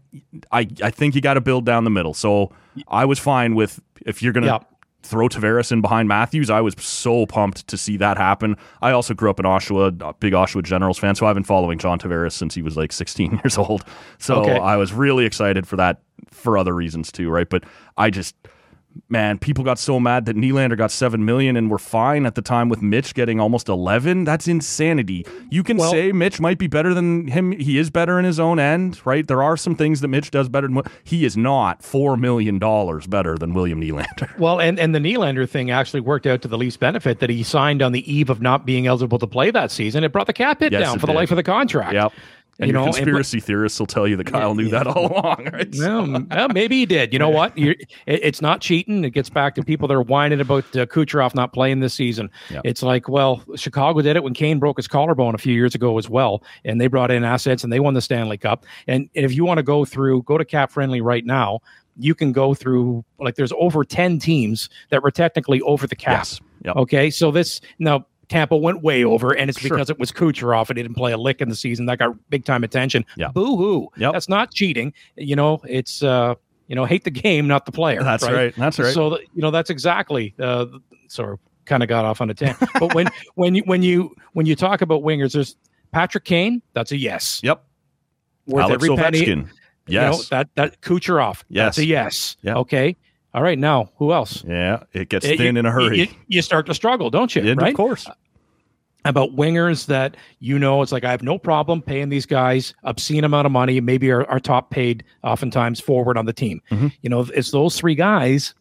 I, 0.50 0.66
I 0.82 0.90
think 0.90 1.14
you 1.14 1.20
got 1.20 1.34
to 1.34 1.40
build 1.42 1.66
down 1.66 1.84
the 1.84 1.90
middle. 1.90 2.14
So 2.14 2.50
I 2.88 3.04
was 3.04 3.18
fine 3.18 3.54
with 3.54 3.80
if 4.06 4.22
you're 4.22 4.32
going 4.32 4.44
to 4.44 4.52
Yep. 4.52 4.64
Throw 5.08 5.26
Tavares 5.28 5.72
in 5.72 5.80
behind 5.80 6.06
Matthews. 6.08 6.50
I 6.50 6.60
was 6.60 6.74
so 6.78 7.24
pumped 7.24 7.66
to 7.68 7.76
see 7.78 7.96
that 7.96 8.18
happen. 8.18 8.56
I 8.82 8.90
also 8.90 9.14
grew 9.14 9.30
up 9.30 9.40
in 9.40 9.46
Oshawa, 9.46 10.14
big 10.20 10.34
Oshawa 10.34 10.62
Generals 10.62 10.98
fan, 10.98 11.14
so 11.14 11.26
I've 11.26 11.34
been 11.34 11.44
following 11.44 11.78
John 11.78 11.98
Tavares 11.98 12.32
since 12.32 12.54
he 12.54 12.60
was 12.62 12.76
like 12.76 12.92
16 12.92 13.32
years 13.44 13.56
old. 13.56 13.84
So 14.18 14.42
Okay. 14.42 14.58
I 14.58 14.76
was 14.76 14.92
really 14.92 15.24
excited 15.24 15.66
for 15.66 15.76
that 15.76 16.02
for 16.30 16.58
other 16.58 16.74
reasons 16.74 17.10
too, 17.10 17.30
right? 17.30 17.48
But 17.48 17.64
I 17.96 18.10
just 18.10 18.34
man, 19.08 19.38
people 19.38 19.64
got 19.64 19.78
so 19.78 19.98
mad 20.00 20.26
that 20.26 20.36
Nylander 20.36 20.76
got 20.76 20.90
7 20.90 21.24
million 21.24 21.56
and 21.56 21.70
we're 21.70 21.78
fine 21.78 22.26
at 22.26 22.34
the 22.34 22.42
time 22.42 22.68
with 22.68 22.82
Mitch 22.82 23.14
getting 23.14 23.40
almost 23.40 23.68
11. 23.68 24.24
That's 24.24 24.48
insanity. 24.48 25.26
You 25.50 25.62
can 25.62 25.76
Well- 25.76 25.90
say 25.90 26.12
Mitch 26.12 26.40
might 26.40 26.58
be 26.58 26.66
better 26.66 26.94
than 26.94 27.28
him. 27.28 27.52
He 27.52 27.78
is 27.78 27.90
better 27.90 28.18
in 28.18 28.24
his 28.24 28.38
own 28.40 28.58
end, 28.58 29.00
right? 29.04 29.26
There 29.26 29.42
are 29.42 29.56
some 29.56 29.74
things 29.74 30.00
that 30.00 30.08
Mitch 30.08 30.30
does 30.30 30.48
better 30.48 30.68
than 30.68 30.82
he 31.04 31.24
is 31.24 31.36
not 31.36 31.82
4 31.82 32.16
million 32.16 32.58
dollars 32.58 33.06
better 33.06 33.36
than 33.36 33.54
William 33.54 33.80
Nylander. 33.80 34.28
Well, 34.38 34.60
and, 34.60 34.78
and 34.78 34.94
the 34.94 34.98
Nylander 35.00 35.48
thing 35.48 35.70
actually 35.70 36.00
worked 36.00 36.26
out 36.26 36.42
to 36.42 36.48
the 36.48 36.56
least 36.58 36.78
benefit 36.80 37.18
that 37.20 37.28
he 37.30 37.42
signed 37.42 37.82
on 37.82 37.92
the 37.92 38.10
eve 38.12 38.30
of 38.30 38.40
not 38.40 38.64
being 38.66 38.86
eligible 38.86 39.18
to 39.18 39.26
play 39.26 39.50
that 39.50 39.70
season. 39.70 40.04
It 40.04 40.12
brought 40.12 40.26
the 40.26 40.32
cap 40.32 40.60
hit 40.60 40.72
Yes, 40.72 40.82
down 40.82 40.98
for 40.98 41.06
the 41.06 41.12
life 41.12 41.30
of 41.30 41.36
the 41.36 41.42
contract. 41.42 41.92
Yep. 41.94 42.12
And 42.60 42.66
You 42.68 42.72
know, 42.72 42.86
and- 42.86 42.94
conspiracy 42.94 43.38
theorists 43.38 43.78
will 43.78 43.86
tell 43.86 44.08
you 44.08 44.16
that 44.16 44.26
Kyle 44.26 44.54
knew 44.54 44.68
that 44.70 44.86
all 44.88 45.06
along, 45.12 45.48
right? 45.52 45.72
Well, 45.78 46.02
m- 46.16 46.26
well, 46.28 46.48
maybe 46.48 46.78
he 46.78 46.86
did. 46.86 47.12
You 47.12 47.18
know 47.20 47.28
what? 47.40 47.52
It, 47.56 47.84
it's 48.06 48.42
not 48.42 48.60
cheating. 48.60 49.04
It 49.04 49.10
gets 49.10 49.30
back 49.30 49.54
to 49.54 49.62
people 49.62 49.86
that 49.88 49.94
are 49.94 50.02
whining 50.02 50.40
about 50.40 50.64
uh, 50.76 50.84
Kucherov 50.86 51.34
not 51.36 51.52
playing 51.52 51.80
this 51.80 51.94
season. 51.94 52.30
It's 52.64 52.82
like, 52.82 53.08
well, 53.08 53.44
Chicago 53.54 54.00
did 54.02 54.16
it 54.16 54.24
when 54.24 54.34
Kane 54.34 54.58
broke 54.58 54.76
his 54.76 54.88
collarbone 54.88 55.36
a 55.36 55.38
few 55.38 55.54
years 55.54 55.74
ago 55.76 55.98
as 55.98 56.08
well, 56.10 56.42
and 56.64 56.80
they 56.80 56.88
brought 56.88 57.10
in 57.12 57.22
assets 57.22 57.62
and 57.62 57.72
they 57.72 57.78
won 57.80 57.94
the 57.94 58.00
Stanley 58.00 58.38
Cup. 58.38 58.66
And 58.88 59.08
if 59.14 59.32
you 59.32 59.44
want 59.44 59.58
to 59.58 59.62
go 59.62 59.84
through, 59.84 60.22
go 60.24 60.36
to 60.36 60.44
Cap 60.44 60.72
Friendly 60.72 61.00
right 61.00 61.24
now. 61.24 61.60
You 62.00 62.14
can 62.14 62.32
go 62.32 62.54
through 62.54 63.04
like 63.20 63.34
there's 63.36 63.52
over 63.58 63.84
ten 63.84 64.18
teams 64.18 64.68
that 64.90 65.02
were 65.02 65.10
technically 65.10 65.60
over 65.62 65.86
the 65.86 65.96
cap. 65.96 66.18
Yes. 66.20 66.40
Yep. 66.64 66.76
Okay, 66.76 67.10
so 67.10 67.30
this 67.30 67.60
now 67.78 68.04
Tampa 68.28 68.56
went 68.56 68.82
way 68.82 69.04
over, 69.04 69.32
and 69.32 69.48
it's 69.48 69.58
Sure. 69.60 69.70
because 69.70 69.88
it 69.90 69.98
was 69.98 70.12
Kucherov 70.12 70.68
and 70.68 70.76
he 70.76 70.82
didn't 70.82 70.96
play 70.96 71.12
a 71.12 71.16
lick 71.18 71.40
in 71.40 71.48
the 71.48 71.54
season. 71.56 71.86
That 71.86 71.98
got 71.98 72.14
big 72.30 72.44
time 72.44 72.62
attention. 72.64 73.04
Yeah. 73.16 73.28
Boo 73.28 73.56
hoo. 73.56 73.88
Yep. 73.96 74.12
That's 74.12 74.28
not 74.28 74.52
cheating. 74.52 74.92
You 75.16 75.34
know, 75.36 75.60
it's 75.66 76.02
uh, 76.02 76.34
you 76.66 76.74
know, 76.76 76.84
hate 76.84 77.04
the 77.04 77.10
game, 77.10 77.46
not 77.46 77.64
the 77.66 77.72
player. 77.72 78.02
That's 78.02 78.24
right. 78.28 78.54
That's 78.56 78.78
right. 78.78 78.92
So 78.92 79.18
you 79.18 79.40
know, 79.42 79.50
that's 79.50 79.70
exactly. 79.70 80.34
Uh, 80.38 80.66
sort 81.08 81.32
of 81.32 81.38
kind 81.64 81.82
of 81.82 81.88
got 81.88 82.04
off 82.04 82.20
on 82.20 82.28
a 82.30 82.34
tangent. 82.34 82.70
but 82.78 82.94
when 82.94 83.08
when 83.34 83.54
you 83.54 83.62
when 83.64 83.82
you 83.82 84.14
when 84.34 84.44
you 84.46 84.54
talk 84.56 84.82
about 84.82 85.02
wingers, 85.02 85.32
there's 85.32 85.56
Patrick 85.92 86.24
Kane. 86.24 86.60
That's 86.74 86.92
a 86.92 86.96
yes. 86.98 87.40
Yep. 87.42 87.64
Worth 88.46 88.62
Alex 88.64 88.84
every 88.84 88.96
penny. 88.96 89.20
Ovechkin. 89.20 89.48
You 89.86 90.00
know, 90.00 90.10
Yes. 90.10 90.28
that 90.28 90.48
that 90.56 90.80
Kucherov. 90.82 91.44
That's 91.50 91.78
Yes. 91.78 91.78
a 91.78 91.84
yes. 91.86 92.36
Yep. 92.42 92.56
Okay. 92.56 92.96
All 93.34 93.42
right. 93.42 93.58
Now, 93.58 93.90
who 93.96 94.12
else? 94.12 94.42
yeah. 94.46 94.82
It 94.92 95.08
gets 95.10 95.26
Uh, 95.26 95.30
thin 95.30 95.54
you- 95.54 95.60
in 95.60 95.66
a 95.66 95.70
hurry. 95.70 96.00
You, 96.00 96.06
you 96.28 96.42
start 96.42 96.66
to 96.66 96.74
struggle, 96.74 97.10
don't 97.10 97.34
you? 97.36 97.42
Yeah, 97.42 97.54
right? 97.56 97.70
Of 97.70 97.76
course. 97.76 98.06
about 99.04 99.34
wingers 99.36 99.86
that 99.86 100.16
you 100.40 100.58
know 100.58 100.82
it's 100.82 100.92
like 100.92 101.04
I 101.04 101.10
have 101.12 101.22
no 101.22 101.38
problem 101.38 101.80
paying 101.80 102.08
these 102.10 102.26
guys 102.26 102.74
obscene 102.84 103.24
amount 103.24 103.46
of 103.46 103.52
money, 103.52 103.80
maybe 103.80 104.10
our, 104.10 104.28
our 104.28 104.40
top 104.40 104.70
paid 104.70 105.02
oftentimes 105.22 105.78
forward 105.80 106.18
on 106.18 106.26
the 106.26 106.32
team. 106.32 106.60
Mhm. 106.70 106.92
You 107.02 107.08
know, 107.10 107.20
it's 107.34 107.50
those 107.52 107.78
three 107.78 107.94
guys. 107.94 108.54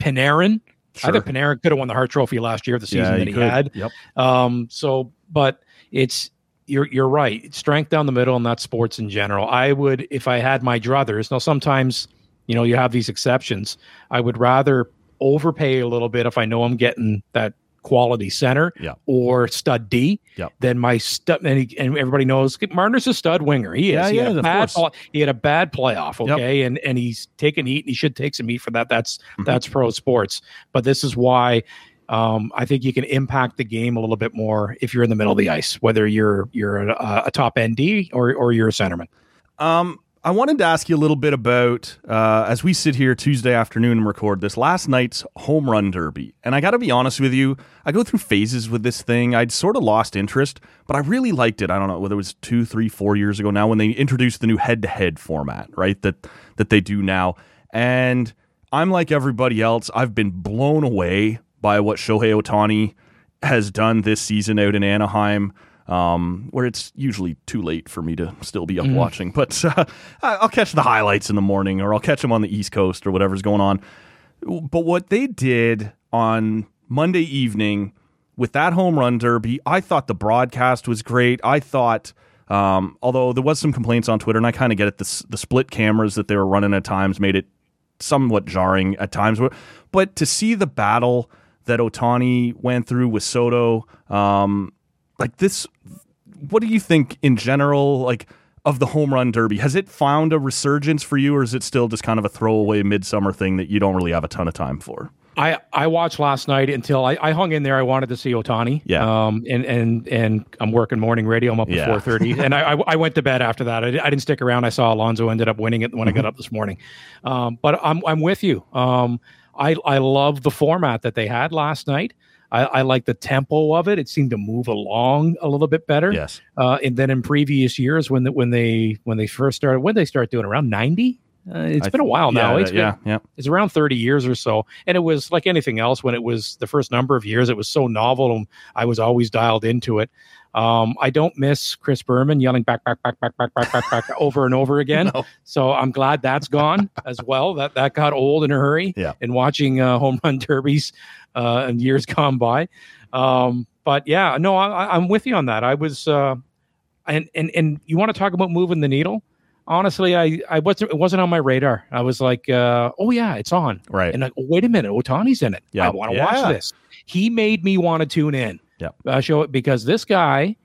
Panarin, 0.00 0.60
I 1.04 1.12
think 1.12 1.24
Panarin 1.26 1.62
could 1.62 1.72
have 1.72 1.78
won 1.78 1.88
the 1.88 1.94
Hart 1.94 2.10
Trophy 2.10 2.40
last 2.40 2.66
year, 2.66 2.78
the 2.78 2.86
season 2.86 3.04
yeah, 3.12 3.18
that 3.18 3.26
he 3.28 3.32
could. 3.34 3.42
had. 3.42 3.70
Yep. 3.74 3.90
Um, 4.16 4.66
so, 4.70 5.12
but 5.30 5.60
it's 5.92 6.30
you're 6.66 6.86
you're 6.88 7.08
right. 7.08 7.54
Strength 7.54 7.90
down 7.90 8.06
the 8.06 8.12
middle, 8.12 8.34
and 8.36 8.44
that's 8.46 8.62
sports 8.62 8.98
in 8.98 9.10
general. 9.10 9.46
I 9.48 9.72
would, 9.72 10.08
if 10.10 10.26
I 10.26 10.38
had 10.38 10.62
my 10.62 10.80
druthers. 10.80 11.30
Now, 11.30 11.38
sometimes 11.38 12.08
you 12.46 12.54
know 12.54 12.62
you 12.64 12.76
have 12.76 12.92
these 12.92 13.08
exceptions. 13.08 13.76
I 14.10 14.20
would 14.20 14.38
rather 14.38 14.90
overpay 15.20 15.80
a 15.80 15.86
little 15.88 16.08
bit 16.08 16.26
if 16.26 16.38
I 16.38 16.44
know 16.44 16.64
I'm 16.64 16.76
getting 16.76 17.22
that 17.32 17.54
quality 17.82 18.28
center 18.28 18.72
Yeah. 18.78 18.94
or 19.06 19.48
stud 19.48 19.88
D 19.88 20.20
Yep. 20.36 20.52
than 20.60 20.78
my 20.78 20.98
stud. 20.98 21.40
And, 21.44 21.58
he, 21.70 21.78
and 21.78 21.96
everybody 21.96 22.26
knows 22.26 22.58
Marner's 22.72 23.06
a 23.06 23.14
stud 23.14 23.40
winger. 23.42 23.72
He 23.74 23.90
is. 23.92 23.94
Yeah, 23.94 24.08
he, 24.08 24.12
he 24.12 24.18
had 24.18 24.36
a 24.36 24.42
bad 24.42 24.70
he 25.12 25.20
had 25.20 25.28
a 25.30 25.34
bad 25.34 25.72
playoff. 25.72 26.18
Yep. 26.26 26.36
Okay, 26.38 26.62
and 26.62 26.78
and 26.78 26.98
he's 26.98 27.28
taking 27.38 27.64
heat, 27.66 27.84
and 27.84 27.88
he 27.88 27.94
should 27.94 28.16
take 28.16 28.34
some 28.34 28.48
heat 28.48 28.58
for 28.58 28.70
that. 28.72 28.88
That's 28.88 29.18
Mm-hmm. 29.18 29.44
that's 29.44 29.66
pro 29.68 29.90
sports. 29.90 30.42
But 30.72 30.84
this 30.84 31.02
is 31.04 31.16
why. 31.16 31.62
Um, 32.08 32.50
I 32.56 32.64
think 32.64 32.82
you 32.82 32.92
can 32.92 33.04
impact 33.04 33.56
the 33.56 33.62
game 33.62 33.96
a 33.96 34.00
little 34.00 34.16
bit 34.16 34.34
more 34.34 34.76
if 34.80 34.92
you're 34.92 35.04
in 35.04 35.10
the 35.10 35.14
middle 35.16 35.30
of 35.30 35.38
the 35.38 35.48
ice, 35.48 35.74
whether 35.80 36.08
you're 36.08 36.48
you're 36.50 36.88
a, 36.88 37.22
a 37.26 37.30
top 37.30 37.56
ND 37.56 38.08
or 38.12 38.34
or 38.34 38.50
you're 38.52 38.66
a 38.66 38.72
centerman. 38.72 39.06
Um, 39.60 39.98
I 40.22 40.32
wanted 40.32 40.58
to 40.58 40.64
ask 40.64 40.90
you 40.90 40.96
a 40.96 40.98
little 40.98 41.16
bit 41.16 41.32
about 41.32 41.96
uh, 42.06 42.44
as 42.46 42.62
we 42.62 42.74
sit 42.74 42.96
here 42.96 43.14
Tuesday 43.14 43.54
afternoon 43.54 43.98
and 43.98 44.06
record 44.06 44.42
this 44.42 44.58
last 44.58 44.86
night's 44.86 45.24
home 45.36 45.70
run 45.70 45.90
derby. 45.90 46.34
And 46.44 46.54
I 46.54 46.60
got 46.60 46.72
to 46.72 46.78
be 46.78 46.90
honest 46.90 47.20
with 47.20 47.32
you, 47.32 47.56
I 47.86 47.92
go 47.92 48.02
through 48.02 48.18
phases 48.18 48.68
with 48.68 48.82
this 48.82 49.00
thing. 49.00 49.34
I'd 49.34 49.50
sort 49.50 49.76
of 49.76 49.82
lost 49.82 50.16
interest, 50.16 50.60
but 50.86 50.94
I 50.94 50.98
really 50.98 51.32
liked 51.32 51.62
it. 51.62 51.70
I 51.70 51.78
don't 51.78 51.88
know 51.88 51.98
whether 51.98 52.12
it 52.12 52.16
was 52.16 52.34
two, 52.34 52.66
three, 52.66 52.90
four 52.90 53.16
years 53.16 53.40
ago 53.40 53.50
now 53.50 53.66
when 53.66 53.78
they 53.78 53.88
introduced 53.92 54.42
the 54.42 54.46
new 54.46 54.58
head-to-head 54.58 55.18
format, 55.18 55.70
right? 55.74 56.00
That 56.02 56.26
that 56.56 56.68
they 56.68 56.82
do 56.82 57.00
now, 57.00 57.36
and 57.72 58.34
I'm 58.72 58.90
like 58.90 59.10
everybody 59.10 59.62
else. 59.62 59.90
I've 59.94 60.14
been 60.14 60.32
blown 60.32 60.84
away 60.84 61.38
by 61.62 61.80
what 61.80 61.96
Shohei 61.96 62.38
Ohtani 62.38 62.94
has 63.42 63.70
done 63.70 64.02
this 64.02 64.20
season 64.20 64.58
out 64.58 64.74
in 64.74 64.84
Anaheim 64.84 65.54
um, 65.90 66.48
where 66.52 66.64
it's 66.64 66.92
usually 66.94 67.36
too 67.46 67.60
late 67.60 67.88
for 67.88 68.00
me 68.00 68.14
to 68.16 68.34
still 68.40 68.64
be 68.64 68.78
up 68.78 68.86
Mm. 68.86 68.94
watching. 68.94 69.30
But 69.32 69.62
uh, 69.76 69.84
I'll 70.22 70.48
catch 70.48 70.72
the 70.72 70.82
highlights 70.82 71.28
in 71.28 71.36
the 71.36 71.42
morning, 71.42 71.80
or 71.80 71.92
I'll 71.92 72.00
catch 72.00 72.22
them 72.22 72.32
on 72.32 72.40
the 72.42 72.54
East 72.54 72.72
Coast, 72.72 73.06
or 73.06 73.10
whatever's 73.10 73.42
going 73.42 73.60
on. 73.60 73.80
But 74.42 74.84
what 74.86 75.10
they 75.10 75.26
did 75.26 75.92
on 76.12 76.66
Monday 76.88 77.22
evening 77.22 77.92
with 78.36 78.52
that 78.52 78.72
home 78.72 78.98
run 78.98 79.18
derby, 79.18 79.60
I 79.66 79.80
thought 79.80 80.06
the 80.06 80.14
broadcast 80.14 80.88
was 80.88 81.02
great. 81.02 81.40
I 81.44 81.60
thought. 81.60 82.12
Um, 82.48 82.96
although 83.00 83.32
there 83.32 83.44
was 83.44 83.60
some 83.60 83.72
complaints 83.72 84.08
on 84.08 84.18
Twitter, 84.18 84.36
and 84.38 84.44
I 84.46 84.50
kind 84.50 84.72
of 84.72 84.76
get 84.78 84.88
it. 84.88 84.98
The, 84.98 85.24
the 85.28 85.36
split 85.36 85.70
cameras 85.70 86.16
that 86.16 86.26
they 86.26 86.34
were 86.34 86.46
running 86.46 86.74
at 86.74 86.82
times 86.82 87.20
made 87.20 87.36
it 87.36 87.46
somewhat 88.00 88.44
jarring 88.44 88.96
at 88.96 89.12
times. 89.12 89.38
But 89.92 90.16
to 90.16 90.26
see 90.26 90.54
the 90.54 90.66
battle 90.66 91.30
that 91.66 91.78
Ohtani 91.78 92.54
went 92.60 92.88
through 92.88 93.06
with 93.08 93.22
Soto, 93.22 93.86
um, 94.08 94.72
like 95.20 95.36
this, 95.36 95.66
what 96.48 96.60
do 96.60 96.66
you 96.66 96.80
think 96.80 97.18
in 97.22 97.36
general, 97.36 98.00
like 98.00 98.26
of 98.64 98.78
the 98.78 98.86
home 98.86 99.14
run 99.14 99.30
derby? 99.30 99.58
Has 99.58 99.74
it 99.74 99.88
found 99.88 100.32
a 100.32 100.38
resurgence 100.38 101.02
for 101.02 101.16
you, 101.16 101.36
or 101.36 101.42
is 101.42 101.54
it 101.54 101.62
still 101.62 101.86
just 101.88 102.02
kind 102.02 102.18
of 102.18 102.24
a 102.24 102.28
throwaway 102.28 102.82
midsummer 102.82 103.32
thing 103.32 103.56
that 103.58 103.68
you 103.68 103.78
don't 103.78 103.94
really 103.94 104.12
have 104.12 104.24
a 104.24 104.28
ton 104.28 104.48
of 104.48 104.54
time 104.54 104.80
for? 104.80 105.12
I, 105.36 105.58
I 105.72 105.86
watched 105.86 106.18
last 106.18 106.48
night 106.48 106.68
until 106.68 107.04
I, 107.06 107.16
I 107.22 107.30
hung 107.32 107.52
in 107.52 107.62
there. 107.62 107.76
I 107.78 107.82
wanted 107.82 108.08
to 108.08 108.16
see 108.16 108.32
Ohtani. 108.32 108.82
Yeah. 108.84 109.26
Um. 109.26 109.44
And 109.48 109.64
and 109.64 110.06
and 110.08 110.44
I'm 110.58 110.72
working 110.72 110.98
morning 110.98 111.26
radio. 111.26 111.52
I'm 111.52 111.60
up 111.60 111.68
Yeah. 111.70 111.82
at 111.82 111.88
four 111.88 112.00
thirty, 112.00 112.32
and 112.38 112.54
I, 112.54 112.72
I 112.72 112.76
I 112.88 112.96
went 112.96 113.14
to 113.14 113.22
bed 113.22 113.40
after 113.40 113.62
that. 113.64 113.84
I, 113.84 113.88
I 113.88 114.10
didn't 114.10 114.20
stick 114.22 114.42
around. 114.42 114.64
I 114.64 114.70
saw 114.70 114.92
Alonso 114.92 115.28
ended 115.28 115.48
up 115.48 115.58
winning 115.58 115.82
it 115.82 115.94
when 115.94 116.08
I 116.08 116.12
got 116.12 116.26
up 116.26 116.36
this 116.36 116.50
morning. 116.50 116.78
Um. 117.24 117.58
But 117.62 117.78
I'm 117.82 118.02
I'm 118.06 118.20
with 118.20 118.42
you. 118.42 118.64
Um. 118.72 119.20
I 119.58 119.76
I 119.84 119.98
love 119.98 120.42
the 120.42 120.50
format 120.50 121.02
that 121.02 121.14
they 121.14 121.26
had 121.26 121.52
last 121.52 121.86
night. 121.86 122.12
I, 122.52 122.64
I 122.64 122.82
like 122.82 123.04
the 123.04 123.14
tempo 123.14 123.74
of 123.74 123.88
it. 123.88 123.98
It 123.98 124.08
seemed 124.08 124.30
to 124.30 124.36
move 124.36 124.68
along 124.68 125.36
a 125.40 125.48
little 125.48 125.68
bit 125.68 125.86
better. 125.86 126.12
Yes. 126.12 126.40
Uh, 126.56 126.78
and 126.82 126.96
then 126.96 127.10
in 127.10 127.22
previous 127.22 127.78
years, 127.78 128.10
when 128.10 128.24
the, 128.24 128.32
when 128.32 128.50
they 128.50 128.98
when 129.04 129.18
they 129.18 129.26
first 129.26 129.56
started, 129.56 129.80
when 129.80 129.94
they 129.94 130.04
start 130.04 130.30
doing 130.30 130.44
around 130.44 130.68
ninety, 130.68 131.20
Uh, 131.52 131.58
it's 131.60 131.86
I 131.86 131.90
been 131.90 132.00
a 132.00 132.04
while 132.04 132.30
now. 132.32 132.56
yeah, 132.56 132.62
It's 132.62 132.70
been, 132.70 132.78
yeah, 132.78 132.96
yeah. 133.04 133.18
it's 133.36 133.46
around 133.48 133.70
30 133.70 133.96
years 133.96 134.26
or 134.26 134.34
so. 134.34 134.66
And 134.86 134.96
it 134.96 135.00
was 135.00 135.32
like 135.32 135.46
anything 135.46 135.78
else 135.80 136.04
when 136.04 136.14
it 136.14 136.22
was 136.22 136.56
the 136.56 136.66
first 136.66 136.90
number 136.92 137.16
of 137.16 137.24
years, 137.24 137.48
it 137.48 137.56
was 137.56 137.66
so 137.68 137.86
novel 137.88 138.34
and 138.36 138.46
I 138.76 138.84
was 138.84 138.98
always 138.98 139.30
dialed 139.30 139.64
into 139.64 139.98
it. 139.98 140.10
Um, 140.54 140.94
I 141.00 141.10
don't 141.10 141.36
miss 141.38 141.76
Chris 141.76 142.02
Berman 142.02 142.40
yelling 142.40 142.62
back, 142.64 142.82
back, 142.84 143.00
back, 143.02 143.20
back, 143.20 143.36
back, 143.36 143.54
back, 143.54 143.72
back, 143.72 143.90
back 143.90 144.04
over 144.18 144.44
and 144.46 144.54
over 144.54 144.80
again. 144.80 145.10
No. 145.14 145.24
So 145.44 145.72
I'm 145.72 145.92
glad 145.92 146.22
that's 146.22 146.48
gone 146.48 146.90
as 147.06 147.18
well. 147.24 147.54
That 147.54 147.74
that 147.74 147.94
got 147.94 148.12
old 148.12 148.42
in 148.44 148.50
a 148.50 148.56
hurry. 148.56 148.92
Yeah. 148.96 149.12
And 149.20 149.32
watching 149.32 149.80
uh, 149.80 149.98
home 149.98 150.18
run 150.24 150.38
derbies 150.40 150.92
uh, 151.36 151.66
in 151.68 151.78
years 151.78 152.04
gone 152.06 152.36
by. 152.38 152.68
Um, 153.12 153.66
but 153.84 154.06
yeah, 154.08 154.36
no, 154.40 154.56
I, 154.56 154.86
I- 154.86 154.96
I'm 154.96 155.08
with 155.08 155.26
you 155.26 155.34
on 155.36 155.46
that. 155.46 155.62
I 155.64 155.74
was, 155.74 156.06
uh, 156.08 156.34
and 157.06 157.28
and 157.34 157.50
and 157.54 157.80
you 157.86 157.96
want 157.96 158.12
to 158.12 158.18
talk 158.18 158.32
about 158.34 158.50
moving 158.50 158.80
the 158.80 158.88
needle? 158.88 159.22
Honestly, 159.70 160.16
I 160.16 160.40
I 160.50 160.58
wasn't 160.58 160.90
it 160.90 160.98
wasn't 160.98 161.22
on 161.22 161.30
my 161.30 161.36
radar. 161.38 161.84
I 161.92 162.02
was 162.02 162.20
like, 162.20 162.48
uh, 162.50 162.90
oh 162.98 163.10
yeah, 163.12 163.36
it's 163.36 163.52
on. 163.52 163.80
Right. 163.88 164.12
And 164.12 164.20
like, 164.22 164.32
oh, 164.36 164.44
wait 164.48 164.64
a 164.64 164.68
minute, 164.68 164.90
Ohtani's 164.90 165.40
in 165.42 165.54
it. 165.54 165.62
Yeah. 165.72 165.86
I 165.86 165.90
want 165.90 166.10
to 166.10 166.16
Yeah. 166.16 166.24
watch 166.24 166.54
this. 166.54 166.72
He 167.06 167.30
made 167.30 167.64
me 167.64 167.78
want 167.78 168.00
to 168.02 168.06
tune 168.06 168.34
in. 168.34 168.58
Yeah. 168.78 168.88
Uh, 169.06 169.20
show 169.20 169.42
it 169.42 169.52
because 169.52 169.84
this 169.84 170.04
guy 170.04 170.56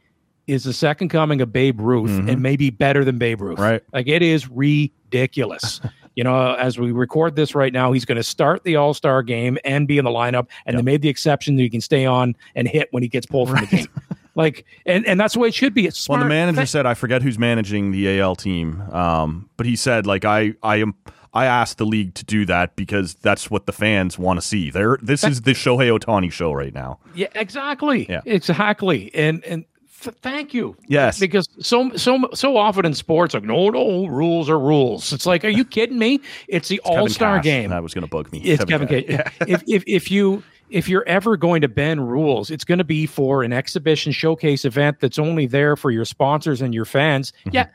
is 0.48 0.64
the 0.64 0.74
second 0.74 1.10
coming 1.10 1.40
of 1.42 1.54
Babe 1.54 1.80
Ruth 1.80 2.10
Mhm. 2.10 2.32
and 2.32 2.42
maybe 2.42 2.70
better 2.72 3.06
than 3.06 3.18
Babe 3.20 3.42
Ruth. 3.42 3.60
Right. 3.60 3.82
Like 3.94 4.08
it 4.08 4.22
is 4.24 4.50
ridiculous. 4.50 5.82
you 6.16 6.24
know, 6.24 6.54
as 6.56 6.80
we 6.80 6.92
record 6.92 7.36
this 7.36 7.54
right 7.56 7.74
now, 7.74 7.92
he's 7.92 8.06
going 8.06 8.16
to 8.18 8.24
start 8.24 8.64
the 8.64 8.76
All 8.76 8.94
Star 8.94 9.22
game 9.22 9.58
and 9.66 9.88
be 9.88 9.98
in 9.98 10.06
the 10.06 10.12
lineup. 10.12 10.48
And 10.66 10.78
they 10.78 10.82
made 10.82 11.02
the 11.02 11.10
exception 11.10 11.56
that 11.58 11.62
he 11.64 11.70
can 11.70 11.82
stay 11.82 12.06
on 12.06 12.36
and 12.56 12.68
hit 12.68 12.88
when 12.92 13.04
he 13.04 13.10
gets 13.10 13.26
pulled 13.26 13.50
from 13.50 13.60
the 13.62 13.68
game. 13.68 13.88
Like, 14.36 14.66
and 14.86 15.06
and 15.08 15.20
that's 15.20 15.34
the 15.34 15.40
way 15.40 15.48
it 15.48 15.54
should 15.56 15.74
be. 15.74 15.88
It's 15.88 16.08
Well, 16.10 16.18
smart. 16.18 16.30
the 16.30 16.36
manager 16.36 16.66
said 16.66 16.86
I 16.86 16.94
forget 16.94 17.22
who's 17.22 17.40
managing 17.40 17.92
the 17.92 18.20
AL 18.20 18.36
team, 18.36 18.82
um, 18.92 19.50
but 19.58 19.66
he 19.66 19.76
said 19.76 20.06
like 20.06 20.26
I 20.26 20.54
I 20.62 20.78
am 20.78 20.94
I 21.34 21.46
asked 21.46 21.78
the 21.78 21.86
league 21.86 22.14
to 22.16 22.26
do 22.26 22.46
that 22.46 22.76
because 22.76 23.16
that's 23.16 23.50
what 23.50 23.66
the 23.66 23.74
fans 23.74 24.18
want 24.20 24.40
to 24.40 24.46
see. 24.46 24.70
There, 24.72 24.98
this 25.02 25.24
is 25.24 25.42
the 25.42 25.52
Shohei 25.52 25.98
Ohtani 25.98 26.32
show 26.32 26.54
right 26.54 26.74
now. 26.74 27.00
Yeah, 27.14 27.28
exactly. 27.36 28.06
Yeah. 28.10 28.22
Exactly. 28.26 29.10
And 29.14 29.44
and 29.46 29.66
th- 30.02 30.16
thank 30.22 30.54
you. 30.54 30.78
Yes. 30.88 31.20
Because 31.20 31.48
so 31.60 31.92
so 31.98 32.30
so 32.34 32.56
often 32.58 32.86
in 32.86 32.94
sports, 32.94 33.34
like 33.34 33.44
no 33.44 33.70
no 33.70 34.06
rules 34.08 34.50
are 34.50 34.60
rules. 34.60 35.12
It's 35.14 35.26
like, 35.26 35.44
are 35.44 35.50
you 35.50 35.66
kidding 35.66 35.98
me? 35.98 36.20
It's 36.48 36.68
the 36.70 36.80
All 36.82 37.10
Star 37.10 37.40
game. 37.40 37.70
That 37.70 37.84
was 37.84 37.94
going 37.94 38.04
to 38.04 38.10
bug 38.10 38.32
me. 38.32 38.40
It's 38.42 38.64
Kevin, 38.66 38.88
Cash. 38.88 39.04
K. 39.06 39.46
if, 39.54 39.64
if 39.68 39.84
if 39.88 40.12
you 40.12 40.44
if 40.70 40.90
you're 40.90 41.08
ever 41.08 41.38
going 41.38 41.62
to 41.62 41.68
bend 41.68 42.10
rules, 42.12 42.50
it's 42.50 42.64
going 42.64 42.78
to 42.80 42.84
be 42.84 43.06
for 43.06 43.44
an 43.44 43.54
exhibition 43.54 44.12
showcase 44.12 44.66
event 44.66 45.00
that's 45.00 45.20
only 45.20 45.46
there 45.46 45.76
for 45.76 45.92
your 45.92 46.06
sponsors 46.06 46.62
and 46.62 46.74
your 46.74 46.86
fans. 46.86 47.32
Mm-hmm. 47.42 47.50
Yeah. 47.56 47.68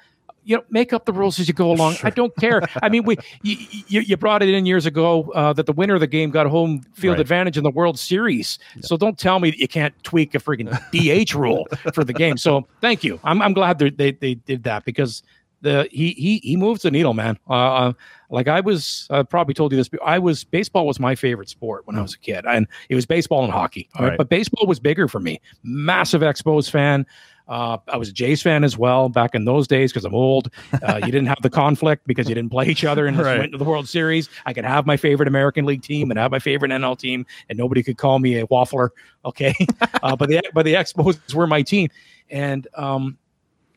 You 0.42 0.56
know, 0.56 0.64
make 0.70 0.94
up 0.94 1.04
the 1.04 1.12
rules 1.12 1.38
as 1.38 1.48
you 1.48 1.54
go 1.54 1.70
along. 1.70 1.96
I 2.02 2.08
don't 2.08 2.34
care. 2.36 2.62
I 2.82 2.88
mean, 2.88 3.04
we 3.04 3.18
you, 3.42 3.56
you, 3.88 4.00
you 4.00 4.16
brought 4.16 4.42
it 4.42 4.48
in 4.48 4.64
years 4.64 4.86
ago 4.86 5.30
uh, 5.34 5.52
that 5.52 5.66
the 5.66 5.72
winner 5.72 5.94
of 5.94 6.00
the 6.00 6.06
game 6.06 6.30
got 6.30 6.46
home 6.46 6.80
field 6.94 7.12
Right. 7.12 7.20
advantage 7.20 7.58
in 7.58 7.62
the 7.62 7.70
World 7.70 7.98
Series. 7.98 8.58
So 8.80 8.96
don't 8.96 9.18
tell 9.18 9.38
me 9.38 9.50
that 9.50 9.58
you 9.58 9.68
can't 9.68 9.94
tweak 10.02 10.34
a 10.34 10.38
freaking 10.38 10.70
DH 10.92 11.34
rule 11.34 11.68
for 11.92 12.04
the 12.04 12.14
game. 12.14 12.38
So 12.38 12.66
thank 12.80 13.04
you. 13.04 13.20
I'm 13.22 13.42
I'm 13.42 13.52
glad 13.52 13.78
they, 13.78 14.12
they 14.12 14.34
did 14.34 14.62
that 14.64 14.84
because 14.86 15.22
the 15.62 15.88
he 15.90 16.10
he 16.12 16.38
he 16.38 16.56
moves 16.56 16.82
the 16.82 16.90
needle, 16.90 17.14
man. 17.14 17.38
Uh, 17.48 17.52
uh, 17.52 17.92
like 18.30 18.48
I 18.48 18.60
was, 18.60 19.06
I 19.10 19.22
probably 19.24 19.54
told 19.54 19.72
you 19.72 19.76
this. 19.76 19.90
I 20.04 20.18
was 20.18 20.44
baseball 20.44 20.86
was 20.86 21.00
my 21.00 21.14
favorite 21.14 21.48
sport 21.48 21.86
when 21.86 21.96
I 21.96 22.02
was 22.02 22.14
a 22.14 22.18
kid, 22.18 22.44
and 22.46 22.66
it 22.88 22.94
was 22.94 23.04
baseball 23.06 23.42
and 23.44 23.52
hockey. 23.52 23.88
all 23.96 24.02
right? 24.04 24.10
Right. 24.10 24.18
But 24.18 24.28
baseball 24.28 24.66
was 24.66 24.78
bigger 24.78 25.08
for 25.08 25.20
me. 25.20 25.40
Massive 25.62 26.22
Expos 26.22 26.70
fan. 26.70 27.06
Uh, 27.48 27.78
I 27.88 27.96
was 27.96 28.08
a 28.08 28.12
Jays 28.12 28.40
fan 28.40 28.62
as 28.62 28.78
well 28.78 29.08
back 29.08 29.34
in 29.34 29.44
those 29.44 29.66
days 29.66 29.90
because 29.90 30.04
I'm 30.04 30.14
old. 30.14 30.52
Uh, 30.82 31.00
you 31.04 31.10
didn't 31.10 31.26
have 31.26 31.42
the 31.42 31.50
conflict 31.50 32.06
because 32.06 32.28
you 32.28 32.34
didn't 32.36 32.50
play 32.52 32.66
each 32.68 32.84
other 32.84 33.08
and 33.08 33.18
Right. 33.18 33.40
went 33.40 33.50
to 33.50 33.58
the 33.58 33.64
World 33.64 33.88
Series. 33.88 34.28
I 34.46 34.52
could 34.52 34.64
have 34.64 34.86
my 34.86 34.96
favorite 34.96 35.26
American 35.26 35.64
League 35.64 35.82
team 35.82 36.12
and 36.12 36.18
have 36.20 36.30
my 36.30 36.38
favorite 36.38 36.70
NL 36.70 36.96
team, 36.96 37.26
and 37.48 37.58
nobody 37.58 37.82
could 37.82 37.98
call 37.98 38.20
me 38.20 38.36
a 38.38 38.46
waffler. 38.46 38.90
Okay, 39.24 39.52
uh, 40.04 40.14
but 40.14 40.28
the 40.28 40.40
but 40.54 40.64
the 40.64 40.74
Expos 40.74 41.34
were 41.34 41.48
my 41.48 41.62
team, 41.62 41.88
and 42.30 42.68
um, 42.74 43.18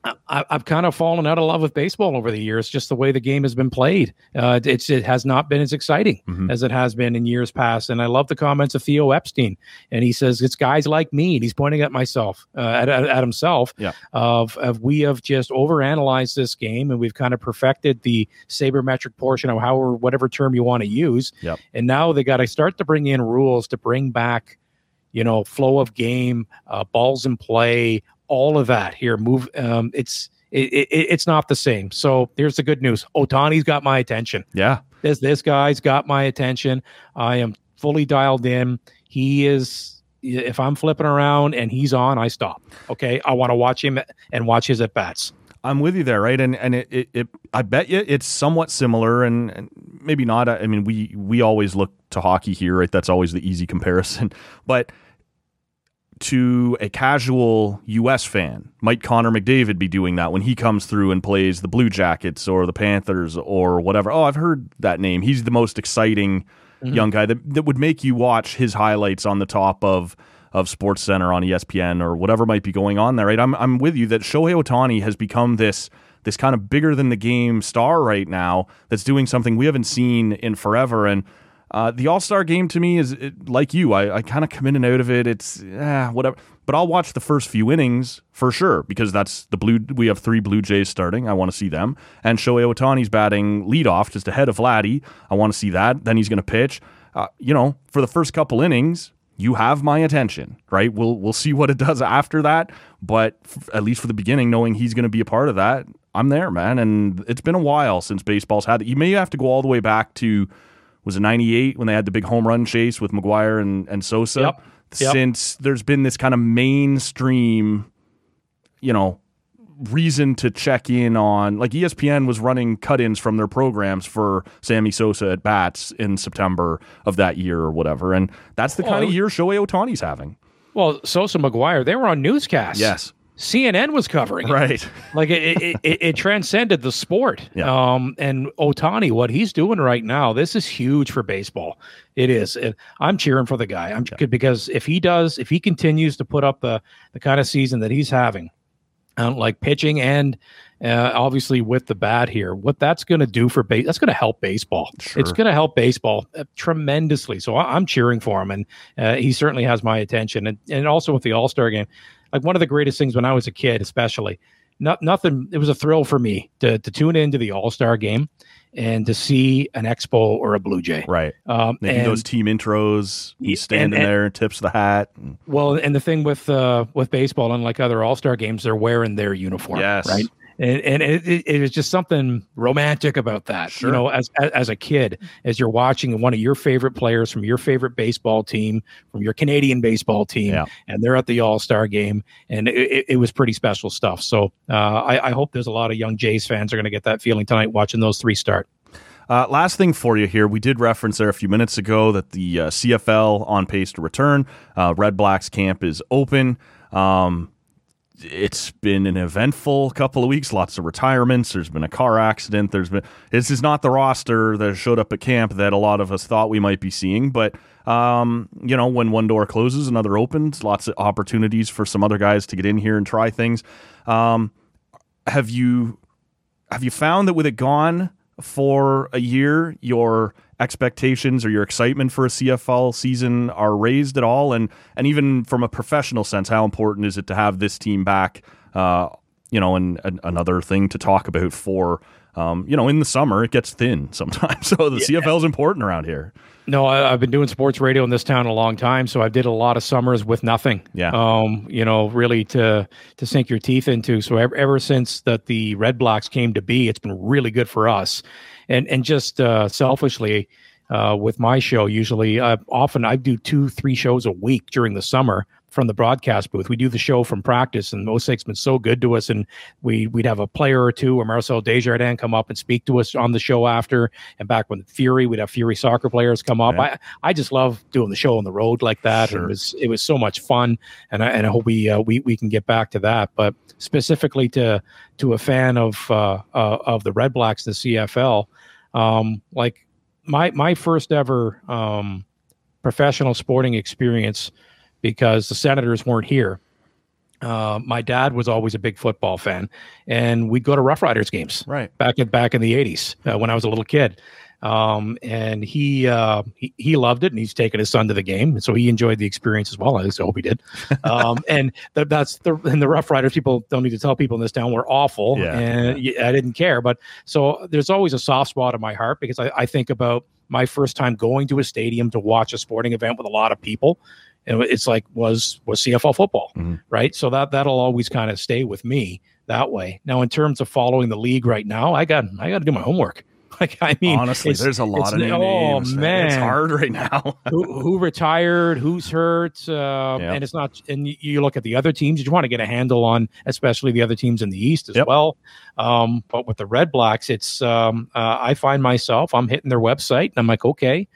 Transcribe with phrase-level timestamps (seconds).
[0.06, 2.96] I, I've kind of fallen out of love with baseball over the years, just the
[2.96, 4.14] way the game has been played.
[4.36, 6.52] Uh, it's it has not been as exciting Mhm.
[6.52, 7.90] as it has been in years past.
[7.90, 9.56] And I love the comments of Theo Epstein,
[9.92, 13.06] and he says it's guys like me, and he's pointing at myself, uh, at, at,
[13.06, 13.74] at himself.
[13.78, 13.94] Yeah.
[14.12, 19.16] Of of we have just overanalyzed this game, and we've kind of perfected the sabermetric
[19.18, 21.32] portion of how or whatever term you want to use.
[21.42, 21.60] Yep.
[21.74, 24.58] And now they got to start to bring in rules to bring back
[25.16, 28.02] you know, flow of game, uh, balls in play,
[28.34, 29.16] all of that here.
[29.16, 29.48] Move.
[29.56, 31.92] Um, it's it, it, it's not the same.
[31.92, 33.06] So here's the good news.
[33.16, 34.44] Ohtani's got my attention.
[34.54, 34.80] Yeah.
[35.04, 36.82] This this guy's got my attention.
[37.16, 38.80] I am fully dialed in.
[39.04, 39.90] He is.
[40.26, 42.62] If I'm flipping around and he's on, I stop.
[42.90, 44.00] Okay, I want to watch him
[44.32, 45.34] and watch his at bats.
[45.66, 46.40] I'm with you there, right?
[46.40, 49.70] And and it, it, it I bet you it's somewhat similar, and, and
[50.02, 50.48] maybe not.
[50.48, 52.92] I mean, we we always look to hockey here, right?
[52.92, 54.32] That's always the easy comparison.
[54.66, 54.94] But
[56.24, 58.26] to a casual U.S.
[58.26, 61.90] fan, might Connor McDavid be doing that when he comes through and plays the Blue
[61.90, 64.12] Jackets or the Panthers or whatever?
[64.12, 65.22] Oh, I've heard that name.
[65.22, 66.46] He's the most exciting
[66.84, 66.94] mm-hmm.
[66.94, 70.16] young guy that that would make you watch his highlights on the top of
[70.52, 73.28] of Sports Center on ESPN or whatever might be going on there.
[73.28, 73.40] Right?
[73.40, 75.90] I'm I'm with you that Shohei Ohtani has become this
[76.24, 79.86] this kind of bigger than the game star right now that's doing something we haven't
[79.86, 81.24] seen in forever and.
[81.74, 83.94] Uh, the All Star game to me is it, like you.
[83.94, 85.26] I, I kind of come in and out of it.
[85.26, 89.58] It's eh, whatever, but I'll watch the first few innings for sure because that's the
[89.58, 89.80] blue.
[89.94, 91.28] We have three Blue Jays starting.
[91.28, 95.02] I want to see them, and Shohei Ohtani's batting leadoff just ahead of Vladdy.
[95.32, 96.06] I want to see that.
[96.06, 96.80] Then he's going to pitch.
[97.16, 100.94] Uh, you know, for the first couple innings, you have my attention, right?
[100.94, 102.72] We'll we'll see what it does after that,
[103.02, 105.56] but f- at least for the beginning, knowing he's going to be a part of
[105.56, 106.78] that, I'm there, man.
[106.78, 108.88] And it's been a while since baseball's had it.
[108.88, 110.48] You may have to go all the way back to
[111.06, 114.04] was it 98 when they had the big home run chase with McGwire and, and
[114.04, 114.42] Sosa?
[114.42, 114.64] Yep.
[115.00, 115.12] Yep.
[115.12, 117.92] Since there's been this kind of mainstream,
[118.80, 119.20] you know,
[119.90, 124.92] reason to check in on like ESPN was running cut-ins from their programs for Sammy
[124.92, 128.14] Sosa at bats in September of that year or whatever.
[128.14, 130.38] And that's the Well, kind of year Shohei Ohtani's having.
[130.76, 132.80] Well, Sosa McGwire, they were on newscasts.
[132.80, 133.14] Yes.
[133.44, 134.52] CNN was covering it.
[134.52, 134.90] Right.
[135.14, 137.50] like it, it, it, it transcended the sport.
[137.54, 137.70] Yeah.
[137.70, 141.78] Um, and Ohtani, what he's doing right now, this is huge for baseball.
[142.16, 142.56] It is.
[142.56, 143.92] And I'm cheering for the guy.
[143.92, 146.82] I'm because if he does, if he continues to put up the
[147.12, 148.50] the kind of season that he's having,
[149.18, 150.38] um, like pitching and
[150.84, 154.08] uh, obviously with the bat here, what that's going to do for base, that's going
[154.08, 154.90] to help baseball.
[155.00, 155.22] Sure.
[155.22, 157.40] It's going to help baseball uh, tremendously.
[157.40, 158.66] So I, I'm cheering for him, and
[158.98, 160.48] uh, he certainly has my attention.
[160.48, 161.88] And and also with the All Star game,
[162.34, 164.40] like one of the greatest things when I was a kid, especially
[164.80, 165.48] not nothing.
[165.52, 168.28] It was a thrill for me to to tune into the All Star game
[168.76, 171.06] and to see an Expo or a Blue Jay.
[171.08, 171.34] Right.
[171.46, 173.36] Um, Maybe and- those team intros.
[173.40, 175.12] He's standing and- there, tips the hat.
[175.46, 179.16] Well, and the thing with uh, with baseball, unlike other All Star games, they're wearing
[179.16, 179.80] their uniform.
[179.80, 180.08] Yes.
[180.10, 180.26] Right.
[180.64, 183.70] And, and it, it, it is just something romantic about that.
[183.70, 183.90] Sure.
[183.90, 187.30] You know, as, as as a kid, as you're watching one of your favorite players
[187.30, 190.66] from your favorite baseball team, from your Canadian baseball team, Yeah.
[190.88, 194.22] and they're at the All Star game, and it, it, it was pretty special stuff.
[194.22, 196.90] So uh, I, I hope there's a lot of young Jays fans are going to
[196.92, 198.68] get that feeling tonight watching those three start.
[199.30, 202.32] Uh, last thing for you here, we did reference there a few minutes ago that
[202.32, 204.46] the uh, CFL on pace to return.
[204.76, 206.58] Uh, Red Blacks camp is open.
[206.92, 207.50] Um,
[208.22, 210.54] it's been an eventful couple of weeks.
[210.54, 211.54] Lots of retirements.
[211.54, 212.72] There's been a car accident.
[212.72, 216.00] There's been this is not the roster that showed up at camp that a lot
[216.00, 217.32] of us thought we might be seeing.
[217.32, 217.56] But
[217.88, 220.64] um, you know, when one door closes, another opens.
[220.64, 223.64] Lots of opportunities for some other guys to get in here and try things.
[224.06, 224.52] Um,
[225.28, 225.98] have you
[226.72, 228.12] have you found that with it gone
[228.42, 234.24] for a year, your expectations or your excitement for a CFL season are raised at
[234.24, 234.54] all?
[234.54, 238.04] And and even from a professional sense, how important is it to have this team
[238.04, 238.44] back?
[238.74, 239.10] Uh,
[239.52, 242.02] you know, and, and another thing to talk about for
[242.36, 244.68] um, you know, in the summer it gets thin sometimes.
[244.68, 246.34] So the CFL is important around here.
[246.66, 249.28] No, I, I've been doing sports radio in this town a long time, so I
[249.28, 250.82] did a lot of summers with nothing.
[250.94, 251.12] Yeah.
[251.14, 254.22] Um, you know, really to to sink your teeth into.
[254.22, 257.68] So ever, ever since that the Red Blacks came to be, it's been really good
[257.68, 258.24] for us.
[258.70, 260.48] And and just uh, selfishly,
[260.90, 264.94] uh, with my show, usually uh, often I do two, three shows a week during
[264.94, 266.70] the summer from the broadcast booth.
[266.70, 269.30] We do the show from practice, and Mosaic's been so good to us.
[269.30, 269.46] And
[269.82, 273.00] we we'd have a player or two, or Marcel Desjardins, come up and speak to
[273.00, 274.12] us on the show after.
[274.40, 276.76] And back when Fury, we'd have Fury soccer players come up.
[276.76, 276.98] Yeah.
[277.24, 279.30] I I just love doing the show on the road like that.
[279.30, 279.46] Sure.
[279.46, 280.78] It was it was so much fun,
[281.12, 283.32] and I and I hope we uh, we we can get back to that.
[283.36, 284.82] But specifically to
[285.18, 288.46] to a fan of uh, uh, of the Red Blacks, the CFL,
[288.94, 289.86] um, like
[290.26, 292.26] my my first ever um,
[292.84, 294.52] professional sporting experience
[295.04, 296.60] because the Senators weren't here.
[297.42, 299.70] Uh, my dad was always a big football fan,
[300.08, 301.96] and we'd go to Rough Riders games Right.
[302.00, 304.20] back in back in the '80s uh, when I was a little kid.
[304.62, 308.24] Um, and he, uh, he he loved it, and he's taken his son to the
[308.24, 309.98] game, so he enjoyed the experience as well.
[309.98, 310.64] I hope he did.
[311.04, 314.36] Um, and th- that's the and the Rough Riders people don't need to tell people
[314.36, 315.60] in this town were awful, Yeah.
[315.60, 316.80] and y- I didn't care.
[316.82, 320.24] But so there's always a soft spot in my heart because I, I think about
[320.48, 323.52] my first time going to a stadium to watch a sporting event with a lot
[323.52, 324.00] of people.
[324.46, 326.82] And it's like was was CFL football, Mhm.
[326.90, 327.16] right?
[327.16, 330.02] So that that'll always kind of stay with me that way.
[330.06, 332.72] Now, in terms of following the league right now, I got I got to do
[332.72, 333.24] my homework.
[333.62, 335.38] Like I mean, Honestly, there's a lot of new oh
[335.80, 335.94] names.
[335.94, 337.38] man, It's hard right now.
[337.52, 339.74] who, who retired, who's hurt, uh,
[340.20, 340.34] Yeah.
[340.34, 340.82] and it's not.
[340.90, 343.30] And you- you look at the other teams, you want to get a handle on,
[343.46, 345.06] especially the other teams in the East as Yep.
[345.06, 345.38] well.
[345.78, 349.80] Um, but with the Red Blacks, it's um, uh, I find myself I'm hitting their
[349.80, 351.08] website and I'm like, okay,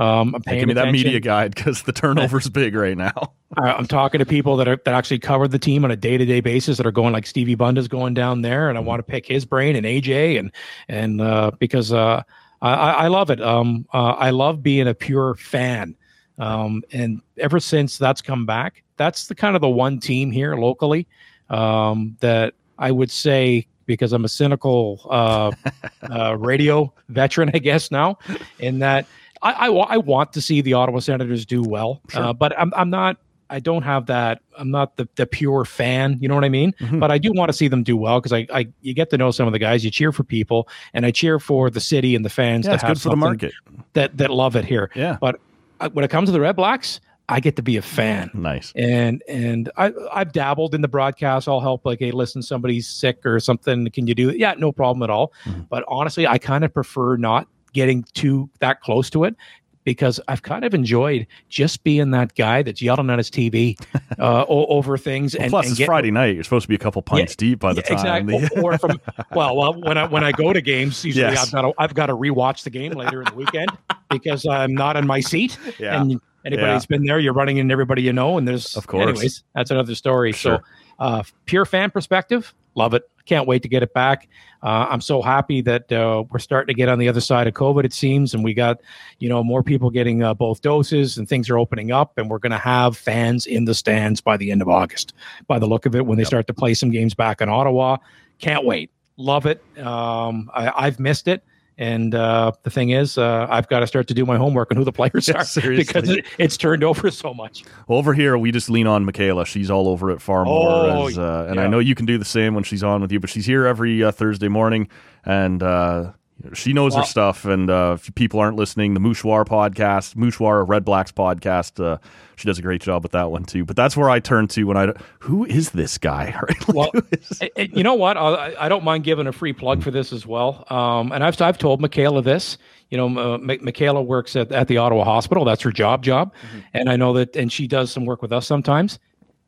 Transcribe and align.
um, 0.00 0.34
I'm 0.34 0.42
Hey, 0.46 0.52
paying 0.52 0.60
give 0.60 0.68
me 0.68 0.74
that 0.74 0.92
media 0.92 1.20
guide 1.20 1.54
because 1.54 1.82
the 1.82 1.92
turnover's 1.92 2.48
big 2.50 2.74
right 2.74 2.96
now. 2.96 3.34
I'm 3.58 3.86
talking 3.86 4.18
to 4.20 4.24
people 4.24 4.56
that 4.56 4.66
are 4.66 4.80
that 4.84 4.94
actually 4.94 5.18
cover 5.18 5.46
the 5.46 5.58
team 5.58 5.84
on 5.84 5.90
a 5.90 5.96
day 5.96 6.16
to 6.16 6.24
day 6.24 6.40
basis 6.40 6.78
that 6.78 6.86
are 6.86 6.92
going 6.92 7.12
like 7.12 7.26
Stevie 7.26 7.54
Bunda's 7.54 7.86
going 7.86 8.14
down 8.14 8.40
there, 8.40 8.70
and 8.70 8.78
I 8.78 8.80
want 8.80 9.00
to 9.00 9.02
pick 9.02 9.26
his 9.26 9.44
brain 9.44 9.76
and 9.76 9.84
AJ 9.84 10.38
and 10.38 10.52
and 10.88 11.20
uh, 11.20 11.50
because 11.58 11.92
uh, 11.92 12.22
I, 12.62 12.72
I 12.72 12.90
I 12.92 13.06
love 13.08 13.28
it. 13.28 13.42
Um, 13.42 13.86
uh, 13.92 14.12
I 14.12 14.30
love 14.30 14.62
being 14.62 14.88
a 14.88 14.94
pure 14.94 15.34
fan, 15.34 15.94
um, 16.38 16.82
and 16.92 17.20
ever 17.36 17.60
since 17.60 17.98
that's 17.98 18.22
come 18.22 18.46
back, 18.46 18.82
that's 18.96 19.26
the 19.26 19.34
kind 19.34 19.54
of 19.54 19.60
the 19.60 19.68
one 19.68 20.00
team 20.00 20.30
here 20.30 20.56
locally 20.56 21.06
um, 21.50 22.16
that 22.20 22.54
I 22.78 22.90
would 22.90 23.10
say 23.10 23.66
because 23.84 24.14
I'm 24.14 24.24
a 24.24 24.28
cynical 24.28 25.00
uh, 25.10 25.50
uh, 26.10 26.38
radio 26.38 26.90
veteran, 27.10 27.50
I 27.52 27.58
guess 27.58 27.90
now, 27.90 28.18
in 28.60 28.78
that 28.78 29.04
I, 29.42 29.52
I, 29.52 29.66
I 29.68 29.96
want 29.96 30.32
to 30.34 30.40
see 30.42 30.60
the 30.60 30.74
Ottawa 30.74 30.98
Senators 31.00 31.46
do 31.46 31.62
well, 31.62 32.00
uh, 32.14 32.32
but 32.32 32.58
I'm, 32.58 32.72
I'm 32.76 32.90
not. 32.90 33.16
I 33.52 33.58
don't 33.58 33.82
have 33.82 34.06
that. 34.06 34.42
I'm 34.56 34.70
not 34.70 34.96
the, 34.96 35.08
the 35.16 35.26
pure 35.26 35.64
fan. 35.64 36.18
You 36.20 36.28
know 36.28 36.36
what 36.36 36.44
I 36.44 36.48
mean? 36.48 36.72
Mhm. 36.78 37.00
But 37.00 37.10
I 37.10 37.18
do 37.18 37.32
want 37.32 37.48
to 37.48 37.52
see 37.52 37.66
them 37.66 37.82
do 37.82 37.96
well 37.96 38.20
because 38.20 38.32
I, 38.32 38.46
I 38.54 38.68
you 38.80 38.94
get 38.94 39.10
to 39.10 39.18
know 39.18 39.32
some 39.32 39.48
of 39.48 39.52
the 39.52 39.58
guys. 39.58 39.84
You 39.84 39.90
cheer 39.90 40.12
for 40.12 40.22
people, 40.22 40.68
and 40.94 41.04
I 41.04 41.10
cheer 41.10 41.40
for 41.40 41.68
the 41.68 41.80
city 41.80 42.14
and 42.14 42.24
the 42.24 42.28
fans 42.30 42.66
Yeah, 42.66 42.72
have 42.72 42.82
good 42.82 43.00
for 43.00 43.08
the 43.08 43.16
market. 43.16 43.52
that 43.94 44.16
that 44.18 44.30
love 44.30 44.54
it 44.54 44.64
here. 44.64 44.90
Yeah. 44.94 45.16
But 45.20 45.40
I, 45.80 45.88
when 45.88 46.04
it 46.04 46.10
comes 46.12 46.28
to 46.28 46.32
the 46.32 46.40
Red 46.40 46.54
Blacks, 46.54 47.00
I 47.28 47.40
get 47.40 47.56
to 47.56 47.62
be 47.62 47.76
a 47.76 47.82
fan 47.82 48.30
Nice. 48.34 48.72
and 48.76 49.20
and 49.28 49.68
I 49.76 49.92
I've 50.12 50.32
dabbled 50.32 50.72
in 50.74 50.80
the 50.82 50.88
broadcast. 50.88 51.48
I'll 51.48 51.60
help 51.60 51.84
like, 51.84 51.98
hey, 51.98 52.12
listen, 52.12 52.42
somebody's 52.42 52.86
sick 52.86 53.24
or 53.26 53.40
something. 53.40 53.88
Can 53.90 54.06
you 54.06 54.14
do 54.14 54.28
it? 54.28 54.36
Yeah, 54.38 54.54
no 54.58 54.70
problem 54.70 55.02
at 55.02 55.10
all. 55.10 55.32
Mhm. 55.44 55.66
But 55.68 55.82
honestly, 55.88 56.24
I 56.26 56.38
kind 56.38 56.62
of 56.64 56.72
prefer 56.72 57.16
not 57.16 57.48
getting 57.72 58.04
too 58.14 58.48
that 58.60 58.80
close 58.80 59.10
to 59.10 59.24
it 59.24 59.36
because 59.84 60.20
I've 60.28 60.42
kind 60.42 60.64
of 60.64 60.74
enjoyed 60.74 61.26
just 61.48 61.82
being 61.84 62.10
that 62.10 62.34
guy 62.34 62.62
that's 62.62 62.82
yelling 62.82 63.08
at 63.08 63.18
his 63.18 63.30
TV 63.30 63.80
uh, 64.18 64.44
over 64.46 64.98
things. 64.98 65.34
Well, 65.34 65.42
and 65.44 65.50
plus, 65.50 65.64
and 65.66 65.70
it's 65.72 65.78
get- 65.78 65.86
Friday 65.86 66.10
night. 66.10 66.34
You're 66.34 66.44
supposed 66.44 66.64
to 66.64 66.68
be 66.68 66.74
a 66.74 66.78
couple 66.78 67.00
pints 67.02 67.34
deep 67.34 67.60
by 67.60 67.72
the 67.72 67.82
yeah, 67.88 67.96
time. 67.96 68.28
exactly. 68.28 68.62
Or, 68.62 68.76
from 68.78 69.00
well, 69.34 69.56
well, 69.56 69.80
when 69.80 69.96
I 69.96 70.06
when 70.06 70.22
I 70.22 70.32
go 70.32 70.52
to 70.52 70.60
games, 70.60 71.04
usually 71.04 71.24
Yes. 71.32 71.46
I've 71.46 71.52
got 71.52 71.62
to 71.62 71.72
I've 71.78 71.94
got 71.94 72.06
to 72.06 72.16
rewatch 72.16 72.62
the 72.64 72.70
game 72.70 72.92
later 72.92 73.20
in 73.22 73.28
the 73.28 73.34
weekend 73.34 73.70
because 74.10 74.46
I'm 74.46 74.74
not 74.74 74.96
in 74.96 75.06
my 75.06 75.20
seat. 75.20 75.58
Yeah. 75.78 76.00
And 76.00 76.20
anybody 76.44 76.66
Yeah. 76.66 76.74
that's 76.74 76.86
been 76.86 77.04
there, 77.04 77.18
you're 77.18 77.32
running 77.32 77.56
into 77.56 77.72
everybody 77.72 78.02
you 78.02 78.12
know, 78.12 78.36
and 78.38 78.46
there's 78.46 78.76
Of 78.76 78.86
course. 78.86 79.08
Anyways, 79.08 79.44
that's 79.54 79.70
another 79.70 79.94
story. 79.94 80.32
Sure. 80.32 80.58
So, 80.58 80.64
uh, 80.98 81.22
pure 81.46 81.64
fan 81.64 81.90
perspective, 81.90 82.52
love 82.74 82.92
it. 82.92 83.08
Can't 83.30 83.46
wait 83.46 83.62
to 83.62 83.68
get 83.68 83.84
it 83.84 83.94
back. 83.94 84.28
Uh, 84.60 84.88
I'm 84.90 85.00
so 85.00 85.22
happy 85.22 85.60
that 85.60 85.92
uh, 85.92 86.24
we're 86.30 86.40
starting 86.40 86.74
to 86.74 86.76
get 86.76 86.88
on 86.88 86.98
the 86.98 87.08
other 87.08 87.20
side 87.20 87.46
of 87.46 87.54
COVID. 87.54 87.84
It 87.84 87.92
seems, 87.92 88.34
and 88.34 88.42
we 88.42 88.54
got 88.54 88.80
you 89.20 89.28
know 89.28 89.44
more 89.44 89.62
people 89.62 89.88
getting 89.88 90.24
uh, 90.24 90.34
both 90.34 90.62
doses, 90.62 91.16
and 91.16 91.28
things 91.28 91.48
are 91.48 91.56
opening 91.56 91.92
up, 91.92 92.18
and 92.18 92.28
we're 92.28 92.40
going 92.40 92.50
to 92.50 92.58
have 92.58 92.96
fans 92.96 93.46
in 93.46 93.66
the 93.66 93.74
stands 93.74 94.20
by 94.20 94.36
the 94.36 94.50
end 94.50 94.62
of 94.62 94.68
August. 94.68 95.12
By 95.46 95.60
the 95.60 95.66
look 95.66 95.86
of 95.86 95.94
it, 95.94 96.06
when 96.06 96.18
they 96.18 96.24
start 96.24 96.48
to 96.48 96.52
play 96.52 96.74
some 96.74 96.90
games 96.90 97.14
back 97.14 97.40
in 97.40 97.48
Ottawa, 97.48 97.98
can't 98.40 98.64
wait. 98.64 98.90
Love 99.16 99.46
it. 99.46 99.62
Um, 99.78 100.50
I, 100.52 100.86
I've 100.86 100.98
missed 100.98 101.28
it. 101.28 101.44
And 101.80 102.14
uh, 102.14 102.52
the 102.62 102.68
thing 102.70 102.90
is, 102.90 103.16
uh, 103.16 103.46
I've 103.48 103.66
got 103.68 103.80
to 103.80 103.86
start 103.86 104.06
to 104.08 104.14
do 104.14 104.26
my 104.26 104.36
homework 104.36 104.70
on 104.70 104.76
who 104.76 104.84
the 104.84 104.92
players 104.92 105.26
Yeah, 105.28 105.38
are 105.38 105.44
seriously. 105.44 105.84
because 105.84 106.10
it, 106.10 106.26
it's 106.38 106.58
turned 106.58 106.84
over 106.84 107.10
so 107.10 107.32
much. 107.32 107.64
Over 107.88 108.12
here, 108.12 108.36
we 108.36 108.52
just 108.52 108.68
lean 108.68 108.86
on 108.86 109.06
Michaela. 109.06 109.46
She's 109.46 109.70
all 109.70 109.88
over 109.88 110.10
it 110.10 110.20
far 110.20 110.44
more. 110.44 110.68
Oh, 110.68 111.06
as, 111.08 111.18
uh, 111.18 111.46
and 111.48 111.58
I 111.58 111.66
know 111.68 111.78
you 111.78 111.94
can 111.94 112.04
do 112.04 112.18
the 112.18 112.24
same 112.26 112.54
when 112.54 112.64
she's 112.64 112.84
on 112.84 113.00
with 113.00 113.10
you, 113.10 113.18
but 113.18 113.30
she's 113.30 113.46
here 113.46 113.64
every 113.66 114.04
uh, 114.04 114.12
Thursday 114.12 114.48
morning, 114.48 114.88
and 115.24 115.62
uh, 115.62 116.12
she 116.54 116.72
knows 116.72 116.94
her 116.94 117.02
stuff. 117.04 117.44
And 117.44 117.70
uh, 117.70 117.96
if 117.98 118.14
people 118.14 118.40
aren't 118.40 118.56
listening, 118.56 118.94
the 118.94 119.00
Mouchoir 119.00 119.44
podcast, 119.46 120.14
Mouchoir 120.16 120.66
Red 120.68 120.84
Blacks 120.84 121.12
podcast, 121.12 121.82
uh, 121.84 121.98
she 122.36 122.46
does 122.46 122.58
a 122.58 122.62
great 122.62 122.80
job 122.80 123.02
with 123.02 123.12
that 123.12 123.30
one 123.30 123.44
too. 123.44 123.64
But 123.64 123.76
that's 123.76 123.96
where 123.96 124.08
I 124.08 124.20
turn 124.20 124.48
to 124.48 124.64
when 124.64 124.76
I, 124.76 124.92
who 125.20 125.44
is 125.44 125.70
this 125.70 125.98
guy? 125.98 126.34
Right? 126.42 126.68
Like, 126.68 126.74
Well, 126.76 126.90
who 126.92 127.02
is- 127.12 127.38
and- 127.40 127.50
and 127.56 127.76
you 127.76 127.82
know 127.82 127.94
what? 127.94 128.16
I, 128.16 128.54
I 128.58 128.68
don't 128.68 128.84
mind 128.84 129.04
giving 129.04 129.26
a 129.26 129.32
free 129.32 129.52
plug 129.52 129.82
for 129.82 129.90
this 129.90 130.12
as 130.12 130.26
well. 130.26 130.64
Um, 130.70 131.12
and 131.12 131.22
I've 131.22 131.40
I've 131.42 131.58
told 131.58 131.80
Michaela 131.80 132.22
this. 132.22 132.56
You 132.88 132.96
know, 132.96 133.34
uh, 133.34 133.38
Mi- 133.38 133.58
Michaela 133.60 134.02
works 134.02 134.34
at, 134.34 134.50
at 134.50 134.66
the 134.68 134.78
Ottawa 134.78 135.04
Hospital. 135.04 135.44
That's 135.44 135.62
her 135.62 135.70
job 135.70 136.02
job, 136.02 136.32
and 136.74 136.88
I 136.90 136.96
know 136.96 137.12
that. 137.12 137.36
And 137.36 137.52
she 137.52 137.68
does 137.68 137.92
some 137.92 138.04
work 138.04 138.20
with 138.22 138.32
us 138.32 138.46
sometimes. 138.46 138.98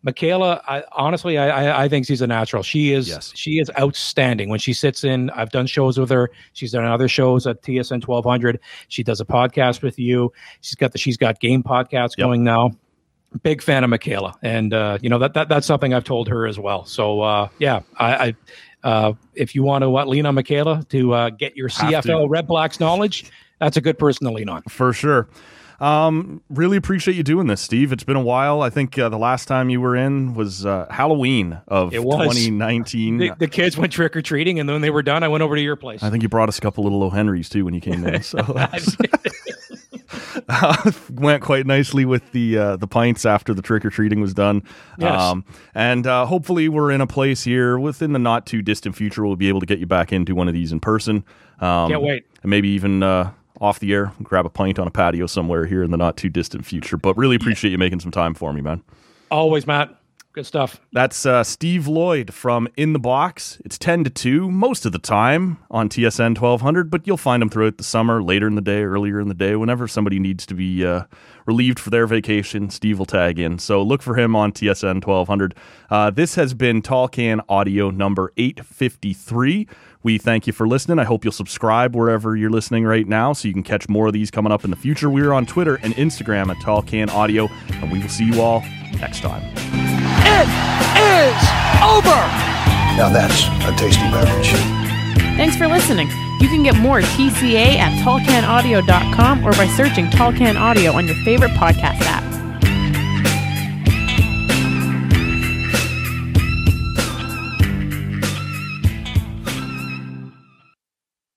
Michaela, 0.03 0.61
I, 0.67 0.83
honestly, 0.93 1.39
I, 1.39 1.49
I 1.71 1.85
I 1.85 1.89
think 1.89 2.07
she's 2.07 2.21
a 2.23 2.27
natural. 2.27 2.63
She 2.63 2.93
is 2.93 3.09
Yes. 3.09 3.33
she 3.37 3.53
is 3.61 3.71
outstanding 3.79 4.49
when 4.49 4.59
she 4.59 4.73
sits 4.73 5.05
in. 5.05 5.31
I've 5.31 5.51
done 5.51 5.67
shows 5.67 5.99
with 5.99 6.11
her. 6.11 6.31
She's 6.55 6.73
done 6.73 6.85
other 6.85 7.09
shows 7.09 7.47
at 7.47 7.63
TSN 7.63 8.03
twelve 8.03 8.25
hundred. 8.25 8.59
She 8.89 9.03
does 9.05 9.21
a 9.21 9.25
podcast 9.25 9.83
with 9.83 9.99
you. 9.99 10.33
She's 10.61 10.75
got 10.75 10.93
the 10.93 10.99
she's 10.99 11.17
got 11.17 11.39
game 11.41 11.63
podcasts 11.63 12.17
Yep. 12.19 12.27
going 12.27 12.45
now 12.45 12.71
big 13.43 13.63
fan 13.63 13.83
of 13.83 13.89
Michaela, 13.89 14.35
and 14.43 14.75
uh, 14.75 14.99
you 15.01 15.09
know 15.09 15.19
that, 15.19 15.33
that 15.35 15.49
that's 15.49 15.67
something 15.67 15.95
I've 15.95 16.05
told 16.05 16.29
her 16.29 16.47
as 16.47 16.59
well. 16.59 16.85
So 16.85 17.23
uh, 17.23 17.49
yeah, 17.59 17.81
I, 17.99 18.15
I 18.15 18.35
uh, 18.85 19.13
if 19.35 19.55
you 19.55 19.63
want 19.63 19.83
to 19.83 19.97
uh, 19.97 20.05
lean 20.05 20.27
on 20.27 20.35
Michaela 20.35 20.85
to 20.91 21.15
uh, 21.15 21.31
get 21.31 21.57
your 21.57 21.69
Have 21.69 22.03
to. 22.05 22.09
CFL 22.11 22.29
Red 22.29 22.47
Blacks 22.47 22.79
knowledge, 22.81 23.31
that's 23.61 23.77
a 23.77 23.81
good 23.81 23.99
person 23.99 24.27
to 24.27 24.33
lean 24.35 24.49
on. 24.51 24.63
for 24.65 24.93
sure. 24.93 25.29
Um, 25.83 26.41
really 26.49 26.77
appreciate 26.77 27.17
you 27.17 27.25
doing 27.25 27.49
this, 27.49 27.61
Steve. 27.61 27.93
It's 27.93 28.05
been 28.05 28.17
a 28.17 28.23
while. 28.23 28.63
I 28.63 28.71
think 28.71 28.97
uh, 28.97 29.09
the 29.09 29.19
last 29.19 29.49
time 29.49 29.69
you 29.69 29.81
were 29.81 29.97
in 29.97 30.35
was 30.35 30.65
uh, 30.65 30.87
Halloween 30.89 31.61
of 31.67 31.93
It 31.93 32.05
was. 32.05 32.37
2019. 32.37 33.19
The, 33.19 33.33
the 33.37 33.49
kids 33.49 33.77
went 33.77 33.93
trick 33.93 34.17
or 34.17 34.23
treating, 34.23 34.61
and 34.61 34.69
then 34.69 34.75
when 34.75 34.83
they 34.83 34.91
were 34.91 35.03
done, 35.03 35.25
I 35.25 35.29
went 35.29 35.43
over 35.43 35.57
to 35.57 35.61
your 35.61 35.75
place. 35.75 36.05
I 36.05 36.11
think 36.11 36.23
you 36.23 36.29
brought 36.29 36.49
us 36.49 36.57
a 36.57 36.61
couple 36.61 36.85
little 36.85 37.03
O'Henrys 37.03 37.49
too 37.49 37.65
when 37.65 37.75
you 37.75 37.81
came 37.81 38.07
in. 38.07 38.23
So 38.23 38.39
uh, 40.49 40.93
went 41.11 41.43
quite 41.43 41.67
nicely 41.67 42.05
with 42.05 42.31
the 42.31 42.59
uh, 42.59 42.77
the 42.77 42.87
pints 42.87 43.27
after 43.27 43.53
the 43.53 43.63
trick 43.63 43.85
or 43.85 43.91
treating 43.91 44.21
was 44.21 44.35
done. 44.35 44.63
Yes. 44.99 45.35
and 45.75 46.07
uh, 46.07 46.27
hopefully 46.27 46.69
we're 46.69 46.93
in 46.93 47.01
a 47.01 47.09
place 47.09 47.43
here 47.43 47.77
within 47.77 48.13
the 48.13 48.21
not 48.21 48.47
too 48.47 48.63
distant 48.63 48.95
future 48.95 49.27
we'll 49.27 49.35
be 49.35 49.49
able 49.49 49.59
to 49.59 49.67
get 49.67 49.81
you 49.81 49.87
back 49.87 50.13
into 50.13 50.37
one 50.37 50.47
of 50.47 50.55
these 50.55 50.71
in 50.71 50.79
person. 50.79 51.25
Um, 51.59 51.91
Can't 51.91 52.03
wait. 52.03 52.25
And 52.43 52.51
maybe 52.51 52.69
even 52.69 53.03
uh, 53.03 53.33
off 53.61 53.79
the 53.79 53.93
air, 53.93 54.13
grab 54.23 54.47
a 54.47 54.51
pint 54.51 54.79
on 54.79 54.87
a 54.87 54.91
patio 54.91 55.27
somewhere 55.27 55.67
here 55.67 55.83
in 55.83 55.91
the 55.91 55.97
not 55.97 56.17
too 56.17 56.29
distant 56.29 56.67
future. 56.67 56.97
But 56.97 57.17
really 57.17 57.37
appreciate 57.37 57.71
you 57.71 57.79
making 57.79 58.01
some 58.01 58.11
time 58.11 58.35
for 58.35 58.53
me, 58.53 58.61
man. 58.61 58.83
Always, 59.31 59.67
Matt. 59.67 59.99
Good 60.35 60.47
stuff. 60.47 60.81
That's 60.93 61.27
uh, 61.27 61.45
Steve 61.45 61.87
Lloyd 61.87 62.33
from 62.33 62.67
In 62.79 62.95
the 62.95 62.99
Box. 62.99 63.61
It's 63.67 63.77
10 63.77 64.05
to 64.05 64.11
2 64.11 64.51
most 64.51 64.87
of 64.87 64.93
the 64.93 64.99
time 64.99 65.59
on 65.71 65.91
TSN 65.91 66.41
1200, 66.41 66.91
but 66.91 67.07
you'll 67.07 67.19
find 67.19 67.43
him 67.43 67.51
throughout 67.51 67.77
the 67.77 67.85
summer, 67.85 68.23
later 68.23 68.47
in 68.47 68.55
the 68.55 68.63
day, 68.63 68.83
earlier 68.83 69.21
in 69.21 69.29
the 69.29 69.35
day, 69.35 69.57
whenever 69.57 69.87
somebody 69.87 70.19
needs 70.19 70.47
to 70.47 70.55
be 70.55 70.87
uh, 70.87 71.03
relieved 71.45 71.79
for 71.79 71.91
their 71.91 72.07
vacation. 72.07 72.71
Steve 72.71 72.99
will 72.99 73.05
tag 73.05 73.39
in. 73.39 73.59
So 73.59 73.83
look 73.83 74.01
for 74.01 74.19
him 74.19 74.35
on 74.35 74.53
TSN 74.53 75.07
1200. 75.07 75.55
Uh, 75.91 76.09
this 76.09 76.35
has 76.37 76.55
been 76.55 76.81
Tall 76.81 77.09
Can 77.09 77.43
Audio 77.51 77.91
number 77.91 78.33
853. 78.39 79.69
We 80.03 80.19
thank 80.19 80.47
you 80.47 80.53
for 80.53 80.67
listening. 80.67 80.99
I 80.99 81.05
hope 81.05 81.25
you'll 81.25 81.33
subscribe 81.33 81.95
wherever 81.95 82.37
you're 82.37 82.51
listening 82.51 82.85
right 82.85 83.07
now 83.07 83.33
so 83.33 83.47
you 83.47 83.55
can 83.55 83.63
catch 83.63 83.89
more 83.89 84.09
of 84.09 84.13
these 84.13 84.31
coming 84.31 84.53
up 84.53 84.65
in 84.65 84.71
the 84.71 84.77
future. 84.77 85.09
We're 85.09 85.33
on 85.33 85.47
Twitter 85.47 85.77
and 85.77 85.95
Instagram 85.95 86.51
at 86.51 86.61
Tall 86.61 86.83
Can 86.83 87.09
Audio, 87.11 87.49
and 87.75 87.93
we 87.93 88.01
will 88.01 88.09
see 88.09 88.25
you 88.25 88.41
all 88.41 88.63
next 88.99 89.21
time. 89.21 89.43
It 90.25 90.49
is 90.99 91.39
over. 91.83 92.19
Now 92.97 93.11
that's 93.13 93.45
a 93.65 93.77
tasty 93.79 94.03
beverage. 94.11 94.51
Thanks 95.37 95.57
for 95.57 95.67
listening. 95.67 96.09
You 96.41 96.49
can 96.49 96.63
get 96.63 96.77
more 96.77 97.01
TCA 97.01 97.77
at 97.77 98.05
tallcanaudio.com 98.05 99.47
or 99.47 99.53
by 99.53 99.67
searching 99.69 100.11
Tall 100.11 100.33
Can 100.33 100.57
Audio 100.57 100.93
on 100.93 101.07
your 101.07 101.17
favorite 101.25 101.53
podcast 101.53 102.01
app. 102.01 102.32